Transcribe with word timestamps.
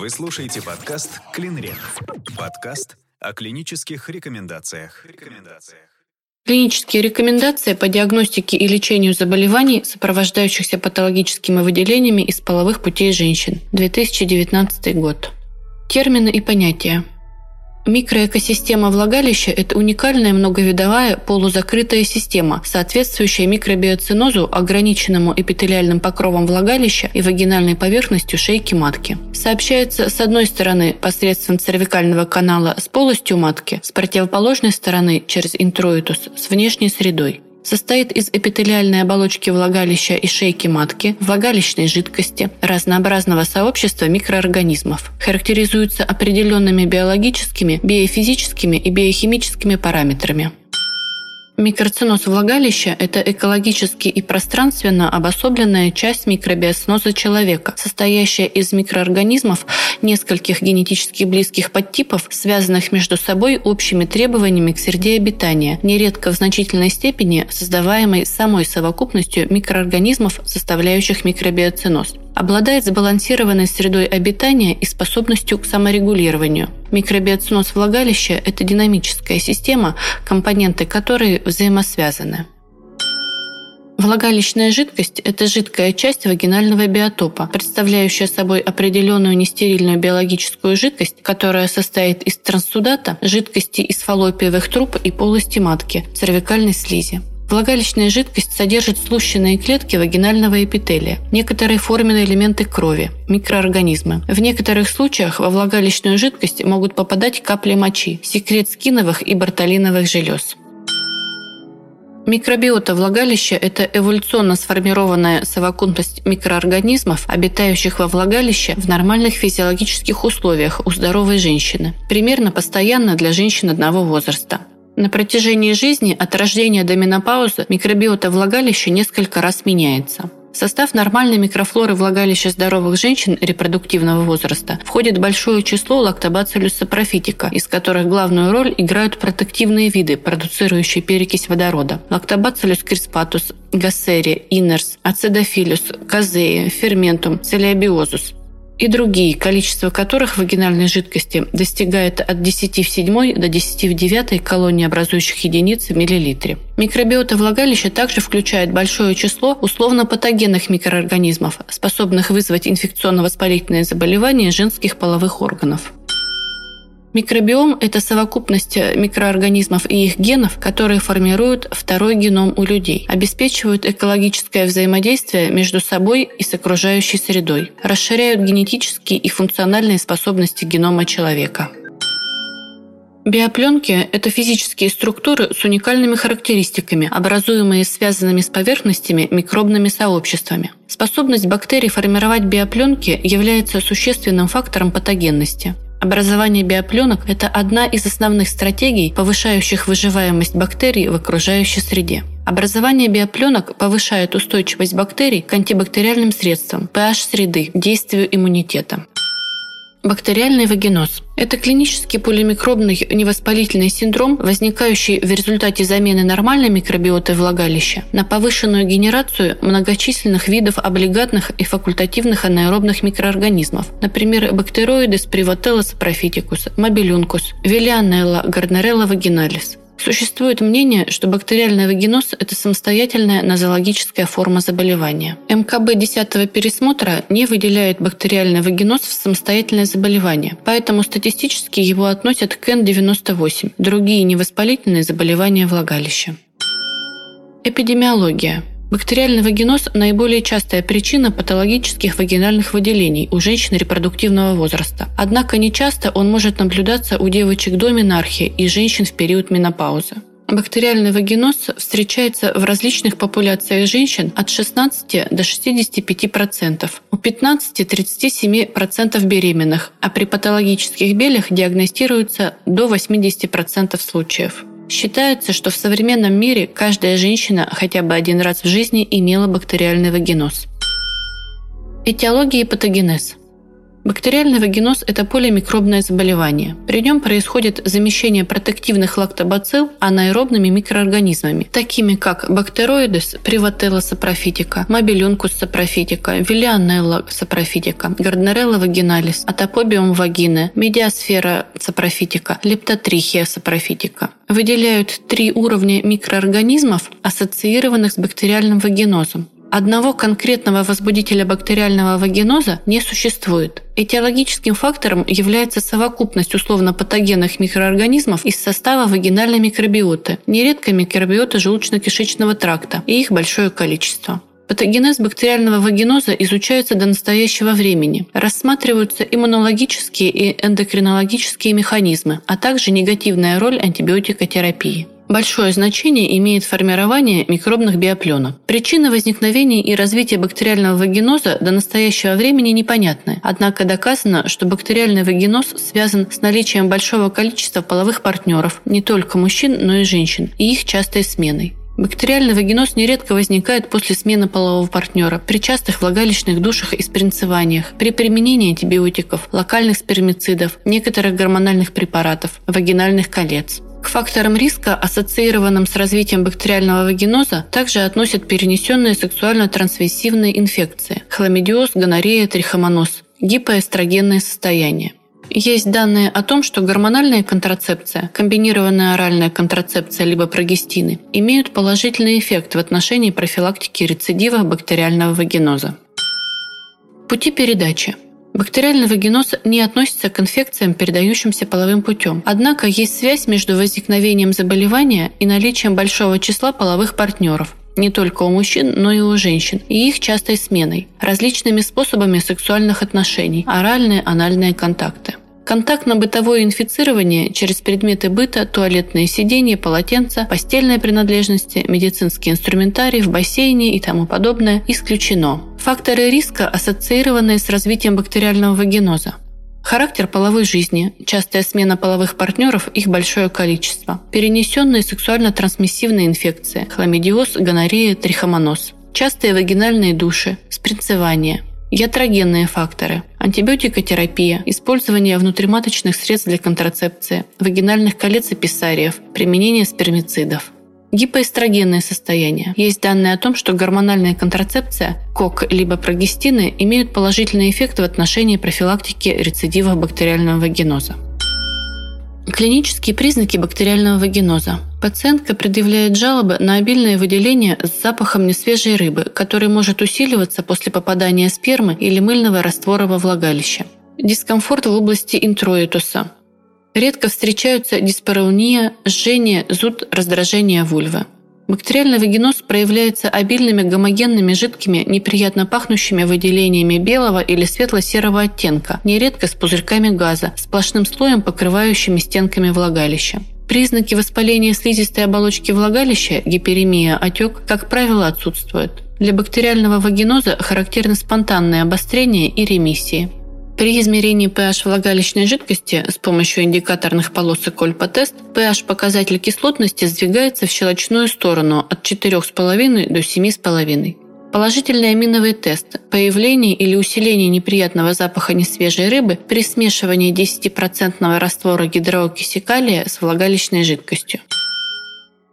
Вы 0.00 0.08
слушаете 0.08 0.62
подкаст 0.62 1.20
«Клинрек». 1.30 1.76
Подкаст 2.34 2.96
о 3.18 3.34
клинических 3.34 4.08
рекомендациях. 4.08 5.04
рекомендациях. 5.04 5.82
Клинические 6.46 7.02
рекомендации 7.02 7.74
по 7.74 7.86
диагностике 7.86 8.56
и 8.56 8.66
лечению 8.66 9.12
заболеваний, 9.12 9.84
сопровождающихся 9.84 10.78
патологическими 10.78 11.60
выделениями 11.60 12.22
из 12.22 12.40
половых 12.40 12.80
путей 12.80 13.12
женщин. 13.12 13.60
2019 13.72 14.96
год. 14.96 15.32
Термины 15.90 16.30
и 16.30 16.40
понятия. 16.40 17.04
Микроэкосистема 17.86 18.90
влагалища– 18.90 19.50
это 19.56 19.76
уникальная 19.76 20.32
многовидовая 20.32 21.16
полузакрытая 21.16 22.04
система, 22.04 22.62
соответствующая 22.64 23.46
микробиоцинозу, 23.46 24.48
ограниченному 24.50 25.32
эпителиальным 25.36 25.98
покровом 25.98 26.46
влагалища 26.46 27.10
и 27.14 27.22
вагинальной 27.22 27.76
поверхностью 27.76 28.38
шейки 28.38 28.74
матки. 28.74 29.16
Сообщается 29.32 30.10
с 30.10 30.20
одной 30.20 30.46
стороны 30.46 30.94
посредством 31.00 31.58
цервикального 31.58 32.26
канала 32.26 32.74
с 32.78 32.88
полостью 32.88 33.38
матки, 33.38 33.80
с 33.82 33.92
противоположной 33.92 34.72
стороны 34.72 35.24
через 35.26 35.54
интроитус 35.58 36.28
с 36.36 36.50
внешней 36.50 36.90
средой 36.90 37.40
состоит 37.62 38.12
из 38.12 38.28
эпителиальной 38.32 39.02
оболочки 39.02 39.50
влагалища 39.50 40.14
и 40.14 40.26
шейки 40.26 40.66
матки, 40.66 41.16
влагалищной 41.20 41.86
жидкости, 41.86 42.50
разнообразного 42.60 43.44
сообщества 43.44 44.06
микроорганизмов. 44.06 45.10
Характеризуется 45.20 46.04
определенными 46.04 46.84
биологическими, 46.84 47.80
биофизическими 47.82 48.76
и 48.76 48.90
биохимическими 48.90 49.76
параметрами. 49.76 50.52
Микроциноз 51.60 52.26
влагалища– 52.26 52.96
это 52.98 53.20
экологически 53.20 54.08
и 54.08 54.22
пространственно 54.22 55.10
обособленная 55.10 55.90
часть 55.90 56.26
микробиосноза 56.26 57.12
человека, 57.12 57.74
состоящая 57.76 58.46
из 58.46 58.72
микроорганизмов 58.72 59.66
нескольких 60.00 60.62
генетически 60.62 61.24
близких 61.24 61.70
подтипов, 61.70 62.28
связанных 62.30 62.92
между 62.92 63.18
собой 63.18 63.58
общими 63.58 64.06
требованиями 64.06 64.72
к 64.72 64.78
среде 64.78 65.16
обитания, 65.16 65.78
нередко 65.82 66.32
в 66.32 66.36
значительной 66.36 66.88
степени 66.88 67.46
создаваемой 67.50 68.24
самой 68.24 68.64
совокупностью 68.64 69.46
микроорганизмов, 69.52 70.40
составляющих 70.46 71.26
микробиоциноз 71.26 72.14
обладает 72.34 72.86
сбалансированной 72.86 73.66
средой 73.66 74.06
обитания 74.06 74.72
и 74.72 74.86
способностью 74.86 75.58
к 75.58 75.66
саморегулированию. 75.66 76.70
Микробиоциноз 76.90 77.74
влагалища– 77.74 78.34
это 78.44 78.64
динамическая 78.64 79.38
система, 79.38 79.96
компоненты 80.24 80.86
которой 80.86 81.40
взаимосвязаны. 81.44 82.46
Влагалищная 83.98 84.72
жидкость– 84.72 85.20
это 85.24 85.46
жидкая 85.46 85.92
часть 85.92 86.24
вагинального 86.24 86.86
биотопа, 86.86 87.46
представляющая 87.52 88.26
собой 88.26 88.60
определенную 88.60 89.36
нестерильную 89.36 89.98
биологическую 89.98 90.74
жидкость, 90.74 91.22
которая 91.22 91.68
состоит 91.68 92.22
из 92.22 92.38
транссудата, 92.38 93.18
жидкости 93.20 93.82
из 93.82 93.98
фаллопиевых 93.98 94.68
труб 94.68 94.96
и 95.04 95.10
полости 95.10 95.58
матки, 95.58 96.06
цервикальной 96.14 96.72
слизи. 96.72 97.20
Влагалищная 97.50 98.10
жидкость 98.10 98.56
содержит 98.56 98.96
слущенные 98.96 99.58
клетки 99.58 99.96
вагинального 99.96 100.62
эпителия, 100.62 101.18
некоторые 101.32 101.78
форменные 101.78 102.24
элементы 102.24 102.64
крови, 102.64 103.10
микроорганизмы. 103.28 104.22
В 104.28 104.40
некоторых 104.40 104.88
случаях 104.88 105.40
во 105.40 105.50
влагалищную 105.50 106.16
жидкость 106.16 106.62
могут 106.62 106.94
попадать 106.94 107.42
капли 107.42 107.74
мочи, 107.74 108.20
секрет 108.22 108.68
скиновых 108.70 109.26
и 109.26 109.34
бартолиновых 109.34 110.08
желез. 110.08 110.56
Микробиота 112.26 112.94
влагалища– 112.94 113.56
это 113.60 113.82
эволюционно 113.82 114.54
сформированная 114.54 115.44
совокупность 115.44 116.24
микроорганизмов, 116.24 117.24
обитающих 117.26 117.98
во 117.98 118.06
влагалище 118.06 118.74
в 118.76 118.86
нормальных 118.88 119.34
физиологических 119.34 120.22
условиях 120.22 120.82
у 120.84 120.90
здоровой 120.92 121.38
женщины, 121.38 121.94
примерно 122.08 122.52
постоянно 122.52 123.16
для 123.16 123.32
женщин 123.32 123.70
одного 123.70 124.04
возраста. 124.04 124.60
На 124.96 125.08
протяжении 125.08 125.72
жизни 125.72 126.16
от 126.18 126.34
рождения 126.34 126.84
до 126.84 126.96
менопаузы 126.96 127.66
микробиота 127.68 128.30
влагалища 128.30 128.90
несколько 128.90 129.40
раз 129.40 129.64
меняется. 129.64 130.30
В 130.52 130.56
состав 130.56 130.94
нормальной 130.94 131.38
микрофлоры 131.38 131.94
влагалища 131.94 132.50
здоровых 132.50 132.98
женщин 132.98 133.38
репродуктивного 133.40 134.24
возраста 134.24 134.80
входит 134.84 135.18
большое 135.18 135.62
число 135.62 136.00
лактобациллюс 136.00 136.72
сапрофитика, 136.72 137.48
из 137.52 137.68
которых 137.68 138.08
главную 138.08 138.50
роль 138.50 138.74
играют 138.76 139.18
протективные 139.18 139.90
виды, 139.90 140.16
продуцирующие 140.16 141.02
перекись 141.02 141.48
водорода. 141.48 142.02
Лактобациллюс 142.10 142.78
криспатус, 142.78 143.52
гассери, 143.72 144.42
инерс, 144.50 144.98
ацидофилюс, 145.02 145.84
казеи, 146.08 146.68
ферментум, 146.68 147.40
целиобиозус 147.40 148.34
и 148.80 148.88
другие, 148.88 149.36
количество 149.36 149.90
которых 149.90 150.34
в 150.34 150.38
вагинальной 150.38 150.88
жидкости 150.88 151.44
достигает 151.52 152.20
от 152.20 152.40
10 152.42 152.86
в 152.86 152.88
7 152.88 153.34
до 153.34 153.48
10 153.48 153.84
в 153.84 153.94
9 153.94 154.42
колонии 154.42 154.86
образующих 154.86 155.36
единиц 155.44 155.90
в 155.90 155.96
миллилитре. 155.96 156.56
Микробиота 156.78 157.36
влагалища 157.36 157.90
также 157.90 158.22
включает 158.22 158.72
большое 158.72 159.14
число 159.14 159.52
условно-патогенных 159.60 160.70
микроорганизмов, 160.70 161.58
способных 161.68 162.30
вызвать 162.30 162.66
инфекционно-воспалительные 162.66 163.84
заболевания 163.84 164.50
женских 164.50 164.96
половых 164.96 165.42
органов. 165.42 165.92
Микробиом– 167.12 167.76
это 167.80 168.00
совокупность 168.00 168.76
микроорганизмов 168.76 169.90
и 169.90 170.04
их 170.04 170.18
генов, 170.18 170.60
которые 170.60 171.00
формируют 171.00 171.66
второй 171.72 172.14
геном 172.14 172.54
у 172.56 172.62
людей, 172.62 173.04
обеспечивают 173.08 173.84
экологическое 173.84 174.64
взаимодействие 174.64 175.50
между 175.50 175.80
собой 175.80 176.30
и 176.38 176.44
с 176.44 176.54
окружающей 176.54 177.18
средой, 177.18 177.72
расширяют 177.82 178.42
генетические 178.42 179.18
и 179.18 179.28
функциональные 179.28 179.98
способности 179.98 180.64
генома 180.64 181.04
человека. 181.04 181.70
Биопленки– 183.24 184.08
это 184.12 184.30
физические 184.30 184.88
структуры 184.88 185.52
с 185.52 185.64
уникальными 185.64 186.14
характеристиками, 186.14 187.10
образуемые 187.12 187.84
связанными 187.84 188.40
с 188.40 188.48
поверхностями 188.48 189.26
микробными 189.32 189.88
сообществами. 189.88 190.70
Способность 190.86 191.46
бактерий 191.46 191.88
формировать 191.88 192.44
биопленки 192.44 193.20
является 193.22 193.80
существенным 193.80 194.46
фактором 194.46 194.92
патогенности. 194.92 195.74
Образование 196.00 196.64
биопленок– 196.64 197.20
это 197.28 197.46
одна 197.46 197.84
из 197.84 198.06
основных 198.06 198.48
стратегий, 198.48 199.12
повышающих 199.14 199.86
выживаемость 199.86 200.54
бактерий 200.54 201.08
в 201.08 201.14
окружающей 201.14 201.82
среде. 201.82 202.24
Образование 202.46 203.08
биопленок 203.08 203.76
повышает 203.76 204.34
устойчивость 204.34 204.94
бактерий 204.94 205.42
к 205.42 205.52
антибактериальным 205.52 206.32
средствам, 206.32 206.88
pH 206.90 207.28
среды, 207.30 207.70
действию 207.74 208.26
иммунитета. 208.34 209.04
Бактериальный 210.02 210.64
вагиноз– 210.64 211.22
это 211.36 211.58
клинический 211.58 212.18
полимикробный 212.18 213.06
невоспалительный 213.10 213.90
синдром, 213.90 214.36
возникающий 214.36 215.20
в 215.20 215.30
результате 215.30 215.84
замены 215.84 216.24
нормальной 216.24 216.70
микробиоты 216.70 217.34
влагалища 217.34 218.04
на 218.12 218.24
повышенную 218.24 218.86
генерацию 218.86 219.58
многочисленных 219.60 220.48
видов 220.48 220.78
облигатных 220.78 221.50
и 221.50 221.64
факультативных 221.64 222.46
анаэробных 222.46 223.02
микроорганизмов, 223.02 223.88
например, 224.00 224.54
бактероиды 224.54 225.18
Привателлос 225.30 225.88
профитикус, 225.88 226.68
мобилюнкус, 226.78 227.52
Виллианелла, 227.62 228.42
Гарнерелла 228.46 229.04
вагиналис. 229.04 229.76
Существует 230.02 230.62
мнение, 230.62 231.04
что 231.10 231.26
бактериальный 231.26 231.86
вагиноз– 231.86 232.28
это 232.38 232.54
самостоятельная 232.54 233.42
нозологическая 233.42 234.24
форма 234.24 234.60
заболевания. 234.60 235.36
МКБ 235.50 235.94
10 235.94 236.50
пересмотра 236.50 237.24
не 237.28 237.44
выделяет 237.44 238.00
бактериальный 238.00 238.62
вагиноз 238.62 239.02
в 239.02 239.12
самостоятельное 239.12 239.84
заболевание, 239.84 240.56
поэтому 240.64 241.02
статистически 241.02 241.80
его 241.80 242.06
относят 242.06 242.56
к 242.56 242.66
N98– 242.68 243.72
другие 243.78 244.22
невоспалительные 244.22 245.02
заболевания 245.02 245.66
влагалища. 245.66 246.34
Эпидемиология. 247.62 248.62
Бактериальный 248.90 249.42
вагиноз– 249.42 249.88
наиболее 249.94 250.42
частая 250.42 250.82
причина 250.82 251.30
патологических 251.30 252.18
вагинальных 252.18 252.74
выделений 252.74 253.28
у 253.30 253.38
женщин 253.38 253.76
репродуктивного 253.76 254.56
возраста. 254.56 255.08
Однако 255.16 255.58
нечасто 255.58 256.10
он 256.10 256.28
может 256.28 256.58
наблюдаться 256.58 257.16
у 257.16 257.28
девочек 257.28 257.76
до 257.76 257.90
менархии 257.90 258.52
и 258.58 258.66
женщин 258.66 259.04
в 259.04 259.12
период 259.12 259.50
менопаузы. 259.50 260.16
Бактериальный 260.48 261.12
вагиноз 261.12 261.70
встречается 261.76 262.52
в 262.56 262.64
различных 262.64 263.16
популяциях 263.16 263.88
женщин 263.88 264.32
от 264.34 264.50
16 264.50 265.28
до 265.30 265.42
65%, 265.44 266.90
у 267.12 267.16
15-37% 267.16 269.24
беременных, 269.24 269.92
а 270.00 270.10
при 270.10 270.24
патологических 270.24 271.14
белях 271.14 271.44
диагностируется 271.50 272.54
до 272.66 272.92
80% 272.92 274.00
случаев. 274.00 274.64
Считается, 274.90 275.52
что 275.52 275.70
в 275.70 275.76
современном 275.76 276.32
мире 276.32 276.66
каждая 276.66 277.16
женщина 277.16 277.68
хотя 277.70 278.02
бы 278.02 278.12
один 278.12 278.40
раз 278.40 278.64
в 278.64 278.66
жизни 278.66 279.06
имела 279.08 279.46
бактериальный 279.46 280.10
вагиноз. 280.10 280.66
Этиология 282.04 282.62
и 282.62 282.64
патогенез. 282.64 283.36
Бактериальный 284.02 284.60
вагиноз– 284.60 285.04
это 285.06 285.26
полимикробное 285.26 286.00
заболевание. 286.00 286.74
При 286.86 287.02
нем 287.02 287.20
происходит 287.20 287.82
замещение 287.84 288.44
протективных 288.44 289.18
лактобацилл 289.18 289.90
анаэробными 290.00 290.68
микроорганизмами, 290.68 291.68
такими 291.70 292.14
как 292.14 292.46
бактероидес 292.48 293.36
привателла 293.44 294.00
сапрофитика, 294.00 294.86
мобилюнкус 294.88 295.52
сапрофитика, 295.52 296.38
виллианелла 296.38 297.26
сапрофитика, 297.28 298.14
гарднерелла 298.18 298.78
вагиналис, 298.78 299.44
атопобиум 299.46 300.14
вагины, 300.14 300.72
медиасфера 300.74 301.66
сапрофитика, 301.78 302.58
лептотрихия 302.62 303.44
сапрофитика. 303.44 304.30
Выделяют 304.48 305.20
три 305.28 305.52
уровня 305.52 306.02
микроорганизмов, 306.02 307.10
ассоциированных 307.22 308.12
с 308.12 308.18
бактериальным 308.18 308.78
вагинозом. 308.78 309.48
Одного 309.70 310.12
конкретного 310.12 310.82
возбудителя 310.82 311.44
бактериального 311.44 312.18
вагиноза 312.18 312.80
не 312.86 313.00
существует. 313.00 313.82
Этиологическим 313.94 314.74
фактором 314.74 315.24
является 315.28 315.80
совокупность 315.80 316.54
условно-патогенных 316.56 317.60
микроорганизмов 317.60 318.44
из 318.44 318.56
состава 318.56 319.08
вагинальной 319.08 319.60
микробиоты, 319.60 320.38
нередко 320.48 320.92
микробиоты 320.92 321.58
желудочно-кишечного 321.58 322.54
тракта, 322.54 323.04
и 323.06 323.20
их 323.20 323.30
большое 323.30 323.70
количество. 323.70 324.40
Патогенез 324.66 325.18
бактериального 325.18 325.80
вагиноза 325.80 326.32
изучается 326.32 326.94
до 326.96 327.06
настоящего 327.06 327.70
времени. 327.70 328.26
Рассматриваются 328.32 329.24
иммунологические 329.24 330.30
и 330.30 330.66
эндокринологические 330.66 331.74
механизмы, 331.74 332.40
а 332.46 332.56
также 332.56 332.90
негативная 332.90 333.58
роль 333.58 333.78
антибиотикотерапии. 333.78 335.08
Большое 335.30 335.72
значение 335.72 336.36
имеет 336.38 336.64
формирование 336.64 337.44
микробных 337.46 337.94
биопленок. 337.94 338.60
Причины 338.66 339.12
возникновения 339.12 339.80
и 339.80 339.94
развития 339.94 340.38
бактериального 340.38 340.96
вагиноза 340.96 341.56
до 341.60 341.70
настоящего 341.70 342.34
времени 342.34 342.70
непонятны. 342.70 343.40
Однако 343.44 343.84
доказано, 343.84 344.48
что 344.48 344.66
бактериальный 344.66 345.22
вагиноз 345.22 345.66
связан 345.76 346.26
с 346.28 346.40
наличием 346.40 346.88
большого 346.88 347.28
количества 347.28 347.80
половых 347.80 348.22
партнеров, 348.22 348.82
не 348.84 349.02
только 349.02 349.38
мужчин, 349.38 349.78
но 349.86 349.98
и 349.98 350.04
женщин, 350.04 350.50
и 350.58 350.72
их 350.72 350.84
частой 350.84 351.22
сменой. 351.22 351.76
Бактериальный 351.96 352.54
вагиноз 352.54 352.96
нередко 352.96 353.34
возникает 353.34 353.88
после 353.88 354.16
смены 354.16 354.48
полового 354.48 354.88
партнера, 354.88 355.38
при 355.38 355.58
частых 355.58 356.00
влагалищных 356.00 356.60
душах 356.60 356.92
и 356.92 357.04
спринцеваниях, 357.04 357.92
при 358.00 358.10
применении 358.10 358.70
антибиотиков, 358.70 359.48
локальных 359.52 359.98
спермицидов, 359.98 360.80
некоторых 360.84 361.36
гормональных 361.36 361.92
препаратов, 361.92 362.60
вагинальных 362.66 363.30
колец. 363.30 363.80
К 364.02 364.08
факторам 364.08 364.56
риска, 364.56 364.94
ассоциированным 364.94 365.86
с 365.86 365.94
развитием 365.94 366.42
бактериального 366.42 367.04
вагиноза, 367.04 367.66
также 367.70 368.00
относят 368.00 368.48
перенесенные 368.48 369.14
сексуально-трансмиссивные 369.14 370.58
инфекции– 370.58 371.22
хламидиоз, 371.28 371.90
гонорея, 371.94 372.46
трихомоноз, 372.48 373.22
гипоэстрогенное 373.40 374.40
состояние. 374.40 375.12
Есть 375.50 375.90
данные 375.90 376.28
о 376.28 376.42
том, 376.42 376.62
что 376.62 376.80
гормональная 376.80 377.42
контрацепция, 377.42 378.30
комбинированная 378.32 379.14
оральная 379.14 379.50
контрацепция 379.50 380.24
либо 380.24 380.46
прогестины 380.46 381.18
имеют 381.32 381.72
положительный 381.72 382.38
эффект 382.38 382.76
в 382.76 382.78
отношении 382.78 383.30
профилактики 383.30 384.04
рецидива 384.04 384.58
бактериального 384.58 385.34
вагиноза. 385.34 385.96
Пути 387.28 387.50
передачи– 387.50 388.16
Бактериальный 388.52 389.06
вагиноз 389.06 389.54
не 389.64 389.80
относится 389.80 390.28
к 390.28 390.40
инфекциям, 390.40 390.94
передающимся 390.94 391.66
половым 391.66 392.02
путем. 392.02 392.42
Однако 392.44 392.86
есть 392.86 393.18
связь 393.18 393.46
между 393.46 393.76
возникновением 393.76 394.52
заболевания 394.52 395.32
и 395.38 395.46
наличием 395.46 395.94
большого 395.94 396.38
числа 396.38 396.72
половых 396.72 397.16
партнеров 397.16 397.76
не 397.96 398.10
только 398.10 398.44
у 398.44 398.50
мужчин, 398.50 398.94
но 398.96 399.12
и 399.12 399.20
у 399.20 399.36
женщин, 399.36 399.80
и 399.88 400.08
их 400.08 400.20
частой 400.20 400.56
сменой, 400.56 401.08
различными 401.20 401.80
способами 401.80 402.38
сексуальных 402.38 403.02
отношений, 403.02 403.64
оральные, 403.66 404.22
анальные 404.24 404.74
контакты. 404.74 405.34
Контактно-бытовое 405.64 406.62
инфицирование 406.62 407.52
через 407.52 407.80
предметы 407.80 408.28
быта, 408.28 408.66
туалетные 408.66 409.26
сиденья, 409.26 409.76
полотенца, 409.76 410.46
постельные 410.48 410.98
принадлежности, 410.98 411.84
медицинский 411.86 412.50
инструментарий 412.50 413.20
в 413.20 413.28
бассейне 413.28 413.94
и 413.96 414.00
тому 414.00 414.26
подобное 414.26 414.82
исключено. 414.88 415.62
Факторы 415.78 416.30
риска, 416.30 416.68
ассоциированные 416.68 417.58
с 417.58 417.68
развитием 417.68 418.16
бактериального 418.16 418.74
вагиноза. 418.74 419.36
Характер 419.82 420.26
половой 420.26 420.64
жизни, 420.64 421.14
частая 421.24 421.62
смена 421.62 421.96
половых 421.96 422.36
партнеров, 422.36 422.88
их 422.88 423.06
большое 423.06 423.48
количество. 423.48 424.20
Перенесенные 424.30 425.02
сексуально-трансмиссивные 425.02 426.26
инфекции, 426.26 426.86
хламидиоз, 426.90 427.56
гонорея, 427.56 428.14
трихомоноз. 428.14 428.92
Частые 429.12 429.54
вагинальные 429.54 430.14
души, 430.14 430.58
спринцевание– 430.68 431.62
Ятрогенные 431.90 432.68
факторы. 432.68 433.24
Антибиотикотерапия, 433.38 434.62
использование 434.64 435.36
внутриматочных 435.38 436.14
средств 436.14 436.46
для 436.46 436.56
контрацепции, 436.56 437.44
вагинальных 437.58 438.16
колец 438.16 438.52
и 438.52 438.54
писариев, 438.54 439.16
применение 439.34 439.84
спермицидов. 439.84 440.70
Гипоэстрогенное 441.10 442.00
состояние. 442.00 442.74
Есть 442.76 443.00
данные 443.02 443.32
о 443.32 443.38
том, 443.38 443.56
что 443.56 443.72
гормональная 443.72 444.36
контрацепция, 444.36 445.16
КОК 445.34 445.64
либо 445.72 445.96
прогестины 445.96 446.72
имеют 446.78 447.12
положительный 447.12 447.70
эффект 447.70 447.98
в 447.98 448.04
отношении 448.04 448.56
профилактики 448.56 449.28
рецидивов 449.28 449.96
бактериального 449.96 450.60
вагиноза. 450.60 451.16
Клинические 452.46 453.16
признаки 453.16 453.56
бактериального 453.56 454.20
вагиноза. 454.20 454.78
Пациентка 455.00 455.54
предъявляет 455.54 456.16
жалобы 456.16 456.58
на 456.60 456.74
обильное 456.74 457.16
выделение 457.16 457.78
с 457.82 458.02
запахом 458.02 458.46
несвежей 458.46 458.96
рыбы, 458.96 459.24
который 459.24 459.68
может 459.68 460.02
усиливаться 460.02 460.62
после 460.62 460.92
попадания 460.92 461.48
спермы 461.48 461.96
или 461.98 462.20
мыльного 462.20 462.62
раствора 462.62 463.06
во 463.06 463.16
влагалище. 463.16 463.86
Дискомфорт 464.18 464.84
в 464.84 464.92
области 464.92 465.38
интроитуса. 465.40 466.32
Редко 466.92 467.28
встречаются 467.28 468.00
диспарауния, 468.00 468.92
жжение, 469.06 469.64
зуд, 469.70 470.06
раздражение 470.10 470.84
вульвы. 470.84 471.24
Бактериальный 471.66 472.18
вагиноз 472.18 472.56
проявляется 472.56 473.30
обильными 473.30 473.82
гомогенными 473.82 474.52
жидкими, 474.52 475.04
неприятно 475.06 475.64
пахнущими 475.64 476.24
выделениями 476.24 476.98
белого 476.98 477.38
или 477.40 477.64
светло-серого 477.64 478.42
оттенка, 478.42 479.00
нередко 479.04 479.46
с 479.46 479.54
пузырьками 479.54 480.10
газа, 480.10 480.52
сплошным 480.56 481.06
слоем, 481.06 481.40
покрывающими 481.40 482.18
стенками 482.18 482.70
влагалища. 482.70 483.40
Признаки 483.70 484.16
воспаления 484.16 484.74
слизистой 484.74 485.26
оболочки 485.26 485.70
влагалища, 485.70 486.42
гиперемия, 486.44 487.16
отек, 487.16 487.62
как 487.68 487.88
правило, 487.88 488.26
отсутствуют. 488.26 489.04
Для 489.20 489.32
бактериального 489.32 490.00
вагиноза 490.00 490.56
характерны 490.58 491.14
спонтанные 491.14 491.82
обострения 491.82 492.48
и 492.48 492.64
ремиссии. 492.64 493.30
При 493.78 494.00
измерении 494.00 494.50
pH 494.50 494.88
влагалищной 494.88 495.46
жидкости 495.46 496.04
с 496.08 496.18
помощью 496.18 496.64
индикаторных 496.64 497.32
полосок 497.32 497.80
Ольпа-тест 497.80 498.34
pH-показатель 498.54 499.38
кислотности 499.38 500.04
сдвигается 500.04 500.66
в 500.66 500.70
щелочную 500.70 501.28
сторону 501.28 501.86
от 501.88 502.04
4,5 502.04 503.08
до 503.08 503.20
7,5. 503.20 504.29
Положительный 504.52 505.10
аминовый 505.10 505.52
тест– 505.52 506.00
появление 506.10 506.74
или 506.74 506.96
усиление 506.96 507.48
неприятного 507.48 508.14
запаха 508.14 508.52
несвежей 508.52 509.08
рыбы 509.08 509.36
при 509.36 509.62
смешивании 509.62 510.34
10% 510.34 511.38
раствора 511.38 511.86
гидроокиси 511.86 512.58
калия 512.58 513.04
с 513.08 513.20
влагалищной 513.20 513.84
жидкостью. 513.84 514.40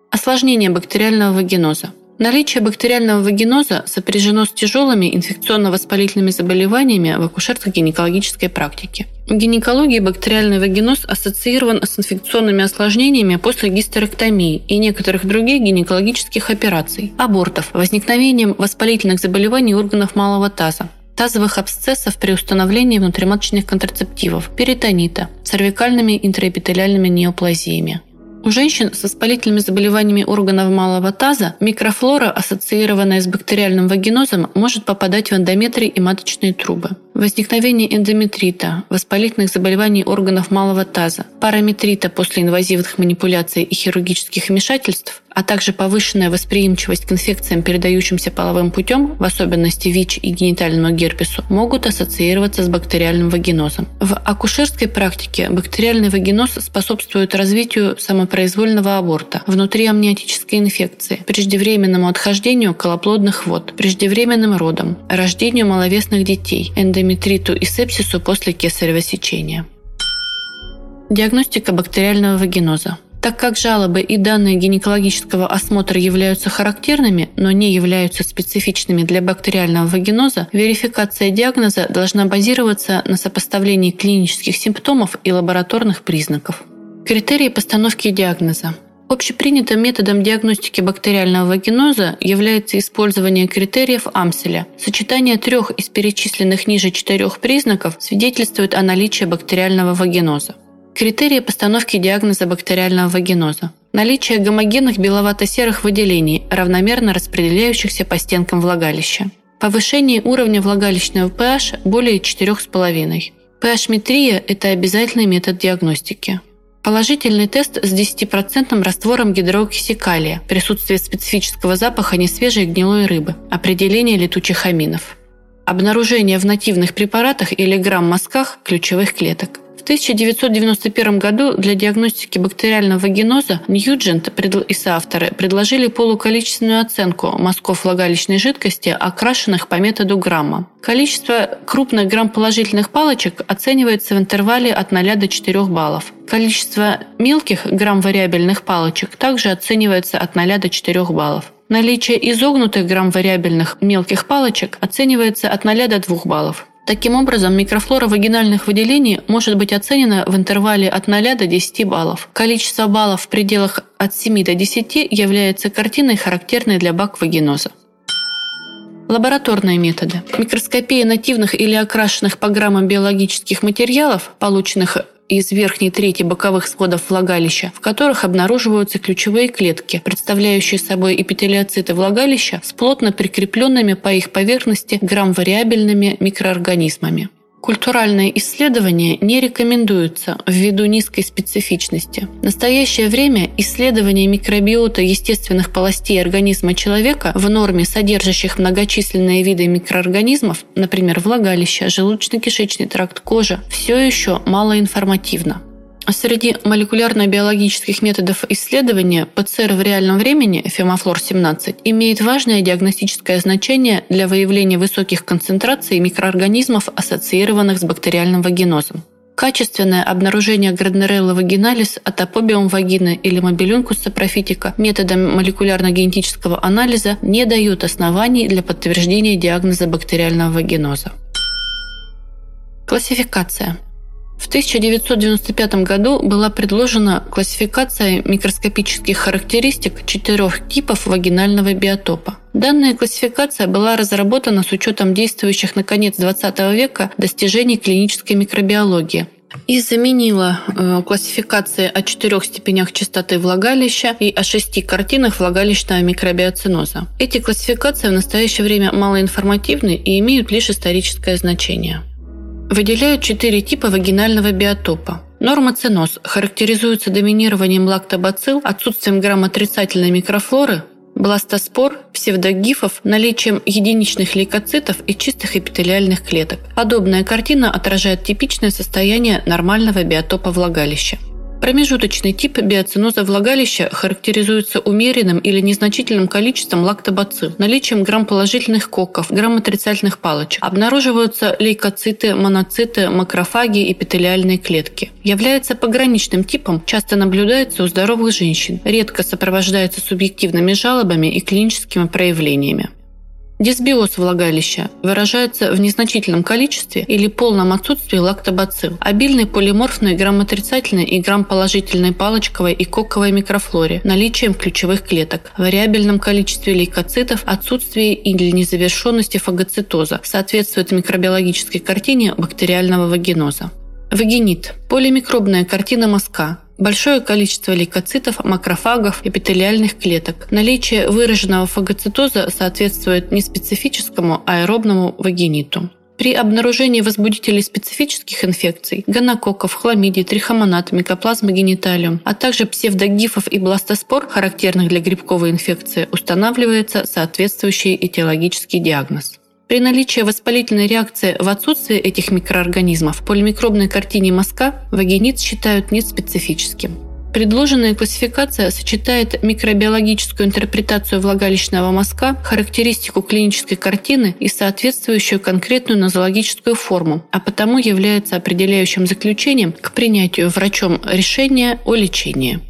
Осложнение 0.10 0.72
бактериального 0.72 1.34
вагиноза– 1.34 1.94
Наличие 2.20 2.64
бактериального 2.64 3.22
вагиноза 3.22 3.84
сопряжено 3.86 4.46
с 4.46 4.52
тяжелыми 4.52 5.16
инфекционно-воспалительными 5.16 6.32
заболеваниями 6.32 7.16
в 7.16 7.24
акушерско-гинекологической 7.24 8.50
практике. 8.50 9.06
В 9.28 9.36
гинекологии 9.36 10.00
бактериальный 10.00 10.60
вагиноз 10.60 11.06
ассоциирован 11.06 11.84
с 11.84 12.00
инфекционными 12.00 12.64
осложнениями 12.64 13.36
после 13.36 13.70
гистерэктомии 13.70 14.64
и 14.68 14.78
некоторых 14.78 15.28
других 15.28 15.62
гинекологических 15.62 16.50
операций, 16.50 17.14
абортов, 17.20 17.70
возникновением 17.74 18.56
воспалительных 18.58 19.20
заболеваний 19.20 19.76
органов 19.76 20.16
малого 20.16 20.50
таза, 20.50 20.90
тазовых 21.16 21.60
абсцессов 21.60 22.18
при 22.18 22.32
установлении 22.32 22.98
внутриматочных 22.98 23.66
контрацептивов, 23.66 24.50
перитонита, 24.56 25.30
цервикальными 25.44 26.20
интраэпителиальными 26.24 27.10
неоплазиями. 27.10 28.02
У 28.44 28.52
женщин 28.52 28.94
с 28.94 29.04
воспалительными 29.04 29.60
заболеваниями 29.60 30.24
органов 30.24 30.72
малого 30.72 31.12
таза 31.12 31.56
микрофлора, 31.60 32.30
ассоциированная 32.30 33.22
с 33.22 33.28
бактериальным 33.28 33.88
вагинозом, 33.88 34.50
может 34.54 34.86
попадать 34.86 35.32
в 35.32 35.34
эндометрий 35.36 35.88
и 35.88 36.00
маточные 36.00 36.54
трубы. 36.54 36.92
Возникновение 37.14 37.94
эндометрита, 37.96 38.84
воспалительных 38.90 39.50
заболеваний 39.50 40.04
органов 40.04 40.52
малого 40.52 40.86
таза, 40.86 41.26
параметрита 41.42 42.10
после 42.10 42.44
инвазивных 42.44 42.98
манипуляций 42.98 43.64
и 43.64 43.74
хирургических 43.74 44.50
вмешательств, 44.50 45.24
а 45.38 45.44
также 45.44 45.72
повышенная 45.72 46.32
восприимчивость 46.32 47.06
к 47.06 47.12
инфекциям, 47.12 47.62
передающимся 47.62 48.32
половым 48.32 48.72
путем, 48.72 49.14
в 49.20 49.24
особенности 49.24 49.88
ВИЧ 49.88 50.18
и 50.24 50.32
генитальному 50.32 50.96
герпесу, 50.96 51.44
могут 51.48 51.86
ассоциироваться 51.86 52.64
с 52.64 52.70
бактериальным 52.70 53.30
вагинозом. 53.30 53.88
В 54.00 54.16
акушерской 54.16 54.88
практике 54.88 55.52
бактериальный 55.52 56.10
вагиноз 56.10 56.54
способствует 56.54 57.36
развитию 57.36 58.00
самопроизвольного 58.00 58.98
аборта, 58.98 59.44
внутриамниотической 59.46 60.58
инфекции, 60.58 61.20
преждевременному 61.28 62.08
отхождению 62.08 62.74
колоплодных 62.74 63.46
вод, 63.46 63.76
преждевременным 63.78 64.58
родам, 64.58 64.98
рождению 65.08 65.68
маловесных 65.68 66.24
детей, 66.24 66.72
эндометриту 66.76 67.54
и 67.54 67.64
сепсису 67.64 68.20
после 68.20 68.54
кесарево 68.54 69.02
сечения. 69.02 69.68
Диагностика 71.12 71.74
бактериального 71.74 72.40
вагиноза. 72.40 72.98
Так 73.22 73.40
как 73.40 73.58
жалобы 73.58 74.02
и 74.02 74.18
данные 74.18 74.56
гинекологического 74.56 75.48
осмотра 75.48 76.00
являются 76.00 76.50
характерными, 76.50 77.30
но 77.36 77.52
не 77.52 77.74
являются 77.74 78.24
специфичными 78.24 79.04
для 79.04 79.22
бактериального 79.22 79.88
вагиноза, 79.88 80.48
верификация 80.54 81.32
диагноза 81.32 81.88
должна 81.90 82.26
базироваться 82.26 83.04
на 83.06 83.18
сопоставлении 83.18 83.92
клинических 83.92 84.56
симптомов 84.56 85.18
и 85.24 85.32
лабораторных 85.32 86.04
признаков. 86.04 86.64
Критерии 87.06 87.50
постановки 87.50 88.12
диагноза. 88.12 88.76
Общепринятым 89.10 89.82
методом 89.82 90.22
диагностики 90.22 90.82
бактериального 90.82 91.48
вагиноза 91.48 92.18
является 92.20 92.78
использование 92.78 93.48
критериев 93.48 94.08
Амселя. 94.14 94.68
Сочетание 94.78 95.38
трех 95.38 95.72
из 95.72 95.88
перечисленных 95.88 96.68
ниже 96.68 96.92
четырех 96.92 97.40
признаков 97.40 97.96
свидетельствует 98.00 98.74
о 98.74 98.82
наличии 98.82 99.24
бактериального 99.24 99.94
вагиноза. 99.94 100.56
Критерии 100.98 101.42
постановки 101.42 101.98
диагноза 101.98 102.48
бактериального 102.48 103.08
вагиноза. 103.08 103.72
Наличие 103.94 104.40
гомогенных 104.40 104.98
беловато-серых 104.98 105.84
выделений, 105.84 106.42
равномерно 106.50 107.14
распределяющихся 107.14 108.04
по 108.04 108.18
стенкам 108.18 108.62
влагалища. 108.62 109.30
Повышение 109.60 110.24
уровня 110.24 110.60
влагалищного 110.60 111.30
pH 111.30 111.82
более 111.84 112.18
4,5. 112.18 113.32
pH-метрия– 113.62 114.44
это 114.48 114.70
обязательный 114.70 115.28
метод 115.28 115.60
диагностики. 115.60 116.42
Положительный 116.82 117.48
тест 117.48 117.78
с 117.78 117.94
10% 117.94 118.82
раствором 118.82 119.34
гидроокиси 119.34 119.94
калия, 119.94 120.42
присутствие 120.50 120.98
специфического 120.98 121.76
запаха 121.76 122.18
несвежей 122.18 122.66
гнилой 122.66 123.06
рыбы, 123.06 123.36
определение 123.52 124.18
летучих 124.18 124.66
аминов. 124.66 125.16
Обнаружение 125.64 126.40
в 126.40 126.46
нативных 126.46 126.96
препаратах 126.96 127.54
или 127.54 127.78
грамм-мазках 127.78 128.58
ключевых 128.64 129.14
клеток– 129.14 129.60
1991 129.82 131.20
году 131.20 131.54
для 131.58 131.76
диагностики 131.76 132.38
бактериального 132.40 133.00
вагиноза 133.00 133.62
Ньюджент 133.68 134.32
и 134.68 134.74
соавторы 134.74 135.32
предложили 135.38 135.88
полуколичественную 135.88 136.82
оценку 136.82 137.38
мазков 137.38 137.84
влагалищной 137.84 138.38
жидкости, 138.38 138.96
окрашенных 138.98 139.68
по 139.68 139.76
методу 139.76 140.18
грамма. 140.18 140.68
Количество 140.82 141.60
крупных 141.66 142.08
грамм-положительных 142.08 142.90
палочек 142.90 143.42
оценивается 143.48 144.16
в 144.16 144.18
интервале 144.18 144.74
от 144.74 144.92
0 144.92 145.16
до 145.16 145.28
4 145.28 145.64
баллов. 145.66 146.14
Количество 146.28 147.00
мелких 147.18 147.66
грамм-вариабельных 147.66 148.64
палочек 148.64 149.16
также 149.16 149.50
оценивается 149.50 150.18
от 150.18 150.36
0 150.36 150.58
до 150.60 150.70
4 150.70 151.04
баллов. 151.06 151.52
Наличие 151.70 152.32
изогнутых 152.32 152.86
грамм-вариабельных 152.86 153.78
мелких 153.82 154.26
палочек 154.26 154.78
оценивается 154.80 155.50
от 155.50 155.66
0 155.66 155.88
до 155.88 156.00
2 156.00 156.20
баллов. 156.24 156.66
Таким 156.88 157.16
образом, 157.16 157.54
микрофлора 157.54 158.08
вагинальных 158.08 158.66
выделений 158.66 159.20
может 159.28 159.58
быть 159.58 159.74
оценена 159.74 160.24
в 160.26 160.38
интервале 160.38 160.88
от 160.88 161.08
0 161.08 161.36
до 161.36 161.46
10 161.46 161.86
баллов. 161.86 162.30
Количество 162.32 162.88
баллов 162.88 163.24
в 163.24 163.28
пределах 163.28 163.82
от 163.98 164.16
7 164.16 164.42
до 164.46 164.56
10 164.56 164.96
является 165.12 165.70
картиной, 165.70 166.16
характерной 166.16 166.78
для 166.78 166.94
бак-вагиноза. 166.94 167.72
Лабораторные 169.10 169.78
методы. 169.78 170.24
Микроскопия 170.38 171.06
нативных 171.06 171.60
или 171.60 171.74
окрашенных 171.74 172.38
по 172.38 172.48
граммам 172.48 172.88
биологических 172.88 173.64
материалов, 173.64 174.32
полученных 174.40 174.98
из 175.30 175.52
верхней 175.52 175.92
трети 175.92 176.24
боковых 176.24 176.68
сводов 176.68 177.10
влагалища, 177.10 177.72
в 177.76 177.80
которых 177.80 178.24
обнаруживаются 178.24 179.00
ключевые 179.00 179.50
клетки, 179.50 180.02
представляющие 180.04 180.80
собой 180.80 181.22
эпителиоциты 181.22 181.94
влагалища 181.94 182.62
с 182.64 182.74
плотно 182.74 183.12
прикрепленными 183.12 183.94
по 183.94 184.10
их 184.14 184.32
поверхности 184.32 185.00
грамм-вариабельными 185.02 186.18
микроорганизмами. 186.20 187.30
Культуральные 187.62 188.38
исследования 188.38 189.18
не 189.18 189.42
рекомендуются 189.42 190.38
ввиду 190.46 190.86
низкой 190.86 191.22
специфичности. 191.24 192.28
В 192.42 192.44
настоящее 192.44 193.10
время 193.10 193.50
исследования 193.58 194.28
микробиота 194.28 195.02
естественных 195.02 195.72
полостей 195.72 196.22
организма 196.22 196.76
человека 196.76 197.32
в 197.36 197.50
норме 197.50 197.84
содержащих 197.84 198.60
многочисленные 198.60 199.44
виды 199.44 199.68
микроорганизмов, 199.68 200.66
например, 200.76 201.20
влагалище, 201.20 201.88
желудочно-кишечный 201.88 202.88
тракт, 202.88 203.20
кожа, 203.20 203.60
все 203.70 203.98
еще 203.98 204.40
малоинформативно. 204.46 205.62
Среди 206.10 206.56
молекулярно-биологических 206.64 208.02
методов 208.02 208.46
исследования 208.48 209.26
ПЦР 209.26 209.74
в 209.74 209.82
реальном 209.82 210.18
времени 210.18 210.64
фемофлор-17 210.66 211.76
имеет 211.84 212.22
важное 212.22 212.62
диагностическое 212.62 213.40
значение 213.40 214.04
для 214.08 214.30
выявления 214.30 214.78
высоких 214.78 215.26
концентраций 215.26 216.00
микроорганизмов, 216.00 216.88
ассоциированных 216.96 217.80
с 217.80 217.84
бактериальным 217.84 218.42
вагинозом. 218.42 219.04
Качественное 219.36 220.02
обнаружение 220.02 220.72
граднерелла 220.72 221.34
вагиналис, 221.34 222.00
атопобиум 222.04 222.70
вагины 222.70 223.20
или 223.22 223.42
мобилюнкуса 223.42 224.10
профитика 224.10 224.74
методом 224.78 225.36
молекулярно-генетического 225.36 226.58
анализа 226.64 227.18
не 227.22 227.46
дают 227.46 227.84
оснований 227.84 228.48
для 228.48 228.64
подтверждения 228.64 229.36
диагноза 229.36 229.88
бактериального 229.88 230.54
вагиноза. 230.54 231.12
Классификация. 232.88 233.78
В 234.38 234.48
1995 234.48 235.76
году 235.84 236.20
была 236.20 236.50
предложена 236.50 237.24
классификация 237.30 238.22
микроскопических 238.24 239.18
характеристик 239.18 240.06
четырех 240.06 240.68
типов 240.70 241.08
вагинального 241.08 241.74
биотопа. 241.74 242.38
Данная 242.54 242.96
классификация 242.96 243.68
была 243.68 243.98
разработана 243.98 244.64
с 244.64 244.72
учетом 244.72 245.14
действующих 245.14 245.76
на 245.76 245.84
конец 245.84 246.18
XX 246.20 246.74
века 246.74 247.12
достижений 247.18 247.78
клинической 247.78 248.36
микробиологии, 248.36 249.28
и 249.66 249.80
заменила 249.82 250.60
э, 250.68 251.02
классификации 251.06 251.90
о 251.92 252.02
четырех 252.02 252.46
степенях 252.46 252.92
частоты 252.92 253.40
влагалища 253.40 254.16
и 254.20 254.32
о 254.32 254.44
шести 254.44 254.82
картинах 254.82 255.40
влагалищного 255.40 256.02
микробиоциноза. 256.02 257.08
Эти 257.20 257.40
классификации 257.40 258.10
в 258.10 258.14
настоящее 258.14 258.66
время 258.66 258.92
малоинформативны 258.92 259.96
и 259.96 260.20
имеют 260.20 260.52
лишь 260.52 260.70
историческое 260.70 261.38
значение. 261.38 262.04
Выделяют 262.70 263.22
четыре 263.22 263.62
типа 263.62 263.90
вагинального 263.90 264.52
биотопа. 264.52 265.22
Нормоценоз 265.40 266.20
характеризуется 266.24 267.10
доминированием 267.10 267.86
лактобацилл, 267.86 268.60
отсутствием 268.64 269.22
грамотрицательной 269.22 270.12
микрофлоры, 270.12 270.84
бластоспор, 271.16 271.98
псевдогифов, 272.14 273.00
наличием 273.06 273.62
единичных 273.66 274.36
лейкоцитов 274.36 274.98
и 275.08 275.16
чистых 275.16 275.56
эпителиальных 275.56 276.24
клеток. 276.24 276.60
Подобная 276.76 277.24
картина 277.24 277.72
отражает 277.72 278.26
типичное 278.26 278.70
состояние 278.70 279.42
нормального 279.46 280.04
биотопа 280.04 280.52
влагалища. 280.52 281.18
Промежуточный 281.68 282.32
тип 282.32 282.62
биоциноза 282.62 283.26
влагалища 283.26 283.90
характеризуется 283.92 284.80
умеренным 284.80 285.40
или 285.40 285.60
незначительным 285.60 286.30
количеством 286.30 286.84
лактобацилл, 286.84 287.56
наличием 287.58 288.04
грамм-положительных 288.04 288.90
коков, 288.90 289.30
грамм-отрицательных 289.30 290.20
палочек. 290.20 290.64
Обнаруживаются 290.64 291.58
лейкоциты, 291.60 292.36
моноциты, 292.36 293.10
макрофаги, 293.10 293.92
эпителиальные 293.92 294.60
клетки. 294.60 295.12
Является 295.24 295.76
пограничным 295.76 296.46
типом, 296.46 296.82
часто 296.86 297.18
наблюдается 297.18 297.84
у 297.84 297.88
здоровых 297.88 298.32
женщин, 298.34 298.80
редко 298.86 299.22
сопровождается 299.22 300.00
субъективными 300.00 300.72
жалобами 300.72 301.36
и 301.36 301.42
клиническими 301.42 302.08
проявлениями. 302.08 302.92
Дисбиоз 303.60 304.20
влагалища 304.20 304.92
выражается 305.02 305.72
в 305.72 305.80
незначительном 305.80 306.44
количестве 306.44 307.02
или 307.02 307.26
полном 307.26 307.74
отсутствии 307.74 308.20
лактобацилл, 308.20 308.98
обильной 309.00 309.48
полиморфной 309.48 310.16
граммотрицательной 310.16 311.06
и 311.06 311.20
грамположительной 311.20 312.14
палочковой 312.14 312.74
и 312.74 312.86
коковой 312.86 313.32
микрофлоре, 313.32 314.02
наличием 314.04 314.54
ключевых 314.54 315.02
клеток, 315.02 315.54
вариабельном 315.58 316.20
количестве 316.20 316.74
лейкоцитов, 316.74 317.42
отсутствии 317.46 318.14
или 318.14 318.52
незавершенности 318.52 319.40
фагоцитоза, 319.40 320.22
соответствует 320.24 320.92
микробиологической 320.92 321.82
картине 321.82 322.36
бактериального 322.36 323.08
вагиноза. 323.08 323.72
Вагинит– 324.12 324.76
полимикробная 324.90 325.66
картина 325.66 326.08
мазка, 326.08 326.60
большое 326.78 327.22
количество 327.22 327.72
лейкоцитов, 327.74 328.44
макрофагов, 328.44 329.26
эпителиальных 329.26 329.98
клеток. 329.98 330.48
Наличие 330.52 331.10
выраженного 331.10 331.66
фагоцитоза 331.66 332.50
соответствует 332.50 333.32
неспецифическому 333.32 334.44
аэробному 334.46 335.16
вагиниту. 335.18 335.90
При 336.18 336.34
обнаружении 336.34 337.02
возбудителей 337.02 337.62
специфических 337.62 338.44
инфекций– 338.44 339.04
гонококков, 339.08 339.74
хламидий, 339.74 340.24
трихомонад, 340.24 340.92
микоплазмы 340.92 341.52
гениталиум, 341.52 342.22
а 342.24 342.34
также 342.34 342.66
псевдогифов 342.66 343.48
и 343.48 343.60
бластоспор, 343.60 344.28
характерных 344.28 344.88
для 344.88 345.00
грибковой 345.00 345.52
инфекции, 345.52 346.08
устанавливается 346.12 347.06
соответствующий 347.06 347.96
этиологический 347.96 348.80
диагноз. 348.80 349.37
При 349.68 349.82
наличии 349.82 350.22
воспалительной 350.22 350.88
реакции 350.88 351.36
в 351.38 351.50
отсутствии 351.50 351.98
этих 351.98 352.32
микроорганизмов 352.32 353.22
полимикробной 353.26 353.90
картине 353.90 354.32
мазка 354.32 354.88
вагинит 354.92 355.42
считают 355.42 355.92
неспецифическим. 355.92 356.98
Предложенная 357.34 357.94
классификация 357.94 358.72
сочетает 358.72 359.44
микробиологическую 359.44 360.48
интерпретацию 360.48 361.20
влагалищного 361.20 361.92
мазка, 361.92 362.36
характеристику 362.44 363.22
клинической 363.22 363.76
картины 363.76 364.36
и 364.40 364.48
соответствующую 364.48 365.42
конкретную 365.42 366.00
нозологическую 366.00 366.76
форму, 366.76 367.28
а 367.32 367.42
потому 367.42 367.78
является 367.78 368.38
определяющим 368.38 369.06
заключением 369.06 369.74
к 369.74 369.92
принятию 369.92 370.50
врачом 370.50 371.02
решения 371.06 371.80
о 371.84 371.94
лечении. 371.94 372.62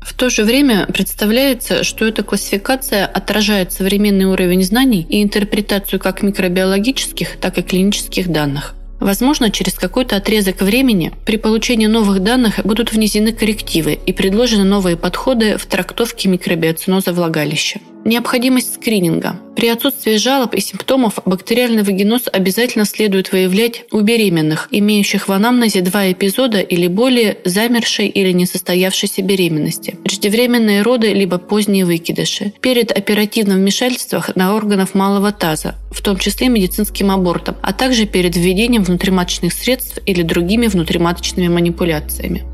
В 0.00 0.14
то 0.14 0.30
же 0.30 0.44
время 0.44 0.86
представляется, 0.86 1.84
что 1.84 2.06
эта 2.06 2.22
классификация 2.22 3.06
отражает 3.06 3.72
современный 3.72 4.24
уровень 4.26 4.62
знаний 4.62 5.06
и 5.08 5.22
интерпретацию 5.22 6.00
как 6.00 6.22
микробиологических, 6.22 7.36
так 7.36 7.58
и 7.58 7.62
клинических 7.62 8.28
данных. 8.28 8.74
Возможно, 9.00 9.50
через 9.50 9.74
какой-то 9.74 10.16
отрезок 10.16 10.60
времени 10.60 11.12
при 11.24 11.36
получении 11.36 11.86
новых 11.86 12.20
данных 12.20 12.60
будут 12.64 12.92
внесены 12.92 13.32
коррективы 13.32 13.92
и 13.94 14.12
предложены 14.12 14.64
новые 14.64 14.96
подходы 14.96 15.56
в 15.56 15.66
трактовке 15.66 16.28
микробиоциноза 16.28 17.12
влагалища. 17.12 17.78
Необходимость 18.08 18.76
скрининга. 18.76 19.38
При 19.54 19.68
отсутствии 19.68 20.16
жалоб 20.16 20.54
и 20.54 20.62
симптомов 20.62 21.18
бактериальный 21.26 21.82
вагиноз 21.82 22.22
обязательно 22.32 22.86
следует 22.86 23.32
выявлять 23.32 23.84
у 23.92 24.00
беременных, 24.00 24.68
имеющих 24.70 25.28
в 25.28 25.32
анамнезе 25.32 25.82
два 25.82 26.10
эпизода 26.10 26.60
или 26.60 26.86
более 26.86 27.36
замершей 27.44 28.06
или 28.06 28.32
несостоявшейся 28.32 29.20
беременности, 29.20 29.98
преждевременные 30.04 30.80
роды 30.80 31.12
либо 31.12 31.36
поздние 31.36 31.84
выкидыши, 31.84 32.54
перед 32.62 32.92
оперативным 32.92 33.58
вмешательством 33.58 34.22
на 34.36 34.54
органов 34.54 34.94
малого 34.94 35.30
таза, 35.30 35.74
в 35.92 36.00
том 36.00 36.16
числе 36.16 36.48
медицинским 36.48 37.10
абортом, 37.10 37.56
а 37.60 37.74
также 37.74 38.06
перед 38.06 38.34
введением 38.36 38.84
внутриматочных 38.84 39.52
средств 39.52 39.98
или 40.06 40.22
другими 40.22 40.66
внутриматочными 40.66 41.48
манипуляциями. 41.48 42.46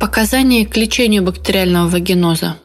Показания 0.00 0.64
к 0.64 0.74
лечению 0.78 1.22
бактериального 1.22 1.88
вагиноза. 1.88 2.56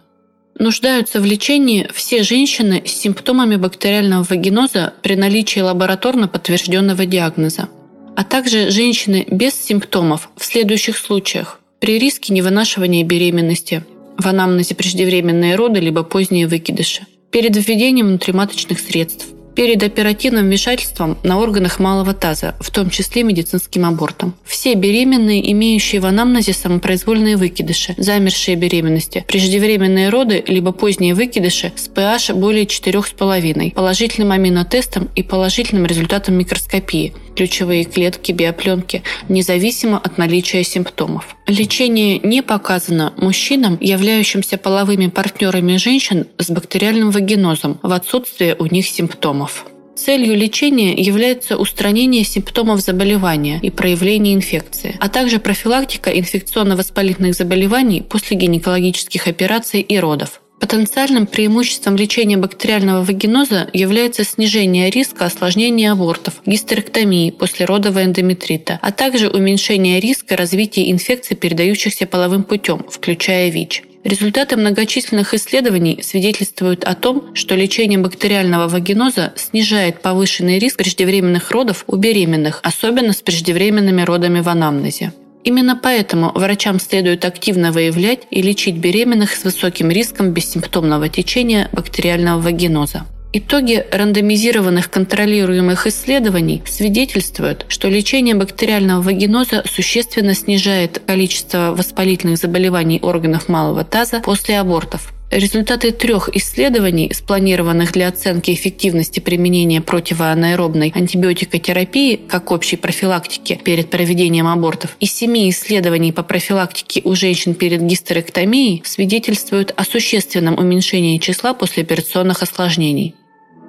Нуждаются 0.59 1.21
в 1.21 1.25
лечении 1.25 1.87
все 1.93 2.23
женщины 2.23 2.81
с 2.83 2.91
симптомами 2.91 3.57
бактериального 3.57 4.23
вагиноза 4.23 4.93
при 5.03 5.15
наличии 5.15 5.59
лабораторно 5.59 6.27
подтвержденного 6.27 7.05
диагноза, 7.05 7.69
а 8.15 8.23
также 8.23 8.71
женщины 8.71 9.27
без 9.29 9.53
симптомов 9.53 10.29
в 10.35 10.43
следующих 10.43 10.97
случаях. 10.97 11.59
При 11.79 11.99
риске 11.99 12.33
невынашивания 12.33 13.03
беременности, 13.03 13.83
в 14.17 14.25
анамнезе 14.27 14.73
преждевременные 14.73 15.53
роды 15.53 15.79
либо 15.79 16.01
поздние 16.01 16.47
выкидыши, 16.47 17.05
перед 17.29 17.55
введением 17.55 18.07
внутриматочных 18.07 18.79
средств, 18.79 19.27
перед 19.57 19.81
оперативным 19.81 20.45
вмешательством 20.45 21.17
на 21.23 21.39
органах 21.39 21.79
малого 21.79 22.13
таза, 22.13 22.53
в 22.59 22.69
том 22.69 22.91
числе 22.91 23.23
медицинским 23.23 23.85
абортом. 23.85 24.35
Все 24.45 24.75
беременные, 24.75 25.51
имеющие 25.51 25.99
в 25.99 26.05
анамнезе 26.05 26.53
самопроизвольные 26.53 27.37
выкидыши, 27.37 27.95
замершие 27.97 28.55
беременности, 28.55 29.25
преждевременные 29.27 30.09
роды 30.09 30.43
либо 30.45 30.73
поздние 30.73 31.15
выкидыши 31.15 31.73
с 31.75 31.89
pH 31.89 32.35
более 32.35 32.65
4,5, 32.65 33.73
положительным 33.73 34.31
аминотестом 34.31 35.09
и 35.15 35.23
положительным 35.23 35.87
результатом 35.87 36.35
микроскопии, 36.35 37.15
ключевые 37.37 37.83
клетки 37.83 38.31
биопленки, 38.31 39.03
независимо 39.29 39.99
от 39.99 40.17
наличия 40.17 40.63
симптомов. 40.63 41.35
Лечение 41.45 42.19
не 42.19 42.41
показано 42.41 43.13
мужчинам, 43.15 43.77
являющимся 43.79 44.57
половыми 44.57 45.07
партнерами 45.07 45.77
женщин 45.77 46.27
с 46.39 46.49
бактериальным 46.49 47.11
вагинозом 47.11 47.79
в 47.83 47.91
отсутствие 47.93 48.55
у 48.57 48.65
них 48.65 48.87
симптомов. 48.87 49.65
Целью 49.95 50.35
лечения 50.35 50.93
является 50.93 51.57
устранение 51.57 52.23
симптомов 52.23 52.81
заболевания 52.81 53.59
и 53.61 53.69
проявление 53.69 54.35
инфекции, 54.35 54.95
а 54.99 55.09
также 55.09 55.39
профилактика 55.39 56.11
инфекционно-воспалительных 56.11 57.33
заболеваний 57.33 58.01
после 58.01 58.37
гинекологических 58.37 59.27
операций 59.27 59.81
и 59.81 59.97
родов. 59.99 60.41
Потенциальным 60.59 61.27
преимуществом 61.27 61.95
лечения 61.95 62.35
бактериального 62.35 63.03
вагиноза 63.03 63.69
является 63.73 64.23
снижение 64.23 64.89
риска 64.89 65.25
осложнения 65.25 65.91
абортов, 65.91 66.41
гистерэктомии, 66.45 67.29
послеродового 67.29 68.03
эндометрита, 68.03 68.79
а 68.81 68.91
также 68.91 69.29
уменьшение 69.29 69.99
риска 69.99 70.35
развития 70.35 70.91
инфекций, 70.91 71.35
передающихся 71.35 72.07
половым 72.07 72.43
путем, 72.43 72.83
включая 72.89 73.49
ВИЧ. 73.49 73.83
Результаты 74.03 74.55
многочисленных 74.55 75.33
исследований 75.33 76.01
свидетельствуют 76.01 76.85
о 76.85 76.95
том, 76.95 77.35
что 77.35 77.55
лечение 77.55 77.99
бактериального 77.99 78.67
вагиноза 78.67 79.33
снижает 79.35 80.01
повышенный 80.01 80.59
риск 80.59 80.77
преждевременных 80.77 81.51
родов 81.51 81.83
у 81.87 81.97
беременных, 81.97 82.61
особенно 82.63 83.13
с 83.13 83.21
преждевременными 83.21 84.01
родами 84.01 84.39
в 84.39 84.49
анамнезе. 84.49 85.13
Именно 85.43 85.79
поэтому 85.81 86.31
врачам 86.33 86.79
следует 86.79 87.23
активно 87.25 87.71
выявлять 87.71 88.21
и 88.31 88.41
лечить 88.41 88.75
беременных 88.75 89.33
с 89.33 89.43
высоким 89.43 89.89
риском 89.89 90.31
бессимптомного 90.31 91.09
течения 91.09 91.69
бактериального 91.71 92.41
вагиноза. 92.41 93.05
Итоги 93.33 93.85
рандомизированных 93.91 94.89
контролируемых 94.89 95.85
исследований 95.85 96.63
свидетельствуют, 96.65 97.65
что 97.67 97.89
лечение 97.89 98.35
бактериального 98.35 99.01
вагиноза 99.01 99.63
существенно 99.69 100.33
снижает 100.33 101.01
количество 101.05 101.73
воспалительных 101.75 102.37
заболеваний 102.37 102.99
органов 103.01 103.49
малого 103.49 103.83
таза 103.83 104.21
после 104.21 104.59
абортов, 104.59 105.13
Результаты 105.29 105.91
трех 105.91 106.29
исследований, 106.35 107.11
спланированных 107.13 107.91
для 107.91 108.07
оценки 108.07 108.51
эффективности 108.51 109.19
применения 109.19 109.81
противоанаэробной 109.81 110.93
антибиотикотерапии 110.95 112.15
как 112.15 112.51
общей 112.51 112.77
профилактики 112.77 113.59
перед 113.61 113.89
проведением 113.89 114.47
абортов, 114.47 114.95
и 115.01 115.05
семи 115.05 115.49
исследований 115.49 116.13
по 116.13 116.23
профилактике 116.23 117.01
у 117.03 117.13
женщин 117.13 117.55
перед 117.55 117.81
гистерэктомией 117.81 118.83
свидетельствуют 118.85 119.73
о 119.75 119.83
существенном 119.83 120.57
уменьшении 120.57 121.17
числа 121.17 121.53
послеоперационных 121.53 122.41
осложнений. 122.41 123.13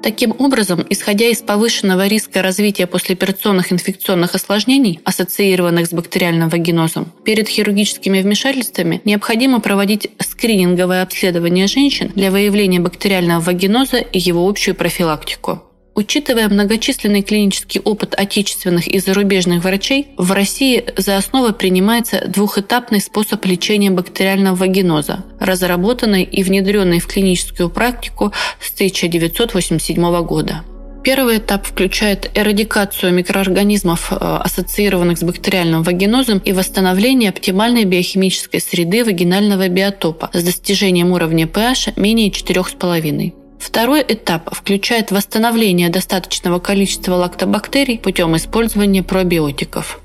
Таким 0.02 0.34
образом, 0.38 0.86
исходя 0.88 1.26
из 1.26 1.42
повышенного 1.42 2.06
риска 2.06 2.40
развития 2.40 2.86
послеоперационных 2.86 3.72
инфекционных 3.72 4.34
осложнений, 4.34 5.00
ассоциированных 5.04 5.86
с 5.86 5.92
бактериальным 5.92 6.48
вагинозом, 6.48 7.12
перед 7.24 7.48
хирургическими 7.48 8.20
вмешательствами 8.20 9.00
необходимо 9.04 9.60
проводить 9.60 10.10
скрининговое 10.20 11.02
обследование 11.02 11.66
женщин 11.66 12.12
для 12.14 12.30
выявления 12.30 12.80
бактериального 12.80 13.40
вагиноза 13.40 13.98
и 13.98 14.18
его 14.18 14.48
общую 14.48 14.74
профилактику. 14.74 15.62
Учитывая 15.98 16.48
многочисленный 16.48 17.22
клинический 17.22 17.80
опыт 17.80 18.14
отечественных 18.16 18.86
и 18.86 19.00
зарубежных 19.00 19.64
врачей, 19.64 20.06
в 20.16 20.30
России 20.30 20.84
за 20.96 21.16
основу 21.16 21.52
принимается 21.52 22.24
двухэтапный 22.28 23.00
способ 23.00 23.44
лечения 23.44 23.90
бактериального 23.90 24.54
вагиноза, 24.54 25.24
разработанный 25.40 26.22
и 26.22 26.44
внедренный 26.44 27.00
в 27.00 27.08
клиническую 27.08 27.68
практику 27.68 28.32
с 28.60 28.72
1987 28.74 30.22
года. 30.22 30.62
Первый 31.02 31.38
этап 31.38 31.66
включает 31.66 32.30
эрадикацию 32.32 33.12
микроорганизмов, 33.12 34.12
э, 34.12 34.14
ассоциированных 34.20 35.18
с 35.18 35.24
бактериальным 35.24 35.82
вагинозом, 35.82 36.38
и 36.38 36.52
восстановление 36.52 37.30
оптимальной 37.30 37.84
биохимической 37.86 38.60
среды 38.60 39.04
вагинального 39.04 39.66
биотопа 39.68 40.30
с 40.32 40.44
достижением 40.44 41.10
уровня 41.10 41.46
pH 41.46 41.94
менее 41.96 42.30
4,5. 42.30 43.37
Второй 43.58 44.02
этап 44.06 44.54
включает 44.54 45.10
восстановление 45.10 45.88
достаточного 45.88 46.58
количества 46.58 47.14
лактобактерий 47.14 47.98
путем 47.98 48.36
использования 48.36 49.02
пробиотиков. 49.02 50.00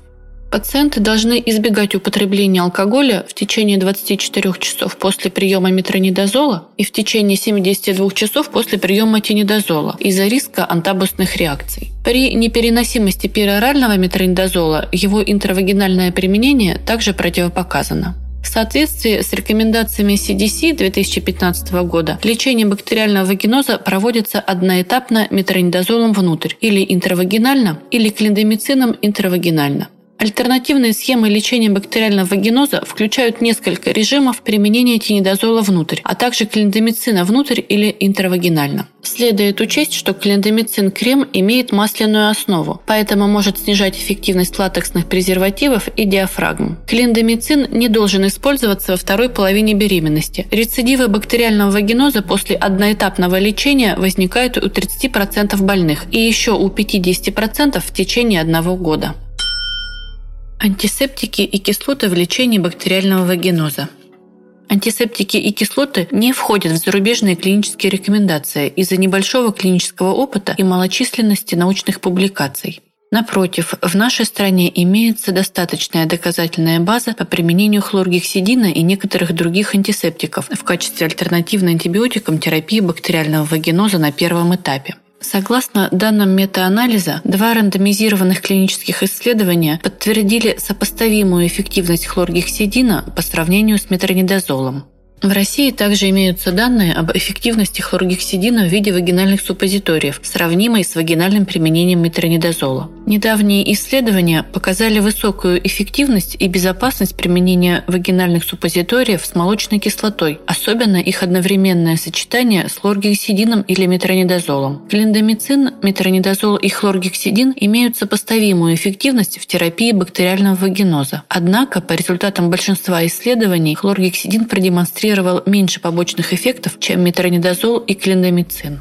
Пациенты 0.54 1.00
должны 1.00 1.42
избегать 1.44 1.96
употребления 1.96 2.62
алкоголя 2.62 3.26
в 3.28 3.34
течение 3.34 3.76
24 3.76 4.54
часов 4.60 4.96
после 4.98 5.28
приема 5.28 5.72
метронидозола 5.72 6.68
и 6.76 6.84
в 6.84 6.92
течение 6.92 7.36
72 7.36 8.10
часов 8.12 8.50
после 8.50 8.78
приема 8.78 9.20
тинидозола 9.20 9.96
из-за 9.98 10.28
риска 10.28 10.64
антабусных 10.70 11.36
реакций. 11.38 11.90
При 12.04 12.32
непереносимости 12.34 13.26
перорального 13.26 13.96
метронидозола 13.96 14.88
его 14.92 15.20
интравагинальное 15.24 16.12
применение 16.12 16.78
также 16.78 17.14
противопоказано. 17.14 18.14
В 18.44 18.46
соответствии 18.46 19.22
с 19.22 19.32
рекомендациями 19.32 20.12
CDC 20.12 20.76
2015 20.76 21.72
года, 21.86 22.20
лечение 22.22 22.66
бактериального 22.66 23.24
вагиноза 23.26 23.78
проводится 23.78 24.38
одноэтапно 24.38 25.26
метронидозолом 25.30 26.12
внутрь, 26.12 26.52
или 26.60 26.84
интравагинально, 26.88 27.80
или 27.90 28.10
клиндомицином 28.10 28.96
интравагинально. 29.00 29.88
Альтернативные 30.18 30.92
схемы 30.92 31.28
лечения 31.28 31.70
бактериального 31.70 32.26
вагиноза 32.26 32.82
включают 32.86 33.40
несколько 33.40 33.90
режимов 33.90 34.42
применения 34.42 34.98
тинидозола 34.98 35.60
внутрь, 35.60 36.00
а 36.04 36.14
также 36.14 36.46
клиндомицина 36.46 37.24
внутрь 37.24 37.60
или 37.68 37.94
интравагинально. 38.00 38.88
Следует 39.02 39.60
учесть, 39.60 39.92
что 39.92 40.14
клиндомицин-крем 40.14 41.28
имеет 41.32 41.72
масляную 41.72 42.30
основу, 42.30 42.80
поэтому 42.86 43.28
может 43.28 43.58
снижать 43.58 43.96
эффективность 43.96 44.58
латексных 44.58 45.06
презервативов 45.06 45.88
и 45.88 46.04
диафрагм. 46.04 46.78
Клиндомицин 46.86 47.66
не 47.70 47.88
должен 47.88 48.26
использоваться 48.26 48.92
во 48.92 48.96
второй 48.96 49.28
половине 49.28 49.74
беременности. 49.74 50.46
Рецидивы 50.50 51.08
бактериального 51.08 51.70
вагиноза 51.70 52.22
после 52.22 52.56
одноэтапного 52.56 53.38
лечения 53.38 53.94
возникают 53.96 54.56
у 54.56 54.68
30% 54.68 55.60
больных 55.62 56.06
и 56.10 56.18
еще 56.18 56.52
у 56.52 56.68
50% 56.68 57.80
в 57.80 57.92
течение 57.92 58.40
одного 58.40 58.76
года. 58.76 59.14
Антисептики 60.60 61.42
и 61.42 61.58
кислоты 61.58 62.08
в 62.08 62.14
лечении 62.14 62.58
бактериального 62.58 63.26
вагиноза. 63.26 63.88
Антисептики 64.68 65.36
и 65.36 65.52
кислоты 65.52 66.08
не 66.10 66.32
входят 66.32 66.72
в 66.72 66.76
зарубежные 66.76 67.36
клинические 67.36 67.90
рекомендации 67.90 68.68
из-за 68.68 68.96
небольшого 68.96 69.52
клинического 69.52 70.12
опыта 70.12 70.54
и 70.56 70.62
малочисленности 70.62 71.54
научных 71.54 72.00
публикаций. 72.00 72.80
Напротив, 73.10 73.74
в 73.80 73.94
нашей 73.94 74.24
стране 74.24 74.72
имеется 74.82 75.30
достаточная 75.30 76.06
доказательная 76.06 76.80
база 76.80 77.14
по 77.14 77.24
применению 77.24 77.82
хлоргексидина 77.82 78.72
и 78.72 78.82
некоторых 78.82 79.32
других 79.34 79.74
антисептиков 79.74 80.48
в 80.50 80.64
качестве 80.64 81.06
альтернативной 81.06 81.72
антибиотикам 81.72 82.38
терапии 82.38 82.80
бактериального 82.80 83.44
вагиноза 83.44 83.98
на 83.98 84.10
первом 84.10 84.54
этапе. 84.56 84.96
Согласно 85.24 85.88
данным 85.90 86.36
метаанализа, 86.36 87.22
два 87.24 87.54
рандомизированных 87.54 88.42
клинических 88.42 89.02
исследования 89.02 89.80
подтвердили 89.82 90.56
сопоставимую 90.58 91.46
эффективность 91.46 92.06
хлоргексидина 92.06 93.02
по 93.16 93.22
сравнению 93.22 93.78
с 93.78 93.88
метронидозолом. 93.88 94.84
В 95.24 95.32
России 95.32 95.70
также 95.70 96.10
имеются 96.10 96.52
данные 96.52 96.92
об 96.92 97.10
эффективности 97.16 97.80
хлоргексидина 97.80 98.66
в 98.66 98.68
виде 98.68 98.92
вагинальных 98.92 99.40
суппозиториев, 99.40 100.20
сравнимой 100.22 100.84
с 100.84 100.94
вагинальным 100.96 101.46
применением 101.46 102.02
метронидозола. 102.02 102.90
Недавние 103.06 103.72
исследования 103.72 104.42
показали 104.42 104.98
высокую 104.98 105.66
эффективность 105.66 106.36
и 106.38 106.46
безопасность 106.46 107.16
применения 107.16 107.84
вагинальных 107.86 108.44
суппозиториев 108.44 109.24
с 109.24 109.34
молочной 109.34 109.78
кислотой, 109.78 110.40
особенно 110.46 110.98
их 110.98 111.22
одновременное 111.22 111.96
сочетание 111.96 112.68
с 112.68 112.76
хлоргексидином 112.76 113.62
или 113.62 113.86
метронидозолом. 113.86 114.86
Клиндомицин, 114.90 115.70
метронидозол 115.82 116.56
и 116.56 116.68
хлоргексидин 116.68 117.54
имеют 117.56 117.96
сопоставимую 117.96 118.74
эффективность 118.74 119.38
в 119.40 119.46
терапии 119.46 119.92
бактериального 119.92 120.56
вагиноза. 120.56 121.22
Однако, 121.28 121.80
по 121.80 121.94
результатам 121.94 122.50
большинства 122.50 123.06
исследований, 123.06 123.74
хлоргексидин 123.74 124.44
продемонстрировал 124.44 125.13
демонстрировал 125.14 125.42
меньше 125.46 125.80
побочных 125.80 126.32
эффектов, 126.32 126.78
чем 126.80 127.02
метронидозол 127.02 127.78
и 127.78 127.94
клиндомицин. 127.94 128.80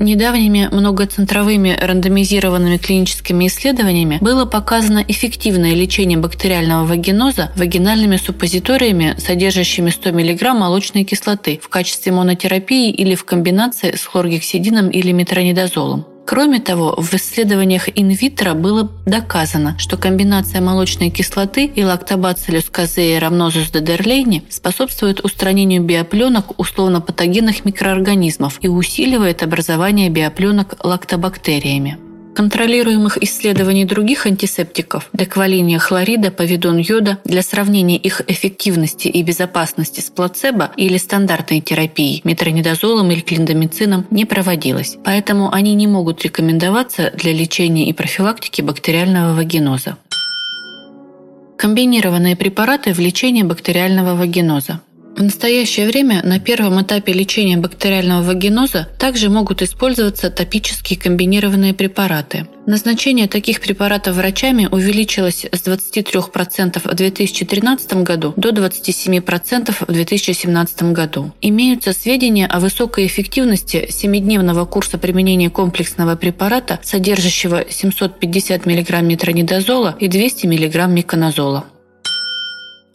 Недавними 0.00 0.68
многоцентровыми 0.72 1.76
рандомизированными 1.78 2.78
клиническими 2.78 3.48
исследованиями 3.48 4.16
было 4.22 4.46
показано 4.46 5.04
эффективное 5.06 5.74
лечение 5.74 6.16
бактериального 6.16 6.86
вагиноза 6.86 7.50
вагинальными 7.54 8.16
суппозиториями, 8.16 9.14
содержащими 9.18 9.90
100 9.90 10.10
мг 10.12 10.54
молочной 10.54 11.04
кислоты 11.04 11.60
в 11.62 11.68
качестве 11.68 12.12
монотерапии 12.12 12.90
или 12.90 13.14
в 13.14 13.24
комбинации 13.24 13.94
с 13.94 14.06
хлоргексидином 14.06 14.88
или 14.88 15.12
метронидозолом. 15.12 16.06
Кроме 16.30 16.60
того, 16.60 16.94
в 16.96 17.12
исследованиях 17.14 17.88
инвитро 17.92 18.54
было 18.54 18.88
доказано, 19.04 19.76
что 19.80 19.96
комбинация 19.96 20.60
молочной 20.60 21.10
кислоты 21.10 21.64
и 21.64 21.82
лактобациллюс 21.82 22.70
казеи 22.70 23.16
рамнозус 23.16 23.72
дедерлейни 23.72 24.44
способствует 24.48 25.24
устранению 25.24 25.82
биопленок 25.82 26.56
условно-патогенных 26.56 27.64
микроорганизмов 27.64 28.60
и 28.62 28.68
усиливает 28.68 29.42
образование 29.42 30.08
биопленок 30.08 30.76
лактобактериями 30.84 31.98
контролируемых 32.34 33.22
исследований 33.22 33.84
других 33.84 34.26
антисептиков 34.26 35.08
деквалиния 35.12 35.78
хлорида, 35.78 36.30
повидон 36.30 36.78
йода 36.78 37.18
для 37.24 37.42
сравнения 37.42 37.96
их 37.96 38.22
эффективности 38.26 39.08
и 39.08 39.22
безопасности 39.22 40.00
с 40.00 40.10
плацебо 40.10 40.70
или 40.76 40.96
стандартной 40.96 41.60
терапией 41.60 42.20
метронидозолом 42.24 43.10
или 43.10 43.20
клиндомицином 43.20 44.06
не 44.10 44.24
проводилось, 44.24 44.96
поэтому 45.04 45.52
они 45.52 45.74
не 45.74 45.86
могут 45.86 46.22
рекомендоваться 46.22 47.12
для 47.16 47.32
лечения 47.32 47.88
и 47.88 47.92
профилактики 47.92 48.62
бактериального 48.62 49.34
вагиноза. 49.34 49.96
Комбинированные 51.56 52.36
препараты 52.36 52.94
в 52.94 52.98
лечении 52.98 53.42
бактериального 53.42 54.14
вагиноза. 54.16 54.80
В 55.16 55.22
настоящее 55.22 55.86
время 55.86 56.22
на 56.24 56.38
первом 56.38 56.80
этапе 56.80 57.12
лечения 57.12 57.56
бактериального 57.56 58.22
вагиноза 58.22 58.88
также 58.98 59.28
могут 59.28 59.60
использоваться 59.60 60.30
топические 60.30 60.98
комбинированные 60.98 61.74
препараты. 61.74 62.46
Назначение 62.66 63.26
таких 63.26 63.60
препаратов 63.60 64.16
врачами 64.16 64.68
увеличилось 64.70 65.44
с 65.50 65.66
23% 65.66 66.80
в 66.82 66.94
2013 66.94 67.92
году 68.02 68.32
до 68.36 68.50
27% 68.50 69.74
в 69.86 69.92
2017 69.92 70.82
году. 70.92 71.32
Имеются 71.40 71.92
сведения 71.92 72.46
о 72.46 72.60
высокой 72.60 73.06
эффективности 73.06 73.88
7-дневного 73.90 74.66
курса 74.66 74.98
применения 74.98 75.50
комплексного 75.50 76.16
препарата, 76.16 76.78
содержащего 76.82 77.64
750 77.68 78.64
мг 78.64 79.02
метронидозола 79.02 79.96
и 79.98 80.08
200 80.08 80.46
мг 80.46 80.86
миконазола. 80.86 81.66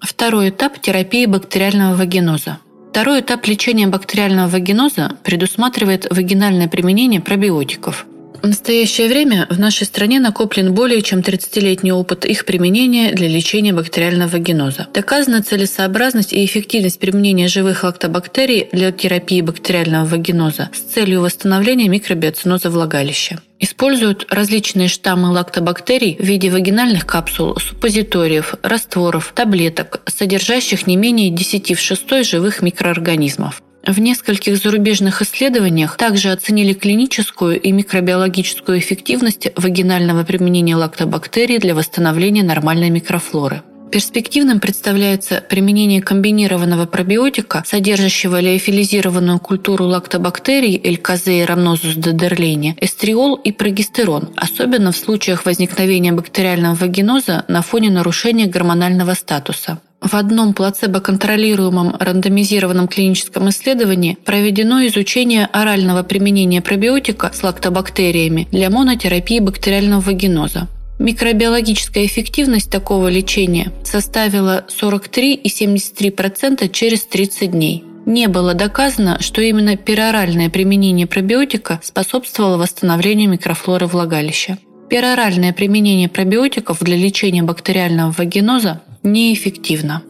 Второй 0.06 0.50
этап 0.50 0.80
терапии 0.80 1.26
бактериального 1.26 1.96
вагиноза. 1.96 2.60
Второй 2.92 3.22
этап 3.22 3.48
лечения 3.48 3.88
бактериального 3.88 4.48
вагиноза 4.48 5.14
предусматривает 5.24 6.06
вагинальное 6.12 6.68
применение 6.68 7.22
пробиотиков. 7.22 8.06
В 8.42 8.48
настоящее 8.48 9.08
время 9.08 9.48
в 9.50 9.60
нашей 9.60 9.86
стране 9.86 10.20
накоплен 10.20 10.74
более 10.74 11.02
чем 11.02 11.20
30-летний 11.20 11.92
опыт 11.92 12.26
их 12.26 12.46
применения 12.46 13.12
для 13.12 13.28
лечения 13.28 13.74
бактериального 13.74 14.30
вагиноза. 14.30 14.88
Доказана 14.94 15.42
целесообразность 15.44 16.34
и 16.34 16.46
эффективность 16.46 17.00
применения 17.00 17.48
живых 17.48 17.84
лактобактерий 17.84 18.68
для 18.72 18.92
терапии 18.92 19.42
бактериального 19.42 20.06
вагиноза 20.06 20.70
с 20.74 20.94
целью 20.94 21.22
восстановления 21.22 21.88
микробиоциноза 21.88 22.70
влагалища. 22.70 23.40
Используют 23.60 24.28
различные 24.30 24.90
штаммы 24.90 25.32
лактобактерий 25.32 26.18
в 26.20 26.24
виде 26.24 26.50
вагинальных 26.50 27.06
капсул, 27.06 27.58
суппозиториев, 27.58 28.56
растворов, 28.62 29.32
таблеток, 29.34 30.02
содержащих 30.06 30.88
не 30.88 30.98
менее 30.98 31.30
10 31.30 31.78
в 31.78 31.80
6 31.80 32.26
живых 32.26 32.62
микроорганизмов. 32.62 33.62
В 33.88 34.00
нескольких 34.00 34.58
зарубежных 34.58 35.22
исследованиях 35.22 35.96
также 35.96 36.32
оценили 36.32 36.74
клиническую 36.74 37.62
и 37.62 37.72
микробиологическую 37.72 38.80
эффективность 38.80 39.50
вагинального 39.56 40.24
применения 40.24 40.76
лактобактерий 40.76 41.60
для 41.60 41.76
восстановления 41.76 42.42
нормальной 42.42 42.90
микрофлоры. 42.90 43.62
Перспективным 43.92 44.60
представляется 44.60 45.42
применение 45.48 46.02
комбинированного 46.02 46.88
пробиотика, 46.88 47.64
содержащего 47.66 48.42
леофилизированную 48.42 49.40
культуру 49.40 49.86
лактобактерий 49.86 50.82
Эльказея 50.84 51.46
рамнозус 51.46 51.94
дедерлейни, 51.94 52.76
эстриол 52.82 53.36
и 53.36 53.52
прогестерон, 53.52 54.30
особенно 54.36 54.92
в 54.92 54.98
случаях 54.98 55.46
возникновения 55.46 56.12
бактериального 56.12 56.74
вагиноза 56.74 57.46
на 57.48 57.62
фоне 57.62 57.92
нарушения 57.92 58.48
гормонального 58.48 59.14
статуса. 59.14 59.80
В 60.06 60.14
одном 60.14 60.54
плацебо-контролируемом 60.54 61.98
рандомизированном 62.00 62.88
клиническом 62.88 63.50
исследовании 63.50 64.18
проведено 64.24 64.86
изучение 64.86 65.50
орального 65.52 66.04
применения 66.04 66.62
пробиотика 66.62 67.32
с 67.34 67.42
лактобактериями 67.42 68.48
для 68.52 68.70
монотерапии 68.70 69.40
бактериального 69.40 70.02
вагиноза. 70.02 70.68
Микробиологическая 71.00 72.06
эффективность 72.06 72.70
такого 72.70 73.08
лечения 73.08 73.72
составила 73.84 74.68
43,73% 74.70 76.70
через 76.70 77.04
30 77.06 77.52
дней. 77.52 77.84
Не 78.06 78.28
было 78.28 78.54
доказано, 78.54 79.20
что 79.22 79.42
именно 79.42 79.76
пероральное 79.76 80.52
применение 80.52 81.08
пробиотика 81.08 81.80
способствовало 81.84 82.58
восстановлению 82.58 83.32
микрофлоры 83.32 83.88
влагалища. 83.88 84.60
Пероральное 84.90 85.52
применение 85.52 86.08
пробиотиков 86.08 86.80
для 86.82 86.96
лечения 86.96 87.42
бактериального 87.42 88.12
вагиноза 88.12 88.82
неэффективно. 89.02 90.04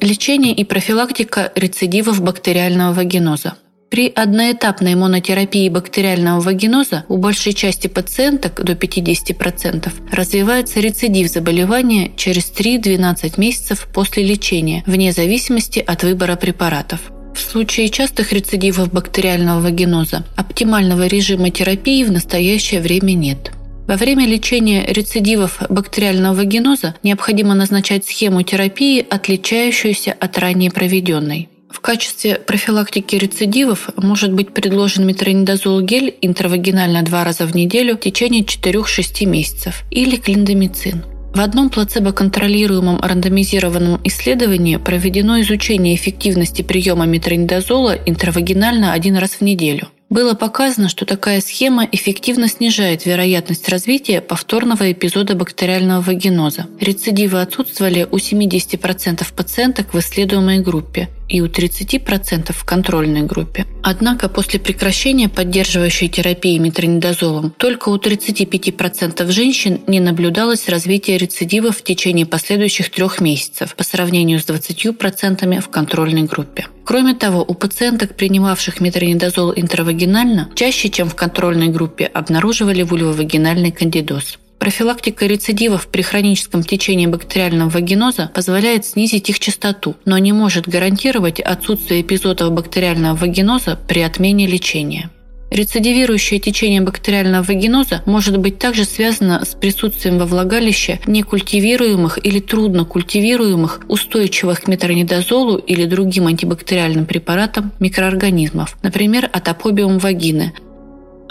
Лечение 0.00 0.52
и 0.52 0.64
профилактика 0.64 1.50
рецидивов 1.54 2.22
бактериального 2.22 2.92
вагиноза. 2.92 3.54
При 3.90 4.08
одноэтапной 4.08 4.96
монотерапии 4.96 5.68
бактериального 5.68 6.40
вагиноза 6.40 7.04
у 7.08 7.16
большей 7.16 7.52
части 7.52 7.86
пациенток 7.86 8.62
до 8.62 8.72
50% 8.72 9.92
развивается 10.10 10.80
рецидив 10.80 11.30
заболевания 11.30 12.10
через 12.16 12.52
3-12 12.52 13.34
месяцев 13.40 13.88
после 13.94 14.24
лечения, 14.24 14.82
вне 14.86 15.12
зависимости 15.12 15.78
от 15.78 16.02
выбора 16.02 16.36
препаратов. 16.36 17.13
В 17.34 17.40
случае 17.40 17.88
частых 17.88 18.32
рецидивов 18.32 18.92
бактериального 18.92 19.60
вагиноза 19.60 20.24
оптимального 20.36 21.06
режима 21.06 21.50
терапии 21.50 22.04
в 22.04 22.12
настоящее 22.12 22.80
время 22.80 23.12
нет. 23.12 23.50
Во 23.88 23.96
время 23.96 24.24
лечения 24.26 24.86
рецидивов 24.86 25.60
бактериального 25.68 26.34
вагиноза 26.34 26.94
необходимо 27.02 27.54
назначать 27.54 28.06
схему 28.06 28.42
терапии, 28.42 29.04
отличающуюся 29.08 30.12
от 30.12 30.38
ранее 30.38 30.70
проведенной. 30.70 31.48
В 31.68 31.80
качестве 31.80 32.36
профилактики 32.36 33.16
рецидивов 33.16 33.90
может 33.96 34.32
быть 34.32 34.54
предложен 34.54 35.04
метронидозол 35.04 35.80
гель 35.80 36.14
интравагинально 36.22 37.02
два 37.02 37.24
раза 37.24 37.46
в 37.46 37.54
неделю 37.54 37.96
в 37.96 38.00
течение 38.00 38.44
4-6 38.44 39.26
месяцев 39.26 39.82
или 39.90 40.16
клиндомицин. 40.16 41.02
В 41.34 41.40
одном 41.40 41.68
плацебо-контролируемом 41.68 43.00
рандомизированном 43.00 44.00
исследовании 44.04 44.76
проведено 44.76 45.40
изучение 45.40 45.96
эффективности 45.96 46.62
приема 46.62 47.06
метронидозола 47.06 47.98
интравагинально 48.06 48.92
один 48.92 49.16
раз 49.16 49.32
в 49.32 49.40
неделю. 49.40 49.88
Было 50.10 50.34
показано, 50.34 50.88
что 50.88 51.04
такая 51.06 51.40
схема 51.40 51.88
эффективно 51.90 52.46
снижает 52.46 53.04
вероятность 53.04 53.68
развития 53.68 54.20
повторного 54.20 54.92
эпизода 54.92 55.34
бактериального 55.34 56.02
вагиноза. 56.02 56.66
Рецидивы 56.78 57.40
отсутствовали 57.40 58.06
у 58.08 58.18
70% 58.18 59.26
пациенток 59.34 59.92
в 59.92 59.98
исследуемой 59.98 60.60
группе 60.60 61.08
и 61.28 61.40
у 61.40 61.46
30% 61.46 62.52
в 62.52 62.64
контрольной 62.64 63.22
группе. 63.22 63.66
Однако 63.82 64.28
после 64.28 64.60
прекращения 64.60 65.28
поддерживающей 65.28 66.08
терапии 66.08 66.58
метронидозолом 66.58 67.52
только 67.56 67.88
у 67.88 67.96
35% 67.96 69.30
женщин 69.30 69.80
не 69.86 70.00
наблюдалось 70.00 70.68
развития 70.68 71.18
рецидивов 71.18 71.78
в 71.78 71.84
течение 71.84 72.26
последующих 72.26 72.90
трех 72.90 73.20
месяцев 73.20 73.74
по 73.74 73.84
сравнению 73.84 74.40
с 74.40 74.44
20% 74.44 75.60
в 75.60 75.68
контрольной 75.68 76.22
группе. 76.22 76.66
Кроме 76.84 77.14
того, 77.14 77.42
у 77.46 77.54
пациенток, 77.54 78.14
принимавших 78.14 78.80
метронидозол 78.80 79.52
интравагинально, 79.56 80.50
чаще, 80.54 80.90
чем 80.90 81.08
в 81.08 81.14
контрольной 81.14 81.68
группе, 81.68 82.04
обнаруживали 82.04 82.82
вульвовагинальный 82.82 83.72
кандидоз. 83.72 84.38
Профилактика 84.64 85.26
рецидивов 85.26 85.88
при 85.88 86.00
хроническом 86.00 86.62
течении 86.62 87.04
бактериального 87.04 87.68
вагиноза 87.68 88.30
позволяет 88.32 88.86
снизить 88.86 89.28
их 89.28 89.38
частоту, 89.38 89.94
но 90.06 90.16
не 90.16 90.32
может 90.32 90.66
гарантировать 90.66 91.38
отсутствие 91.38 92.00
эпизодов 92.00 92.50
бактериального 92.50 93.14
вагиноза 93.14 93.78
при 93.86 94.00
отмене 94.00 94.46
лечения. 94.46 95.10
Рецидивирующее 95.50 96.40
течение 96.40 96.80
бактериального 96.80 97.42
вагиноза 97.42 98.02
может 98.06 98.38
быть 98.38 98.58
также 98.58 98.86
связано 98.86 99.44
с 99.44 99.48
присутствием 99.48 100.16
во 100.16 100.24
влагалище 100.24 100.98
некультивируемых 101.06 102.18
или 102.24 102.40
трудно 102.40 102.86
культивируемых, 102.86 103.82
устойчивых 103.88 104.62
к 104.62 104.66
метронидозолу 104.66 105.58
или 105.58 105.84
другим 105.84 106.26
антибактериальным 106.26 107.04
препаратам 107.04 107.70
микроорганизмов, 107.80 108.78
например, 108.82 109.28
атопобиум 109.30 109.98
вагины, 109.98 110.54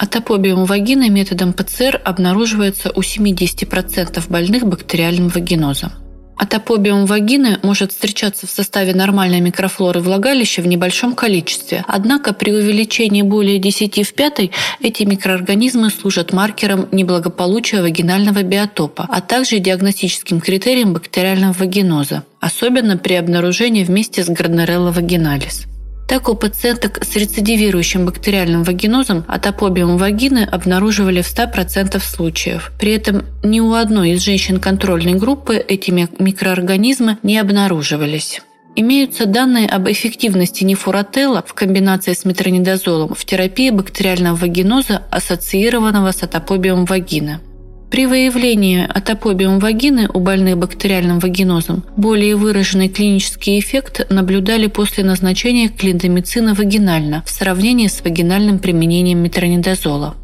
Атопобиум 0.04 0.66
вагины 0.66 1.10
методом 1.10 1.54
ПЦР 1.54 2.02
обнаруживается 2.04 2.92
у 2.94 3.00
70% 3.00 4.22
больных 4.30 4.68
бактериальным 4.68 5.30
вагинозом. 5.30 5.94
Атопобиум 6.38 7.06
вагины 7.06 7.60
может 7.64 7.94
встречаться 7.94 8.46
в 8.46 8.50
составе 8.50 8.94
нормальной 8.94 9.40
микрофлоры 9.40 10.02
влагалища 10.02 10.62
в 10.62 10.68
небольшом 10.68 11.16
количестве, 11.16 11.86
однако 11.88 12.34
при 12.34 12.52
увеличении 12.52 13.22
более 13.22 13.60
10 13.60 14.06
в 14.06 14.14
пятой 14.14 14.52
эти 14.82 15.04
микроорганизмы 15.04 15.90
служат 15.90 16.34
маркером 16.34 16.90
неблагополучия 16.92 17.82
вагинального 17.82 18.44
биотопа, 18.44 19.08
а 19.08 19.22
также 19.22 19.60
диагностическим 19.60 20.42
критерием 20.42 20.92
бактериального 20.92 21.54
вагиноза, 21.54 22.24
особенно 22.42 22.98
при 22.98 23.14
обнаружении 23.14 23.86
вместе 23.86 24.22
с 24.22 24.28
Гарднерелла 24.28 24.92
вагиналис. 24.92 25.64
Так 26.08 26.30
у 26.30 26.36
пациенток 26.36 27.04
с 27.04 27.16
рецидивирующим 27.16 28.06
бактериальным 28.06 28.64
вагинозом 28.64 29.24
атопобиум 29.28 29.98
вагины 29.98 30.48
обнаруживали 30.52 31.22
в 31.22 31.26
100% 31.26 32.00
случаев. 32.00 32.72
При 32.78 32.92
этом 32.92 33.24
ни 33.44 33.60
у 33.60 33.74
одной 33.74 34.12
из 34.12 34.22
женщин 34.22 34.60
контрольной 34.60 35.14
группы 35.14 35.56
эти 35.56 35.92
микроорганизмы 35.92 37.18
не 37.24 37.38
обнаруживались. 37.40 38.42
Имеются 38.76 39.28
данные 39.28 39.70
об 39.70 39.90
эффективности 39.90 40.64
нефурателла 40.64 41.44
в 41.46 41.54
комбинации 41.54 42.14
с 42.14 42.26
метронидозолом 42.26 43.14
в 43.14 43.24
терапии 43.24 43.70
бактериального 43.70 44.36
вагиноза, 44.36 45.04
ассоциированного 45.12 46.12
с 46.12 46.24
атопобиум 46.24 46.86
вагины. 46.86 47.40
При 47.94 48.08
выявлении 48.08 48.88
атопобиум 48.90 49.60
вагины 49.60 50.10
у 50.12 50.20
больных 50.20 50.58
бактериальным 50.58 51.20
вагинозом 51.20 51.84
более 51.96 52.36
выраженный 52.36 52.90
клинический 52.90 53.60
эффект 53.60 54.08
наблюдали 54.10 54.66
после 54.66 55.04
назначения 55.04 55.70
клиндомицина 55.70 56.56
вагинально 56.56 57.24
в 57.24 57.30
сравнении 57.30 57.86
с 57.86 58.04
вагинальным 58.04 58.58
применением 58.58 59.20
метронидозола. 59.20 60.16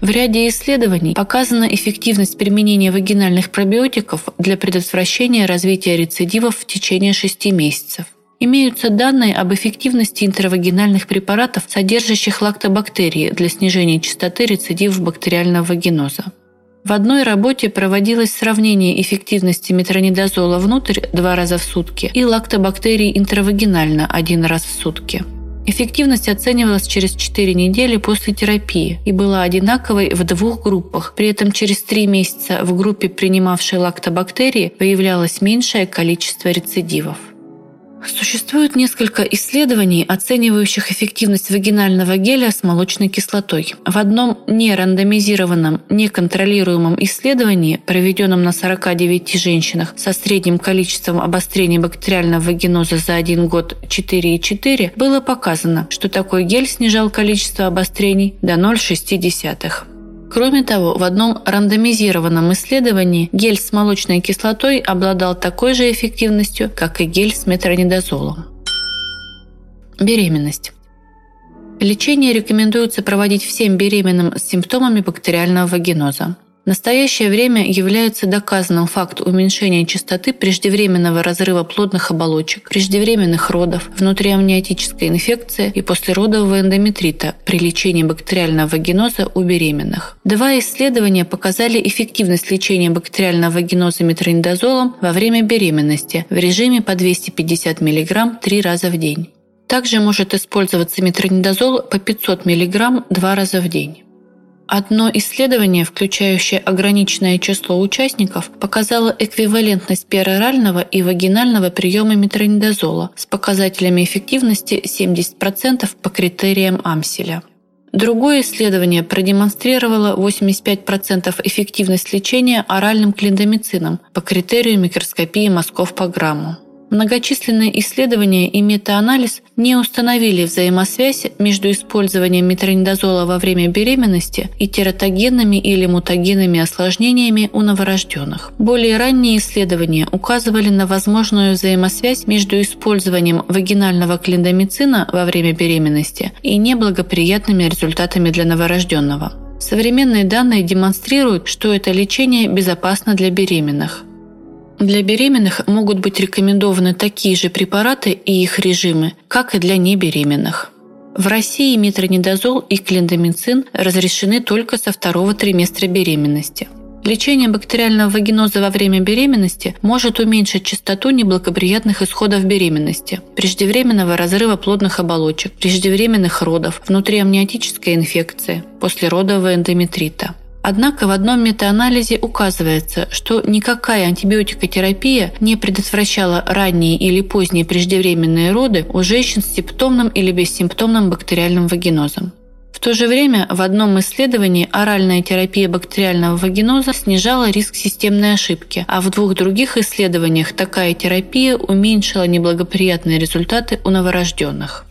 В 0.00 0.08
ряде 0.08 0.46
исследований 0.46 1.14
показана 1.14 1.64
эффективность 1.64 2.38
применения 2.38 2.92
вагинальных 2.92 3.50
пробиотиков 3.50 4.28
для 4.38 4.56
предотвращения 4.56 5.46
развития 5.46 5.96
рецидивов 5.96 6.58
в 6.58 6.64
течение 6.64 7.12
6 7.12 7.46
месяцев. 7.46 8.04
Имеются 8.38 8.88
данные 8.88 9.34
об 9.34 9.52
эффективности 9.52 10.24
интравагинальных 10.26 11.08
препаратов, 11.08 11.64
содержащих 11.66 12.40
лактобактерии 12.40 13.30
для 13.30 13.48
снижения 13.48 13.98
частоты 13.98 14.46
рецидивов 14.46 15.00
бактериального 15.00 15.64
вагиноза. 15.64 16.26
В 16.84 16.92
одной 16.92 17.24
работе 17.24 17.68
проводилось 17.68 18.32
сравнение 18.32 19.00
эффективности 19.00 19.72
метронидозола 19.72 20.58
внутрь 20.58 21.00
два 21.12 21.36
раза 21.36 21.58
в 21.58 21.62
сутки 21.62 22.10
и 22.14 22.24
лактобактерий 22.24 23.16
интравагинально 23.16 24.06
один 24.06 24.44
раз 24.44 24.64
в 24.64 24.72
сутки. 24.80 25.22
Эффективность 25.66 26.28
оценивалась 26.28 26.86
через 26.86 27.14
4 27.14 27.54
недели 27.54 27.98
после 27.98 28.32
терапии 28.34 28.98
и 29.04 29.12
была 29.12 29.42
одинаковой 29.42 30.12
в 30.14 30.24
двух 30.24 30.62
группах. 30.62 31.12
При 31.14 31.28
этом 31.28 31.52
через 31.52 31.82
3 31.82 32.06
месяца 32.06 32.64
в 32.64 32.74
группе, 32.74 33.08
принимавшей 33.08 33.78
лактобактерии, 33.78 34.72
выявлялось 34.80 35.42
меньшее 35.42 35.86
количество 35.86 36.48
рецидивов. 36.48 37.18
Существует 38.06 38.76
несколько 38.76 39.22
исследований, 39.22 40.04
оценивающих 40.08 40.90
эффективность 40.90 41.50
вагинального 41.50 42.16
геля 42.16 42.50
с 42.50 42.62
молочной 42.62 43.08
кислотой. 43.08 43.74
В 43.84 43.98
одном 43.98 44.38
нерандомизированном, 44.46 45.82
неконтролируемом 45.88 46.96
исследовании, 47.00 47.80
проведенном 47.84 48.42
на 48.42 48.52
49 48.52 49.34
женщинах 49.34 49.94
со 49.96 50.12
средним 50.12 50.58
количеством 50.58 51.20
обострений 51.20 51.78
бактериального 51.78 52.40
вагиноза 52.40 52.96
за 52.96 53.16
один 53.16 53.48
год 53.48 53.76
4,4, 53.88 54.92
было 54.96 55.20
показано, 55.20 55.86
что 55.90 56.08
такой 56.08 56.44
гель 56.44 56.68
снижал 56.68 57.10
количество 57.10 57.66
обострений 57.66 58.34
до 58.42 58.54
0,6. 58.54 59.89
Кроме 60.30 60.62
того, 60.62 60.96
в 60.96 61.02
одном 61.02 61.38
рандомизированном 61.44 62.52
исследовании 62.52 63.28
гель 63.32 63.58
с 63.58 63.72
молочной 63.72 64.20
кислотой 64.20 64.78
обладал 64.78 65.34
такой 65.34 65.74
же 65.74 65.90
эффективностью, 65.90 66.70
как 66.74 67.00
и 67.00 67.04
гель 67.04 67.34
с 67.34 67.46
метронидозолом. 67.46 68.46
Беременность. 69.98 70.72
Лечение 71.80 72.32
рекомендуется 72.32 73.02
проводить 73.02 73.42
всем 73.42 73.76
беременным 73.76 74.36
с 74.36 74.42
симптомами 74.44 75.00
бактериального 75.00 75.66
вагиноза. 75.66 76.36
Настоящее 76.70 77.30
время 77.30 77.68
является 77.68 78.28
доказанным 78.28 78.86
факт 78.86 79.20
уменьшения 79.20 79.84
частоты 79.86 80.32
преждевременного 80.32 81.20
разрыва 81.20 81.64
плодных 81.64 82.12
оболочек, 82.12 82.68
преждевременных 82.68 83.50
родов, 83.50 83.90
внутриамниотической 83.98 85.08
инфекции 85.08 85.72
и 85.74 85.82
послеродового 85.82 86.60
эндометрита 86.60 87.34
при 87.44 87.58
лечении 87.58 88.04
бактериального 88.04 88.68
вагиноза 88.68 89.28
у 89.34 89.42
беременных. 89.42 90.16
Два 90.22 90.56
исследования 90.60 91.24
показали 91.24 91.82
эффективность 91.84 92.52
лечения 92.52 92.90
бактериального 92.90 93.54
вагиноза 93.54 94.04
метронидозолом 94.04 94.94
во 95.00 95.10
время 95.10 95.42
беременности 95.42 96.24
в 96.30 96.36
режиме 96.36 96.82
по 96.82 96.94
250 96.94 97.80
мг 97.80 98.38
три 98.40 98.60
раза 98.60 98.90
в 98.90 98.96
день. 98.96 99.30
Также 99.66 99.98
может 99.98 100.34
использоваться 100.34 101.02
метронидозол 101.02 101.82
по 101.82 101.98
500 101.98 102.46
мг 102.46 103.06
два 103.10 103.34
раза 103.34 103.60
в 103.60 103.66
день. 103.68 104.04
Одно 104.72 105.10
исследование, 105.12 105.84
включающее 105.84 106.60
ограниченное 106.60 107.38
число 107.38 107.80
участников, 107.80 108.50
показало 108.60 109.12
эквивалентность 109.18 110.06
перорального 110.06 110.78
и 110.78 111.02
вагинального 111.02 111.70
приема 111.70 112.14
метронидозола 112.14 113.10
с 113.16 113.26
показателями 113.26 114.04
эффективности 114.04 114.80
70% 114.80 115.88
по 116.00 116.08
критериям 116.08 116.80
Амселя. 116.84 117.42
Другое 117.90 118.42
исследование 118.42 119.02
продемонстрировало 119.02 120.14
85% 120.16 121.34
эффективность 121.42 122.12
лечения 122.12 122.64
оральным 122.68 123.12
клиндомицином 123.12 123.98
по 124.14 124.20
критерию 124.20 124.78
микроскопии 124.78 125.48
мазков 125.48 125.96
по 125.96 126.06
грамму. 126.06 126.58
Многочисленные 126.90 127.78
исследования 127.78 128.48
и 128.48 128.60
метаанализ 128.60 129.42
не 129.56 129.76
установили 129.76 130.44
взаимосвязь 130.44 131.26
между 131.38 131.70
использованием 131.70 132.46
метронидозола 132.46 133.26
во 133.26 133.38
время 133.38 133.68
беременности 133.68 134.50
и 134.58 134.66
тератогенными 134.66 135.56
или 135.56 135.86
мутагенными 135.86 136.58
осложнениями 136.58 137.48
у 137.52 137.62
новорожденных. 137.62 138.52
Более 138.58 138.96
ранние 138.96 139.38
исследования 139.38 140.08
указывали 140.10 140.68
на 140.68 140.86
возможную 140.86 141.54
взаимосвязь 141.54 142.26
между 142.26 142.60
использованием 142.60 143.44
вагинального 143.46 144.18
клиндомицина 144.18 145.08
во 145.12 145.24
время 145.24 145.52
беременности 145.52 146.32
и 146.42 146.56
неблагоприятными 146.56 147.64
результатами 147.64 148.30
для 148.30 148.44
новорожденного. 148.44 149.32
Современные 149.60 150.24
данные 150.24 150.62
демонстрируют, 150.62 151.46
что 151.46 151.72
это 151.72 151.92
лечение 151.92 152.48
безопасно 152.48 153.14
для 153.14 153.30
беременных. 153.30 154.04
Для 154.80 155.02
беременных 155.02 155.66
могут 155.66 155.98
быть 155.98 156.18
рекомендованы 156.20 156.94
такие 156.94 157.36
же 157.36 157.50
препараты 157.50 158.12
и 158.12 158.42
их 158.42 158.58
режимы, 158.58 159.12
как 159.28 159.54
и 159.54 159.58
для 159.58 159.76
небеременных. 159.76 160.72
В 161.14 161.26
России 161.26 161.76
метронидозол 161.76 162.60
и 162.60 162.78
клиндамицин 162.78 163.66
разрешены 163.74 164.40
только 164.40 164.78
со 164.78 164.90
второго 164.90 165.34
триместра 165.34 165.86
беременности. 165.86 166.68
Лечение 167.04 167.50
бактериального 167.50 168.08
вагиноза 168.08 168.62
во 168.62 168.70
время 168.70 169.00
беременности 169.00 169.76
может 169.82 170.18
уменьшить 170.18 170.64
частоту 170.64 171.10
неблагоприятных 171.10 172.00
исходов 172.00 172.44
беременности, 172.46 173.20
преждевременного 173.36 174.16
разрыва 174.16 174.56
плодных 174.56 174.98
оболочек, 174.98 175.52
преждевременных 175.52 176.40
родов, 176.40 176.80
внутриамниотической 176.86 177.94
инфекции, 177.96 178.64
послеродового 178.80 179.54
эндометрита. 179.54 180.34
Однако 180.62 181.06
в 181.06 181.10
одном 181.10 181.42
метаанализе 181.42 182.18
указывается, 182.20 183.08
что 183.10 183.42
никакая 183.46 184.06
антибиотикотерапия 184.06 185.32
не 185.40 185.56
предотвращала 185.56 186.44
ранние 186.46 186.96
или 186.96 187.22
поздние 187.22 187.64
преждевременные 187.64 188.52
роды 188.52 188.84
у 188.92 189.02
женщин 189.02 189.42
с 189.42 189.46
симптомным 189.46 190.08
или 190.08 190.32
бессимптомным 190.32 191.08
бактериальным 191.08 191.66
вагинозом. 191.66 192.32
В 192.72 192.78
то 192.78 192.94
же 192.94 193.08
время 193.08 193.46
в 193.50 193.60
одном 193.60 193.98
исследовании 194.00 194.68
оральная 194.70 195.22
терапия 195.22 195.68
бактериального 195.68 196.36
вагиноза 196.36 196.94
снижала 196.94 197.50
риск 197.50 197.74
системной 197.74 198.34
ошибки, 198.34 198.86
а 198.88 199.00
в 199.00 199.10
двух 199.10 199.34
других 199.34 199.76
исследованиях 199.76 200.52
такая 200.52 200.94
терапия 200.94 201.56
уменьшила 201.56 202.26
неблагоприятные 202.26 203.18
результаты 203.18 203.80
у 203.84 203.90
новорожденных. 203.90 204.86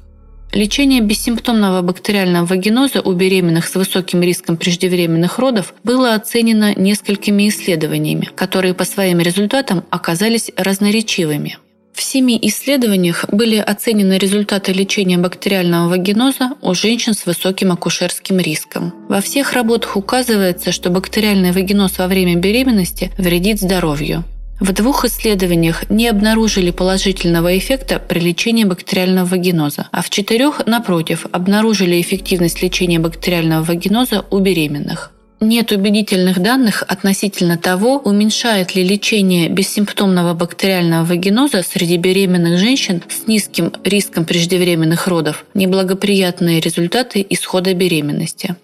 Лечение 0.52 1.02
бессимптомного 1.02 1.84
бактериального 1.84 2.46
вагиноза 2.46 3.02
у 3.02 3.14
беременных 3.14 3.68
с 3.68 3.76
высоким 3.76 4.24
риском 4.24 4.58
преждевременных 4.58 5.38
родов 5.38 5.76
было 5.84 6.16
оценено 6.16 6.74
несколькими 6.76 7.48
исследованиями, 7.50 8.30
которые 8.36 8.74
по 8.74 8.84
своим 8.84 9.20
результатам 9.20 9.84
оказались 9.92 10.50
разноречивыми. 10.58 11.58
В 11.94 12.02
семи 12.02 12.40
исследованиях 12.42 13.26
были 13.32 13.58
оценены 13.58 14.18
результаты 14.18 14.72
лечения 14.72 15.18
бактериального 15.18 15.90
вагиноза 15.90 16.52
у 16.62 16.74
женщин 16.74 17.14
с 17.14 17.26
высоким 17.26 17.72
акушерским 17.72 18.40
риском. 18.40 18.94
Во 19.08 19.22
всех 19.22 19.54
работах 19.54 19.98
указывается, 19.98 20.72
что 20.72 20.90
бактериальный 20.90 21.52
вагиноз 21.52 21.98
во 21.98 22.08
время 22.08 22.36
беременности 22.36 23.12
вредит 23.18 23.60
здоровью. 23.60 24.24
В 24.60 24.74
двух 24.74 25.06
исследованиях 25.06 25.90
не 25.90 26.08
обнаружили 26.10 26.72
положительного 26.72 27.58
эффекта 27.58 27.98
при 27.98 28.20
лечении 28.20 28.66
бактериального 28.66 29.26
вагиноза, 29.26 29.88
а 29.92 30.02
в 30.02 30.10
четырех, 30.10 30.66
напротив, 30.66 31.26
обнаружили 31.32 32.02
эффективность 32.02 32.62
лечения 32.62 33.00
бактериального 33.00 33.64
вагиноза 33.64 34.26
у 34.30 34.40
беременных. 34.40 35.12
Нет 35.40 35.72
убедительных 35.72 36.42
данных 36.42 36.84
относительно 36.86 37.58
того, 37.58 37.98
уменьшает 38.00 38.76
ли 38.76 38.84
лечение 38.84 39.48
бессимптомного 39.48 40.34
бактериального 40.34 41.06
вагиноза 41.06 41.64
среди 41.64 41.96
беременных 41.96 42.60
женщин 42.60 43.02
с 43.08 43.26
низким 43.26 43.72
риском 43.86 44.26
преждевременных 44.26 45.08
родов 45.08 45.46
неблагоприятные 45.54 46.60
результаты 46.60 47.26
исхода 47.30 47.74
беременности. 47.74 48.58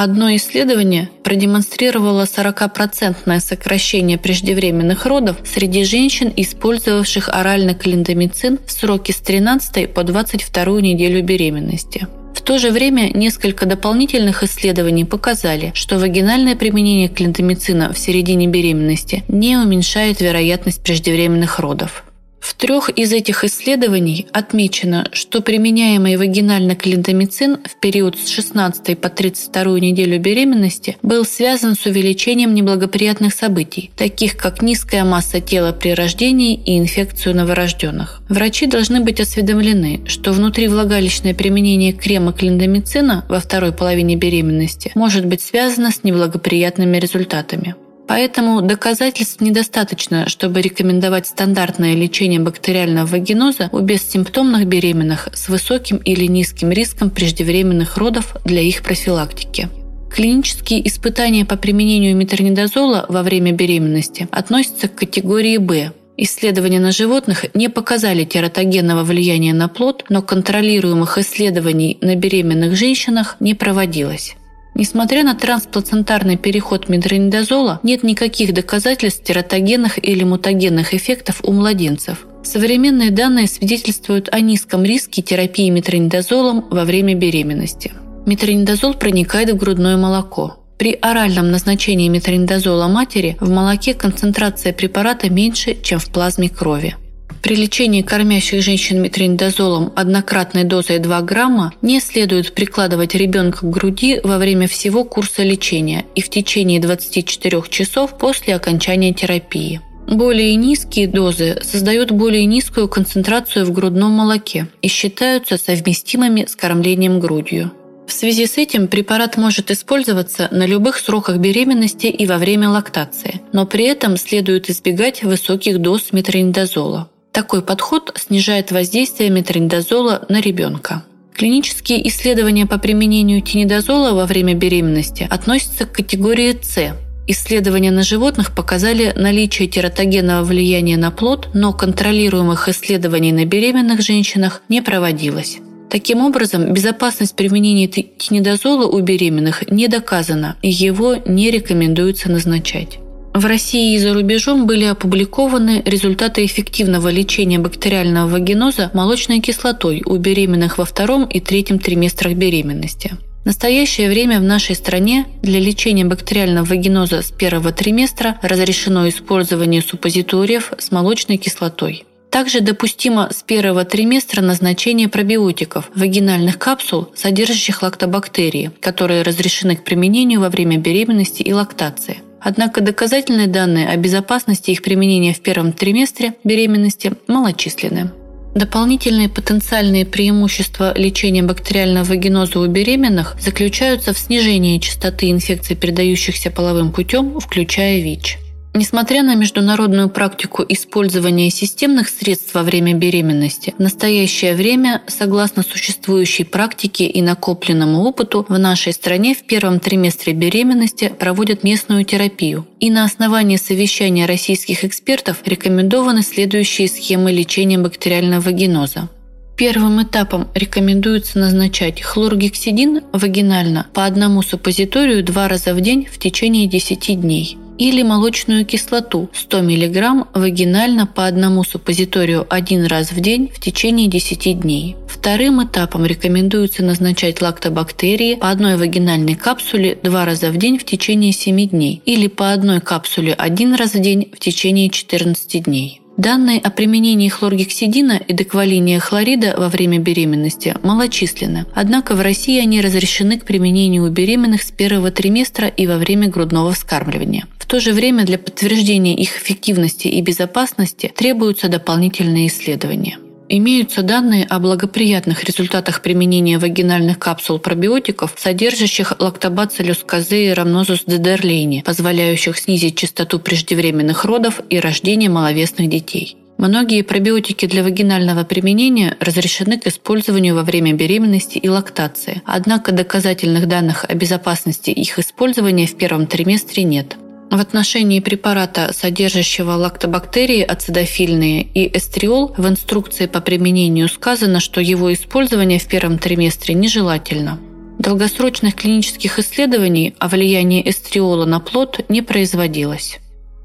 Одно 0.00 0.32
исследование 0.36 1.10
продемонстрировало 1.24 2.22
40% 2.22 3.40
сокращение 3.40 4.16
преждевременных 4.16 5.06
родов 5.06 5.38
среди 5.44 5.82
женщин, 5.82 6.32
использовавших 6.36 7.28
оральный 7.28 7.74
клиндамицин 7.74 8.60
в 8.64 8.70
сроке 8.70 9.12
с 9.12 9.16
13 9.16 9.92
по 9.92 10.04
22 10.04 10.80
неделю 10.82 11.24
беременности. 11.24 12.06
В 12.32 12.42
то 12.42 12.58
же 12.58 12.70
время 12.70 13.10
несколько 13.12 13.66
дополнительных 13.66 14.44
исследований 14.44 15.04
показали, 15.04 15.72
что 15.74 15.98
вагинальное 15.98 16.54
применение 16.54 17.08
клиндамицина 17.08 17.92
в 17.92 17.98
середине 17.98 18.46
беременности 18.46 19.24
не 19.26 19.56
уменьшает 19.56 20.20
вероятность 20.20 20.80
преждевременных 20.80 21.58
родов. 21.58 22.04
В 22.40 22.54
трех 22.54 22.88
из 22.90 23.12
этих 23.12 23.44
исследований 23.44 24.26
отмечено, 24.32 25.08
что 25.12 25.42
применяемый 25.42 26.16
вагинальный 26.16 26.76
клиндамицин 26.76 27.58
в 27.64 27.80
период 27.80 28.18
с 28.18 28.28
16 28.28 28.98
по 28.98 29.08
32 29.08 29.80
неделю 29.80 30.20
беременности 30.20 30.96
был 31.02 31.24
связан 31.24 31.74
с 31.74 31.86
увеличением 31.86 32.54
неблагоприятных 32.54 33.34
событий, 33.34 33.90
таких 33.96 34.36
как 34.36 34.62
низкая 34.62 35.04
масса 35.04 35.40
тела 35.40 35.72
при 35.72 35.94
рождении 35.94 36.54
и 36.54 36.78
инфекцию 36.78 37.36
новорожденных. 37.36 38.20
Врачи 38.28 38.66
должны 38.66 39.00
быть 39.00 39.20
осведомлены, 39.20 40.02
что 40.06 40.32
внутривлагалищное 40.32 41.34
применение 41.34 41.92
крема 41.92 42.32
клиндамицина 42.32 43.24
во 43.28 43.40
второй 43.40 43.72
половине 43.72 44.16
беременности 44.16 44.92
может 44.94 45.26
быть 45.26 45.40
связано 45.40 45.90
с 45.90 46.04
неблагоприятными 46.04 46.98
результатами. 46.98 47.74
Поэтому 48.08 48.62
доказательств 48.62 49.42
недостаточно, 49.42 50.28
чтобы 50.28 50.62
рекомендовать 50.62 51.26
стандартное 51.26 51.94
лечение 51.94 52.40
бактериального 52.40 53.06
вагиноза 53.06 53.68
у 53.70 53.80
бессимптомных 53.80 54.66
беременных 54.66 55.28
с 55.34 55.50
высоким 55.50 55.98
или 55.98 56.24
низким 56.24 56.70
риском 56.70 57.10
преждевременных 57.10 57.98
родов 57.98 58.34
для 58.46 58.62
их 58.62 58.82
профилактики. 58.82 59.68
Клинические 60.10 60.88
испытания 60.88 61.44
по 61.44 61.56
применению 61.56 62.16
метронидозола 62.16 63.04
во 63.10 63.22
время 63.22 63.52
беременности 63.52 64.26
относятся 64.32 64.88
к 64.88 64.94
категории 64.96 65.58
«Б», 65.58 65.92
Исследования 66.20 66.80
на 66.80 66.90
животных 66.90 67.44
не 67.54 67.68
показали 67.68 68.24
тератогенного 68.24 69.04
влияния 69.04 69.54
на 69.54 69.68
плод, 69.68 70.04
но 70.08 70.20
контролируемых 70.20 71.16
исследований 71.18 71.96
на 72.00 72.16
беременных 72.16 72.74
женщинах 72.74 73.36
не 73.38 73.54
проводилось. 73.54 74.34
Несмотря 74.78 75.24
на 75.24 75.34
трансплацентарный 75.34 76.36
переход 76.36 76.88
метронидозола, 76.88 77.80
нет 77.82 78.04
никаких 78.04 78.54
доказательств 78.54 79.24
тератогенных 79.24 79.98
или 80.02 80.22
мутагенных 80.22 80.94
эффектов 80.94 81.40
у 81.42 81.52
младенцев. 81.52 82.28
Современные 82.44 83.10
данные 83.10 83.48
свидетельствуют 83.48 84.28
о 84.30 84.38
низком 84.38 84.84
риске 84.84 85.20
терапии 85.20 85.68
метронидозолом 85.68 86.64
во 86.70 86.84
время 86.84 87.16
беременности. 87.16 87.92
Метронидозол 88.24 88.94
проникает 88.94 89.50
в 89.50 89.56
грудное 89.56 89.96
молоко. 89.96 90.60
При 90.78 90.92
оральном 90.92 91.50
назначении 91.50 92.08
метронидозола 92.08 92.86
матери 92.86 93.36
в 93.40 93.50
молоке 93.50 93.94
концентрация 93.94 94.72
препарата 94.72 95.28
меньше, 95.28 95.76
чем 95.82 95.98
в 95.98 96.06
плазме 96.06 96.48
крови. 96.48 96.94
При 97.42 97.54
лечении 97.54 98.02
кормящих 98.02 98.62
женщин 98.62 99.00
метринидозолом 99.00 99.92
однократной 99.94 100.64
дозой 100.64 100.98
2 100.98 101.22
грамма 101.22 101.72
не 101.82 102.00
следует 102.00 102.52
прикладывать 102.52 103.14
ребенка 103.14 103.60
к 103.60 103.70
груди 103.70 104.20
во 104.22 104.38
время 104.38 104.66
всего 104.66 105.04
курса 105.04 105.42
лечения 105.42 106.04
и 106.14 106.20
в 106.20 106.30
течение 106.30 106.80
24 106.80 107.62
часов 107.70 108.18
после 108.18 108.54
окончания 108.56 109.14
терапии. 109.14 109.80
Более 110.08 110.54
низкие 110.54 111.06
дозы 111.06 111.58
создают 111.62 112.10
более 112.10 112.46
низкую 112.46 112.88
концентрацию 112.88 113.66
в 113.66 113.72
грудном 113.72 114.12
молоке 114.12 114.68
и 114.80 114.88
считаются 114.88 115.58
совместимыми 115.58 116.46
с 116.48 116.56
кормлением 116.56 117.20
грудью. 117.20 117.72
В 118.06 118.12
связи 118.12 118.46
с 118.46 118.56
этим 118.56 118.88
препарат 118.88 119.36
может 119.36 119.70
использоваться 119.70 120.48
на 120.50 120.64
любых 120.64 120.96
сроках 120.96 121.36
беременности 121.36 122.06
и 122.06 122.26
во 122.26 122.38
время 122.38 122.70
лактации, 122.70 123.42
но 123.52 123.66
при 123.66 123.84
этом 123.84 124.16
следует 124.16 124.70
избегать 124.70 125.22
высоких 125.22 125.78
доз 125.78 126.10
метронидозола. 126.12 127.10
Такой 127.32 127.62
подход 127.62 128.12
снижает 128.16 128.70
воздействие 128.72 129.30
метронидозола 129.30 130.24
на 130.28 130.40
ребенка. 130.40 131.04
Клинические 131.34 132.06
исследования 132.08 132.66
по 132.66 132.78
применению 132.78 133.42
тинидозола 133.42 134.12
во 134.12 134.26
время 134.26 134.54
беременности 134.54 135.26
относятся 135.30 135.86
к 135.86 135.92
категории 135.92 136.58
С. 136.60 136.96
Исследования 137.28 137.90
на 137.90 138.02
животных 138.02 138.54
показали 138.54 139.12
наличие 139.14 139.68
тератогенного 139.68 140.42
влияния 140.42 140.96
на 140.96 141.10
плод, 141.10 141.50
но 141.54 141.72
контролируемых 141.72 142.68
исследований 142.68 143.32
на 143.32 143.44
беременных 143.44 144.00
женщинах 144.00 144.62
не 144.68 144.82
проводилось. 144.82 145.58
Таким 145.90 146.22
образом, 146.22 146.72
безопасность 146.72 147.36
применения 147.36 147.86
тинидозола 147.86 148.86
у 148.86 149.00
беременных 149.00 149.70
не 149.70 149.88
доказана, 149.88 150.56
и 150.60 150.70
его 150.70 151.16
не 151.24 151.50
рекомендуется 151.50 152.30
назначать. 152.30 152.98
В 153.38 153.46
России 153.46 153.94
и 153.94 153.98
за 153.98 154.14
рубежом 154.14 154.66
были 154.66 154.84
опубликованы 154.86 155.80
результаты 155.84 156.44
эффективного 156.44 157.08
лечения 157.08 157.60
бактериального 157.60 158.28
вагиноза 158.28 158.90
молочной 158.94 159.38
кислотой 159.38 160.02
у 160.04 160.16
беременных 160.16 160.76
во 160.76 160.84
втором 160.84 161.24
и 161.24 161.38
третьем 161.38 161.78
триместрах 161.78 162.32
беременности. 162.32 163.12
В 163.44 163.46
настоящее 163.46 164.08
время 164.08 164.40
в 164.40 164.42
нашей 164.42 164.74
стране 164.74 165.24
для 165.40 165.60
лечения 165.60 166.04
бактериального 166.04 166.64
вагиноза 166.64 167.22
с 167.22 167.30
первого 167.30 167.70
триместра 167.70 168.40
разрешено 168.42 169.08
использование 169.08 169.82
суппозиториев 169.82 170.72
с 170.76 170.90
молочной 170.90 171.36
кислотой. 171.36 172.06
Также 172.30 172.60
допустимо 172.60 173.30
с 173.32 173.44
первого 173.44 173.84
триместра 173.84 174.42
назначение 174.42 175.06
пробиотиков, 175.06 175.92
вагинальных 175.94 176.58
капсул, 176.58 177.12
содержащих 177.14 177.82
лактобактерии, 177.82 178.72
которые 178.80 179.22
разрешены 179.22 179.76
к 179.76 179.84
применению 179.84 180.40
во 180.40 180.50
время 180.50 180.76
беременности 180.76 181.42
и 181.42 181.52
лактации. 181.52 182.18
Однако 182.40 182.80
доказательные 182.80 183.46
данные 183.46 183.88
о 183.88 183.96
безопасности 183.96 184.70
их 184.70 184.82
применения 184.82 185.34
в 185.34 185.40
первом 185.40 185.72
триместре 185.72 186.34
беременности 186.44 187.12
малочисленны. 187.26 188.10
Дополнительные 188.54 189.28
потенциальные 189.28 190.06
преимущества 190.06 190.92
лечения 190.96 191.42
бактериального 191.42 192.04
вагиноза 192.04 192.58
у 192.58 192.66
беременных 192.66 193.36
заключаются 193.40 194.12
в 194.12 194.18
снижении 194.18 194.78
частоты 194.78 195.30
инфекций, 195.30 195.76
передающихся 195.76 196.50
половым 196.50 196.90
путем, 196.92 197.38
включая 197.38 198.00
ВИЧ. 198.00 198.38
Несмотря 198.74 199.22
на 199.22 199.34
международную 199.34 200.08
практику 200.08 200.64
использования 200.68 201.50
системных 201.50 202.08
средств 202.08 202.54
во 202.54 202.62
время 202.62 202.94
беременности, 202.94 203.74
в 203.76 203.80
настоящее 203.80 204.54
время, 204.54 205.02
согласно 205.06 205.62
существующей 205.62 206.44
практике 206.44 207.06
и 207.06 207.22
накопленному 207.22 208.02
опыту, 208.02 208.46
в 208.48 208.58
нашей 208.58 208.92
стране 208.92 209.34
в 209.34 209.44
первом 209.44 209.80
триместре 209.80 210.32
беременности 210.32 211.08
проводят 211.18 211.64
местную 211.64 212.04
терапию. 212.04 212.66
И 212.78 212.90
на 212.90 213.04
основании 213.04 213.56
совещания 213.56 214.26
российских 214.26 214.84
экспертов 214.84 215.38
рекомендованы 215.44 216.22
следующие 216.22 216.88
схемы 216.88 217.32
лечения 217.32 217.78
бактериального 217.78 218.42
вагиноза. 218.42 219.08
Первым 219.56 220.00
этапом 220.04 220.46
рекомендуется 220.54 221.40
назначать 221.40 222.00
хлоргексидин 222.00 223.00
вагинально 223.12 223.86
по 223.92 224.04
одному 224.04 224.42
суппозиторию 224.42 225.24
два 225.24 225.48
раза 225.48 225.74
в 225.74 225.80
день 225.80 226.06
в 226.08 226.18
течение 226.18 226.68
10 226.68 227.20
дней– 227.20 227.58
или 227.78 228.02
молочную 228.02 228.66
кислоту 228.66 229.30
100 229.32 229.62
мг 229.62 230.26
вагинально 230.34 231.06
по 231.06 231.26
одному 231.26 231.64
суппозиторию 231.64 232.46
один 232.50 232.84
раз 232.84 233.12
в 233.12 233.20
день 233.20 233.50
в 233.54 233.60
течение 233.60 234.08
10 234.08 234.60
дней. 234.60 234.96
Вторым 235.06 235.64
этапом 235.64 236.04
рекомендуется 236.04 236.84
назначать 236.84 237.40
лактобактерии 237.40 238.34
по 238.34 238.50
одной 238.50 238.76
вагинальной 238.76 239.34
капсуле 239.34 239.98
два 240.02 240.24
раза 240.24 240.50
в 240.50 240.56
день 240.56 240.78
в 240.78 240.84
течение 240.84 241.32
7 241.32 241.68
дней 241.68 242.02
или 242.04 242.26
по 242.26 242.52
одной 242.52 242.80
капсуле 242.80 243.32
один 243.32 243.74
раз 243.74 243.94
в 243.94 244.00
день 244.00 244.30
в 244.32 244.38
течение 244.38 244.90
14 244.90 245.64
дней. 245.64 246.00
Данные 246.18 246.58
о 246.58 246.70
применении 246.70 247.28
хлоргексидина 247.28 248.20
и 248.26 248.32
деквалиния 248.32 248.98
хлорида 248.98 249.54
во 249.56 249.68
время 249.68 250.00
беременности 250.00 250.74
малочисленны, 250.82 251.66
однако 251.74 252.16
в 252.16 252.20
России 252.20 252.60
они 252.60 252.80
разрешены 252.80 253.38
к 253.38 253.44
применению 253.44 254.04
у 254.04 254.08
беременных 254.08 254.62
с 254.62 254.72
первого 254.72 255.12
триместра 255.12 255.68
и 255.68 255.86
во 255.86 255.96
время 255.96 256.26
грудного 256.28 256.72
вскармливания. 256.72 257.46
В 257.58 257.66
то 257.66 257.78
же 257.78 257.92
время 257.92 258.24
для 258.24 258.36
подтверждения 258.36 259.14
их 259.14 259.36
эффективности 259.40 260.08
и 260.08 260.20
безопасности 260.20 261.12
требуются 261.14 261.68
дополнительные 261.68 262.48
исследования. 262.48 263.18
Имеются 263.50 264.02
данные 264.02 264.44
о 264.44 264.58
благоприятных 264.58 265.42
результатах 265.44 266.02
применения 266.02 266.58
вагинальных 266.58 267.18
капсул 267.18 267.58
пробиотиков, 267.58 268.34
содержащих 268.36 269.14
лактобациллюс 269.18 270.04
козеи 270.04 270.50
рамнозус 270.50 271.04
дедерлейни, 271.06 271.82
позволяющих 271.86 272.58
снизить 272.58 272.98
частоту 272.98 273.40
преждевременных 273.40 274.26
родов 274.26 274.60
и 274.68 274.78
рождения 274.78 275.30
маловесных 275.30 275.88
детей. 275.88 276.36
Многие 276.58 277.02
пробиотики 277.02 277.64
для 277.66 277.82
вагинального 277.82 278.44
применения 278.44 279.16
разрешены 279.18 279.78
к 279.78 279.86
использованию 279.86 280.54
во 280.54 280.62
время 280.62 280.92
беременности 280.92 281.56
и 281.56 281.68
лактации, 281.70 282.42
однако 282.44 282.92
доказательных 282.92 283.66
данных 283.66 284.04
о 284.06 284.14
безопасности 284.14 284.90
их 284.90 285.18
использования 285.18 285.86
в 285.86 285.96
первом 285.96 286.26
триместре 286.26 286.82
нет. 286.82 287.16
В 287.50 287.60
отношении 287.60 288.20
препарата, 288.20 288.92
содержащего 288.92 289.72
лактобактерии 289.72 290.60
ацидофильные 290.60 291.62
и 291.62 291.96
эстриол, 291.96 292.54
в 292.58 292.68
инструкции 292.68 293.26
по 293.26 293.40
применению 293.40 294.08
сказано, 294.08 294.60
что 294.60 294.82
его 294.82 295.12
использование 295.14 295.78
в 295.78 295.86
первом 295.86 296.18
триместре 296.18 296.74
нежелательно. 296.74 297.58
Долгосрочных 297.98 298.74
клинических 298.74 299.38
исследований 299.38 300.14
о 300.18 300.28
влиянии 300.28 300.88
эстриола 300.88 301.46
на 301.46 301.58
плод 301.58 302.04
не 302.10 302.20
производилось. 302.20 303.18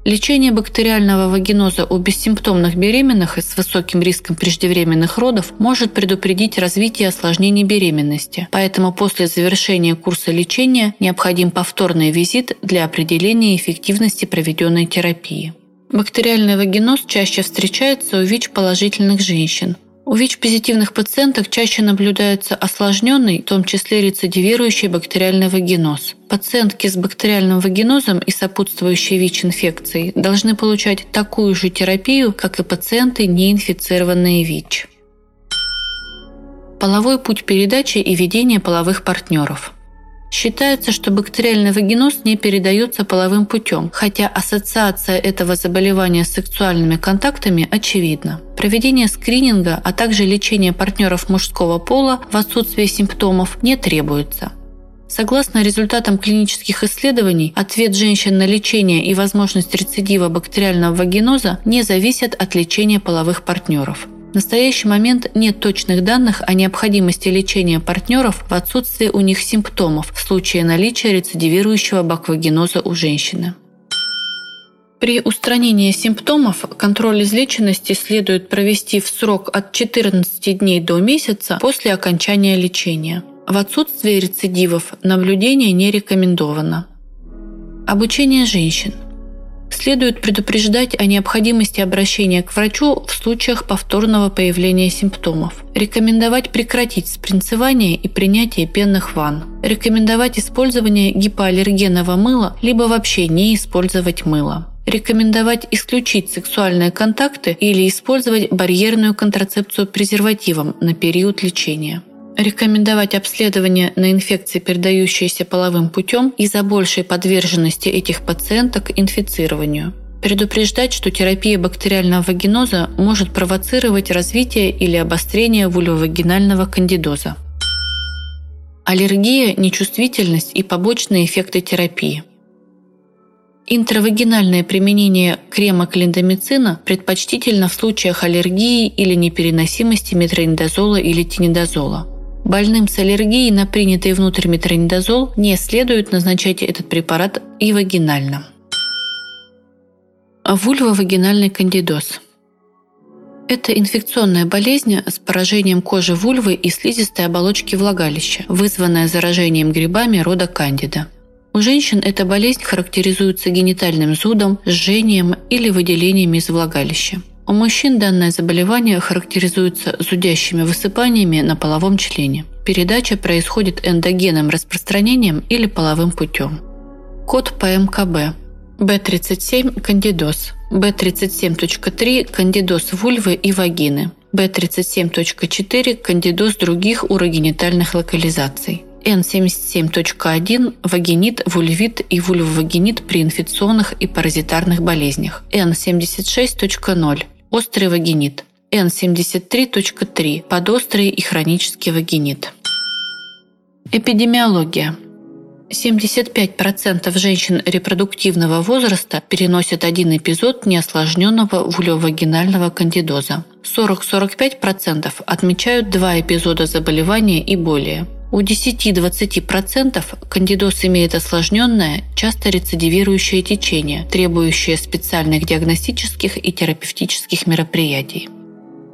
Лечение 0.04 0.52
бактериального 0.52 1.30
вагиноза 1.30 1.86
у 1.86 1.96
бессимптомных 1.96 2.76
беременных 2.76 3.38
и 3.38 3.40
с 3.40 3.56
высоким 3.56 4.02
риском 4.02 4.36
преждевременных 4.36 5.16
родов 5.16 5.54
может 5.58 5.94
предупредить 5.94 6.58
развитие 6.58 7.08
осложнений 7.08 7.64
беременности, 7.64 8.46
поэтому 8.50 8.92
после 8.92 9.28
завершения 9.28 9.94
курса 9.94 10.30
лечения 10.30 10.94
необходим 11.00 11.50
повторный 11.50 12.10
визит 12.10 12.54
для 12.60 12.84
определения 12.84 13.56
эффективности 13.56 14.26
проведенной 14.26 14.84
терапии. 14.84 15.54
Бактериальный 15.90 16.56
вагиноз 16.56 17.00
чаще 17.06 17.40
встречается 17.40 18.18
у 18.18 18.22
ВИЧ-положительных 18.24 19.20
женщин, 19.20 19.76
у 20.06 20.14
ВИЧ-позитивных 20.14 20.92
пациенток 20.92 21.48
чаще 21.48 21.82
наблюдается 21.82 22.54
осложненный, 22.54 23.40
в 23.40 23.44
том 23.44 23.64
числе 23.64 24.02
рецидивирующий 24.02 24.88
бактериальный 24.88 25.48
вагиноз. 25.48 26.14
Пациентки 26.28 26.86
с 26.86 26.96
бактериальным 26.96 27.60
вагинозом 27.60 28.18
и 28.18 28.30
сопутствующей 28.30 29.18
ВИЧ-инфекцией 29.18 30.12
должны 30.14 30.54
получать 30.54 31.06
такую 31.10 31.54
же 31.54 31.70
терапию, 31.70 32.32
как 32.32 32.60
и 32.60 32.62
пациенты, 32.62 33.26
неинфицированные 33.26 34.44
ВИЧ. 34.44 34.88
Половой 36.78 37.18
путь 37.18 37.44
передачи 37.44 37.98
и 37.98 38.14
ведения 38.14 38.60
половых 38.60 39.04
партнеров– 39.04 39.72
Считается, 40.34 40.90
что 40.90 41.12
бактериальный 41.12 41.70
вагиноз 41.70 42.24
не 42.24 42.36
передается 42.36 43.04
половым 43.04 43.46
путем, 43.46 43.92
хотя 43.94 44.26
ассоциация 44.26 45.16
этого 45.16 45.54
заболевания 45.54 46.24
с 46.24 46.32
сексуальными 46.32 46.96
контактами 46.96 47.68
очевидна. 47.70 48.40
Проведение 48.56 49.06
скрининга, 49.06 49.80
а 49.84 49.92
также 49.92 50.24
лечение 50.24 50.72
партнеров 50.72 51.28
мужского 51.28 51.78
пола 51.78 52.20
в 52.32 52.36
отсутствии 52.36 52.86
симптомов 52.86 53.62
не 53.62 53.76
требуется. 53.76 54.50
Согласно 55.08 55.62
результатам 55.62 56.18
клинических 56.18 56.82
исследований, 56.82 57.52
ответ 57.54 57.94
женщин 57.94 58.36
на 58.36 58.44
лечение 58.44 59.06
и 59.06 59.14
возможность 59.14 59.72
рецидива 59.72 60.28
бактериального 60.28 60.96
вагиноза 60.96 61.60
не 61.64 61.82
зависят 61.82 62.34
от 62.34 62.56
лечения 62.56 62.98
половых 62.98 63.44
партнеров. 63.44 64.08
В 64.34 64.36
настоящий 64.36 64.88
момент 64.88 65.30
нет 65.36 65.60
точных 65.60 66.02
данных 66.02 66.42
о 66.44 66.54
необходимости 66.54 67.28
лечения 67.28 67.78
партнеров 67.78 68.44
в 68.50 68.52
отсутствии 68.52 69.06
у 69.06 69.20
них 69.20 69.38
симптомов 69.38 70.12
в 70.12 70.18
случае 70.18 70.64
наличия 70.64 71.12
рецидивирующего 71.12 72.02
баквагеноза 72.02 72.80
у 72.80 72.96
женщины. 72.96 73.54
При 74.98 75.20
устранении 75.20 75.92
симптомов 75.92 76.64
контроль 76.76 77.22
излеченности 77.22 77.92
следует 77.92 78.48
провести 78.48 78.98
в 78.98 79.06
срок 79.06 79.50
от 79.52 79.70
14 79.70 80.58
дней 80.58 80.80
до 80.80 80.98
месяца 80.98 81.58
после 81.60 81.92
окончания 81.92 82.56
лечения. 82.56 83.22
В 83.46 83.56
отсутствие 83.56 84.18
рецидивов 84.18 84.94
наблюдение 85.04 85.70
не 85.70 85.92
рекомендовано. 85.92 86.88
Обучение 87.86 88.46
женщин. 88.46 88.94
Следует 89.74 90.20
предупреждать 90.20 90.98
о 90.98 91.04
необходимости 91.04 91.80
обращения 91.80 92.42
к 92.44 92.54
врачу 92.54 93.04
в 93.06 93.10
случаях 93.10 93.66
повторного 93.66 94.30
появления 94.30 94.88
симптомов. 94.88 95.64
Рекомендовать 95.74 96.50
прекратить 96.50 97.08
спринцевание 97.08 97.96
и 97.96 98.08
принятие 98.08 98.68
пенных 98.68 99.16
ванн. 99.16 99.44
Рекомендовать 99.62 100.38
использование 100.38 101.10
гипоаллергенного 101.10 102.14
мыла, 102.16 102.56
либо 102.62 102.84
вообще 102.84 103.26
не 103.26 103.54
использовать 103.54 104.24
мыло. 104.24 104.68
Рекомендовать 104.86 105.66
исключить 105.72 106.30
сексуальные 106.30 106.92
контакты 106.92 107.56
или 107.58 107.88
использовать 107.88 108.50
барьерную 108.52 109.12
контрацепцию 109.12 109.88
презервативом 109.88 110.76
на 110.80 110.94
период 110.94 111.42
лечения. 111.42 112.02
Рекомендовать 112.36 113.14
обследование 113.14 113.92
на 113.94 114.10
инфекции, 114.10 114.58
передающиеся 114.58 115.44
половым 115.44 115.88
путем, 115.88 116.34
из-за 116.36 116.64
большей 116.64 117.04
подверженности 117.04 117.88
этих 117.88 118.22
пациенток 118.22 118.90
инфицированию. 118.98 119.92
Предупреждать, 120.20 120.92
что 120.92 121.12
терапия 121.12 121.58
бактериального 121.58 122.22
вагиноза 122.22 122.90
может 122.98 123.32
провоцировать 123.32 124.10
развитие 124.10 124.70
или 124.70 124.96
обострение 124.96 125.68
вульвовагинального 125.68 126.66
кандидоза. 126.66 127.36
Аллергия, 128.84 129.54
нечувствительность 129.56 130.50
и 130.54 130.62
побочные 130.62 131.26
эффекты 131.26 131.60
терапии. 131.60 132.24
Интравагинальное 133.66 134.64
применение 134.64 135.38
крема 135.50 135.86
клиндамицина 135.86 136.80
предпочтительно 136.84 137.68
в 137.68 137.74
случаях 137.74 138.24
аллергии 138.24 138.88
или 138.88 139.14
непереносимости 139.14 140.14
метронидозола 140.14 140.96
или 140.96 141.22
тинидозола. 141.22 142.13
Больным 142.44 142.88
с 142.88 142.98
аллергией 142.98 143.50
на 143.50 143.66
принятый 143.66 144.12
внутрь 144.12 144.48
метронидозол 144.48 145.32
не 145.36 145.56
следует 145.56 146.12
назначать 146.12 146.62
этот 146.62 146.88
препарат 146.90 147.42
и 147.58 147.72
вагинально. 147.72 148.46
Вульвовагинальный 150.44 151.48
кандидоз. 151.48 152.20
Это 153.48 153.72
инфекционная 153.72 154.44
болезнь 154.44 154.96
с 155.06 155.18
поражением 155.18 155.80
кожи 155.80 156.14
вульвы 156.14 156.54
и 156.54 156.68
слизистой 156.68 157.26
оболочки 157.26 157.76
влагалища, 157.76 158.44
вызванная 158.48 159.08
заражением 159.08 159.72
грибами 159.72 160.18
рода 160.18 160.46
кандида. 160.46 161.08
У 161.54 161.60
женщин 161.60 162.02
эта 162.04 162.26
болезнь 162.26 162.62
характеризуется 162.62 163.48
генитальным 163.48 164.14
зудом, 164.14 164.58
жжением 164.66 165.36
или 165.48 165.70
выделениями 165.70 166.38
из 166.38 166.50
влагалища. 166.50 167.22
У 167.46 167.52
мужчин 167.52 167.98
данное 167.98 168.30
заболевание 168.30 169.00
характеризуется 169.00 169.96
зудящими 169.98 170.62
высыпаниями 170.62 171.42
на 171.42 171.56
половом 171.56 171.98
члене. 171.98 172.46
Передача 172.64 173.18
происходит 173.18 173.86
эндогенным 173.86 174.48
распространением 174.48 175.44
или 175.50 175.66
половым 175.66 176.10
путем. 176.10 176.60
Код 177.26 177.58
по 177.58 177.66
МКБ 177.66 178.34
B37– 178.78 179.80
кандидоз. 179.82 180.52
B37.3– 180.72 182.24
кандидоз 182.32 182.92
вульвы 182.92 183.34
и 183.34 183.52
вагины. 183.52 184.10
B37.4– 184.32 185.96
кандидоз 186.02 186.56
других 186.56 187.08
урогенитальных 187.10 187.94
локализаций. 187.94 188.84
N77.1– 189.04 190.74
вагинит, 190.82 191.42
вульвит 191.46 192.00
и 192.08 192.20
вульвовагинит 192.20 193.02
при 193.06 193.22
инфекционных 193.22 193.92
и 194.00 194.06
паразитарных 194.06 194.82
болезнях. 194.82 195.44
N76.0– 195.52 197.24
острый 197.54 197.88
вагинит. 197.88 198.44
N73.3– 198.72 200.42
подострый 200.48 201.08
и 201.08 201.22
хронический 201.22 201.92
вагинит. 201.92 202.52
Эпидемиология. 203.92 204.96
75% 205.70 207.16
женщин 207.16 207.62
репродуктивного 207.64 208.60
возраста 208.60 209.22
переносят 209.28 209.84
один 209.84 210.16
эпизод 210.16 210.66
неосложненного 210.66 211.70
вулевагинального 211.70 212.70
кандидоза. 212.70 213.44
40-45% 213.62 215.12
отмечают 215.24 215.90
два 215.90 216.18
эпизода 216.20 216.66
заболевания 216.66 217.40
и 217.40 217.54
более. 217.54 218.08
У 218.34 218.40
10-20% 218.40 220.02
кандидоз 220.28 220.84
имеет 220.84 221.14
осложненное, 221.14 222.02
часто 222.16 222.48
рецидивирующее 222.48 223.42
течение, 223.42 224.06
требующее 224.10 224.76
специальных 224.76 225.46
диагностических 225.46 226.44
и 226.44 226.50
терапевтических 226.50 227.46
мероприятий. 227.46 228.28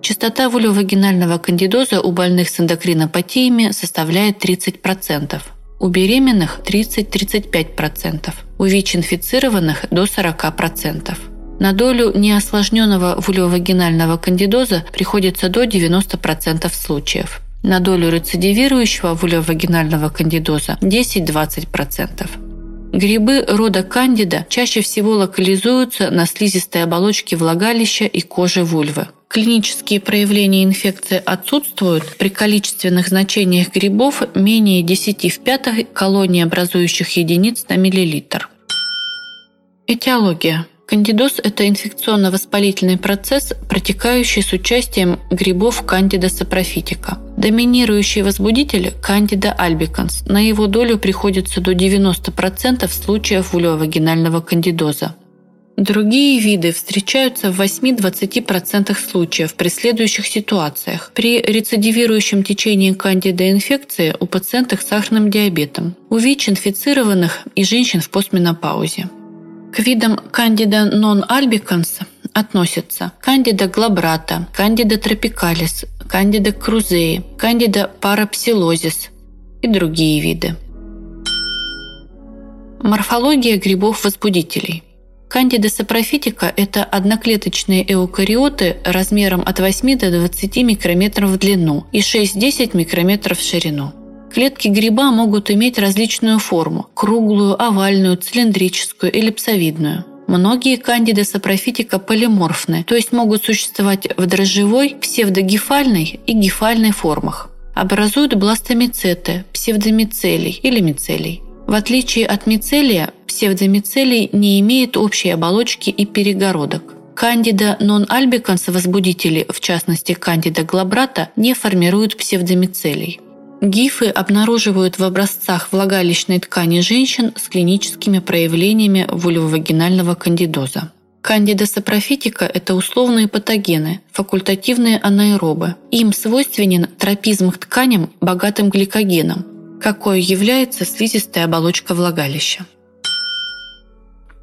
Частота 0.02 0.50
вулевагинального 0.50 1.38
кандидоза 1.38 2.02
у 2.02 2.12
больных 2.12 2.50
с 2.50 2.60
эндокринопатиями 2.60 3.70
составляет 3.70 4.44
30%, 4.44 5.40
у 5.78 5.88
беременных 5.88 6.60
30-35%, 6.62 8.34
у 8.58 8.64
ВИЧ-инфицированных 8.64 9.86
до 9.90 10.02
40%. 10.04 11.16
На 11.60 11.72
долю 11.72 12.12
неосложненного 12.14 13.18
вулевагинального 13.26 14.18
кандидоза 14.18 14.84
приходится 14.92 15.48
до 15.48 15.64
90% 15.64 16.70
случаев– 16.70 17.40
на 17.62 17.80
долю 17.80 18.10
рецидивирующего 18.10 19.14
вулевагинального 19.14 20.08
кандидоза 20.08 20.78
10-20%. 20.80 22.28
Грибы 22.92 23.44
рода 23.46 23.82
кандида 23.82 24.46
чаще 24.48 24.80
всего 24.80 25.12
локализуются 25.12 26.10
на 26.10 26.26
слизистой 26.26 26.82
оболочке 26.82 27.36
влагалища 27.36 28.04
и 28.04 28.20
кожи 28.20 28.64
вульвы. 28.64 29.08
Клинические 29.28 30.00
проявления 30.00 30.64
инфекции 30.64 31.22
отсутствуют 31.24 32.16
при 32.16 32.30
количественных 32.30 33.06
значениях 33.08 33.72
грибов 33.72 34.24
менее 34.34 34.82
10 34.82 35.32
в 35.32 35.38
пятой 35.38 35.84
колонии 35.84 36.42
образующих 36.42 37.10
единиц 37.10 37.64
на 37.68 37.76
миллилитр. 37.76 38.48
Этиология. 39.86 40.66
Кандидоз– 40.86 41.34
это 41.44 41.68
инфекционно-воспалительный 41.68 42.98
процесс, 42.98 43.52
протекающий 43.68 44.42
с 44.42 44.52
участием 44.52 45.20
грибов 45.30 45.86
кандида 45.86 46.28
сапрофитика. 46.28 47.18
Доминирующий 47.40 48.20
возбудитель– 48.20 48.92
кандида 49.02 49.52
альбиканс. 49.52 50.24
На 50.26 50.46
его 50.46 50.66
долю 50.66 50.98
приходится 50.98 51.62
до 51.62 51.72
90% 51.72 52.86
случаев 52.92 53.54
вулеовагинального 53.54 54.42
кандидоза. 54.42 55.14
Другие 55.78 56.38
виды 56.38 56.70
встречаются 56.72 57.50
в 57.50 57.58
8-20% 57.58 58.94
случаев 58.94 59.54
при 59.54 59.68
следующих 59.68 60.26
ситуациях. 60.26 61.12
При 61.14 61.40
рецидивирующем 61.40 62.42
течении 62.42 62.92
кандида 62.92 63.50
инфекции 63.50 64.14
у 64.20 64.26
пациентов 64.26 64.82
с 64.82 64.88
сахарным 64.88 65.30
диабетом, 65.30 65.94
у 66.10 66.18
ВИЧ-инфицированных 66.18 67.46
и 67.54 67.64
женщин 67.64 68.02
в 68.02 68.10
постменопаузе. 68.10 69.08
К 69.72 69.78
видам 69.78 70.20
non 70.34 71.26
albicans 71.26 72.02
относятся 72.32 73.12
Candida 73.24 73.70
glabrata, 73.70 74.46
Candida 74.56 74.96
tropicalis, 74.98 75.86
Candida 76.08 76.52
cruzei, 76.52 77.22
Candida 77.38 77.90
parapsilosis 78.00 79.10
и 79.62 79.68
другие 79.68 80.20
виды. 80.20 80.56
Морфология 82.82 83.58
грибов-возбудителей. 83.58 84.82
Кандида 85.28 85.68
сапрофитика– 85.68 86.52
это 86.56 86.82
одноклеточные 86.82 87.84
эукариоты 87.92 88.78
размером 88.84 89.42
от 89.46 89.60
8 89.60 89.96
до 89.96 90.10
20 90.10 90.56
микрометров 90.64 91.30
в 91.30 91.38
длину 91.38 91.86
и 91.92 92.00
6-10 92.00 92.76
микрометров 92.76 93.38
в 93.38 93.48
ширину. 93.48 93.92
Клетки 94.34 94.66
гриба 94.66 95.12
могут 95.12 95.50
иметь 95.52 95.78
различную 95.78 96.40
форму– 96.40 96.88
круглую, 96.94 97.62
овальную, 97.62 98.16
цилиндрическую, 98.16 99.16
эллипсовидную. 99.16 100.04
Многие 100.30 100.76
кандиды 100.76 101.24
сапрофитика 101.24 101.98
полиморфны, 101.98 102.84
то 102.84 102.94
есть 102.94 103.10
могут 103.10 103.44
существовать 103.44 104.06
в 104.16 104.26
дрожжевой, 104.26 104.94
псевдогефальной 105.00 106.20
и 106.24 106.32
гефальной 106.32 106.92
формах. 106.92 107.50
Образуют 107.74 108.34
бластомицеты, 108.34 109.44
псевдомицелий 109.52 110.60
или 110.62 110.78
мицелий. 110.78 111.42
В 111.66 111.74
отличие 111.74 112.26
от 112.26 112.46
мицелия, 112.46 113.10
псевдомицелий 113.26 114.30
не 114.32 114.60
имеет 114.60 114.96
общей 114.96 115.30
оболочки 115.30 115.90
и 115.90 116.06
перегородок. 116.06 116.94
Кандида 117.16 117.76
нон-альбиканс 117.80 118.68
возбудители, 118.68 119.46
в 119.52 119.58
частности 119.58 120.12
кандида 120.12 120.62
глабрата, 120.62 121.30
не 121.34 121.54
формируют 121.54 122.16
псевдомицелий. 122.16 123.18
ГИФы 123.60 124.06
обнаруживают 124.06 124.98
в 124.98 125.04
образцах 125.04 125.68
влагалищной 125.70 126.38
ткани 126.40 126.80
женщин 126.80 127.32
с 127.36 127.48
клиническими 127.48 128.18
проявлениями 128.18 129.06
вульвовагинального 129.10 130.14
кандидоза. 130.14 130.92
Кандида 131.20 131.66
сапрофитика– 131.66 132.44
это 132.54 132.74
условные 132.74 133.28
патогены, 133.28 134.00
факультативные 134.12 134.98
анаэробы. 134.98 135.74
Им 135.90 136.14
свойственен 136.14 136.86
тропизм 136.98 137.50
к 137.50 137.58
тканям, 137.58 138.10
богатым 138.22 138.70
гликогеном, 138.70 139.44
какой 139.82 140.22
является 140.22 140.86
слизистая 140.86 141.44
оболочка 141.44 141.94
влагалища. 141.94 142.64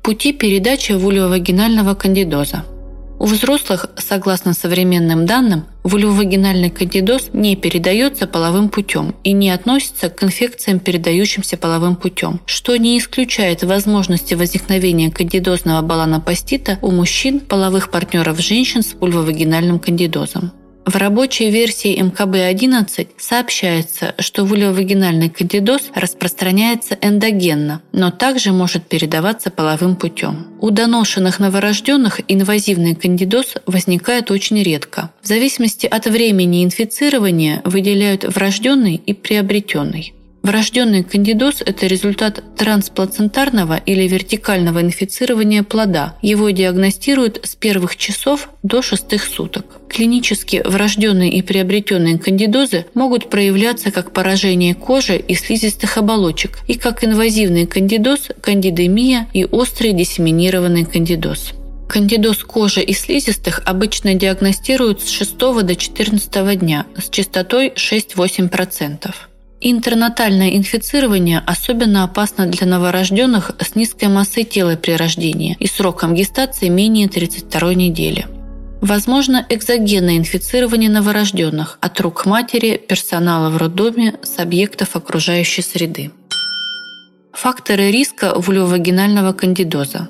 Пути 0.03 0.31
передачи 0.31 0.91
вульвовагинального 0.91 1.95
кандидоза– 1.95 2.63
у 3.19 3.25
взрослых, 3.25 3.87
согласно 3.97 4.53
современным 4.53 5.25
данным, 5.25 5.65
вульвовагинальный 5.83 6.69
кандидоз 6.69 7.29
не 7.33 7.55
передается 7.55 8.27
половым 8.27 8.69
путем 8.69 9.15
и 9.23 9.31
не 9.31 9.49
относится 9.49 10.09
к 10.09 10.23
инфекциям, 10.23 10.79
передающимся 10.79 11.57
половым 11.57 11.95
путем, 11.95 12.41
что 12.45 12.75
не 12.77 12.97
исключает 12.97 13.63
возможности 13.63 14.33
возникновения 14.33 15.11
кандидозного 15.11 15.81
баланопастита 15.81 16.77
у 16.81 16.91
мужчин, 16.91 17.39
половых 17.39 17.89
партнеров 17.89 18.39
женщин 18.39 18.83
с 18.83 18.93
вульвовагинальным 18.93 19.79
кандидозом. 19.79 20.51
В 20.87 20.95
рабочей 20.95 21.49
версии 21.49 22.01
МКБ-11 22.01 23.09
сообщается, 23.17 24.15
что 24.19 24.45
вулеовагинальный 24.45 25.29
кандидоз 25.29 25.91
распространяется 25.93 26.97
эндогенно, 27.01 27.81
но 27.91 28.09
также 28.09 28.53
может 28.53 28.85
передаваться 28.87 29.51
половым 29.51 29.97
путем. 29.97 30.47
У 30.61 30.69
доношенных 30.69 31.39
новорожденных 31.39 32.21
инвазивный 32.29 32.95
кандидоз 32.95 33.55
возникает 33.65 34.31
очень 34.31 34.63
редко. 34.63 35.11
В 35.21 35.27
зависимости 35.27 35.87
от 35.87 36.05
времени 36.05 36.63
инфицирования 36.63 37.61
выделяют 37.65 38.23
врожденный 38.23 38.95
и 38.95 39.13
приобретенный. 39.13 40.13
Врожденный 40.47 41.03
кандидоз– 41.03 41.61
это 41.65 41.87
результат 41.87 42.41
трансплацентарного 42.55 43.81
или 43.85 44.07
вертикального 44.07 44.81
инфицирования 44.81 45.61
плода. 45.61 46.15
Его 46.21 46.49
диагностируют 46.51 47.41
с 47.43 47.57
первых 47.57 47.97
часов 47.97 48.47
до 48.63 48.81
шестых 48.81 49.25
суток. 49.25 49.65
Клинически 49.89 50.61
врожденные 50.63 51.33
и 51.33 51.41
приобретенные 51.41 52.17
кандидозы 52.17 52.85
могут 52.93 53.29
проявляться 53.29 53.91
как 53.91 54.13
поражение 54.13 54.73
кожи 54.73 55.17
и 55.17 55.35
слизистых 55.35 55.97
оболочек 55.97 56.59
и 56.65 56.75
как 56.75 57.03
инвазивный 57.03 57.67
кандидоз, 57.67 58.29
кандидемия 58.39 59.27
и 59.33 59.43
острый 59.43 59.91
диссеминированный 59.91 60.85
кандидоз. 60.85 61.51
Кандидоз 61.89 62.45
кожи 62.45 62.81
и 62.81 62.93
слизистых 62.93 63.61
обычно 63.65 64.13
диагностируют 64.13 65.01
с 65.01 65.09
6 65.09 65.37
до 65.37 65.75
14 65.75 66.57
дня 66.57 66.85
с 66.97 67.09
частотой 67.09 67.73
6-8%. 67.75 69.13
Интернатальное 69.59 70.55
инфицирование 70.55 71.41
особенно 71.45 72.03
опасно 72.03 72.45
для 72.45 72.67
новорожденных 72.67 73.51
с 73.59 73.75
низкой 73.75 74.07
массой 74.07 74.43
тела 74.43 74.75
при 74.75 74.91
рождении 74.91 75.57
и 75.59 75.65
сроком 75.67 76.13
гестации 76.13 76.69
менее 76.69 77.09
32 77.09 77.73
недели. 77.73 78.27
Возможно 78.81 79.43
экзогенное 79.49 80.17
инфицирование 80.17 80.91
новорожденных 80.91 81.79
от 81.81 81.99
рук 82.01 82.27
матери, 82.27 82.77
персонала 82.77 83.49
в 83.49 83.57
роддоме, 83.57 84.13
с 84.21 84.37
объектов 84.37 84.95
окружающей 84.95 85.63
среды. 85.63 86.11
Факторы 87.33 87.89
риска 87.89 88.33
вулевагинального 88.35 89.33
кандидоза. 89.33 90.09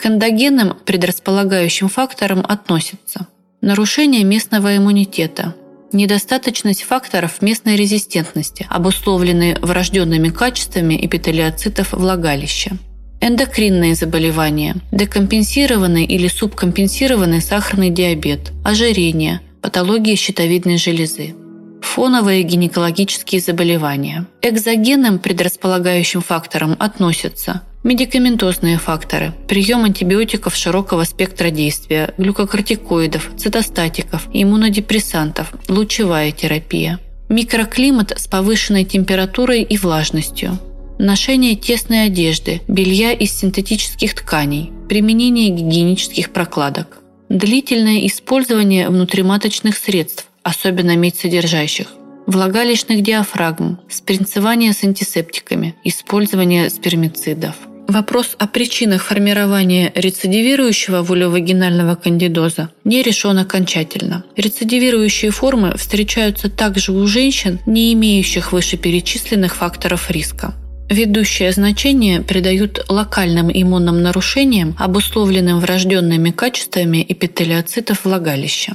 К 0.00 0.06
эндогенным 0.06 0.76
предрасполагающим 0.84 1.88
факторам 1.88 2.44
относятся 2.48 3.28
нарушение 3.60 4.24
местного 4.24 4.76
иммунитета, 4.76 5.54
недостаточность 5.92 6.82
факторов 6.82 7.42
местной 7.42 7.76
резистентности, 7.76 8.66
обусловленные 8.68 9.58
врожденными 9.60 10.28
качествами 10.28 10.98
эпителиоцитов 11.04 11.92
влагалища, 11.92 12.76
эндокринные 13.20 13.94
заболевания, 13.94 14.76
декомпенсированный 14.90 16.04
или 16.04 16.28
субкомпенсированный 16.28 17.40
сахарный 17.40 17.90
диабет, 17.90 18.52
ожирение, 18.64 19.40
патологии 19.60 20.14
щитовидной 20.16 20.78
железы 20.78 21.34
фоновые 21.82 22.42
гинекологические 22.42 23.40
заболевания. 23.40 24.26
Экзогенным 24.40 25.18
предрасполагающим 25.18 26.22
факторам 26.22 26.74
относятся 26.78 27.62
Медикаментозные 27.84 28.78
факторы. 28.78 29.32
Прием 29.48 29.84
антибиотиков 29.84 30.54
широкого 30.54 31.02
спектра 31.02 31.50
действия, 31.50 32.14
глюкокортикоидов, 32.16 33.30
цитостатиков, 33.36 34.28
иммунодепрессантов, 34.32 35.52
лучевая 35.68 36.30
терапия. 36.30 37.00
Микроклимат 37.28 38.12
с 38.16 38.28
повышенной 38.28 38.84
температурой 38.84 39.62
и 39.62 39.76
влажностью. 39.76 40.58
Ношение 41.00 41.56
тесной 41.56 42.04
одежды, 42.04 42.60
белья 42.68 43.12
из 43.12 43.32
синтетических 43.32 44.14
тканей, 44.14 44.70
применение 44.88 45.48
гигиенических 45.50 46.30
прокладок. 46.30 46.98
Длительное 47.28 48.06
использование 48.06 48.88
внутриматочных 48.90 49.76
средств, 49.76 50.26
особенно 50.44 50.94
медсодержащих 50.94 51.88
влагалищных 52.26 53.02
диафрагм, 53.02 53.80
спринцевание 53.90 54.72
с 54.72 54.84
антисептиками, 54.84 55.74
использование 55.82 56.70
спермицидов. 56.70 57.56
Вопрос 57.92 58.36
о 58.38 58.46
причинах 58.46 59.02
формирования 59.04 59.92
рецидивирующего 59.94 61.02
вулевагинального 61.02 61.94
кандидоза 61.94 62.70
не 62.84 63.02
решен 63.02 63.36
окончательно. 63.36 64.24
Рецидивирующие 64.34 65.30
формы 65.30 65.76
встречаются 65.76 66.48
также 66.48 66.92
у 66.92 67.06
женщин, 67.06 67.60
не 67.66 67.92
имеющих 67.92 68.52
вышеперечисленных 68.52 69.56
факторов 69.56 70.10
риска. 70.10 70.54
Ведущее 70.88 71.52
значение 71.52 72.22
придают 72.22 72.82
локальным 72.88 73.50
иммунным 73.52 74.00
нарушениям, 74.00 74.74
обусловленным 74.78 75.60
врожденными 75.60 76.30
качествами 76.30 77.04
эпителиоцитов 77.06 78.06
влагалища. 78.06 78.72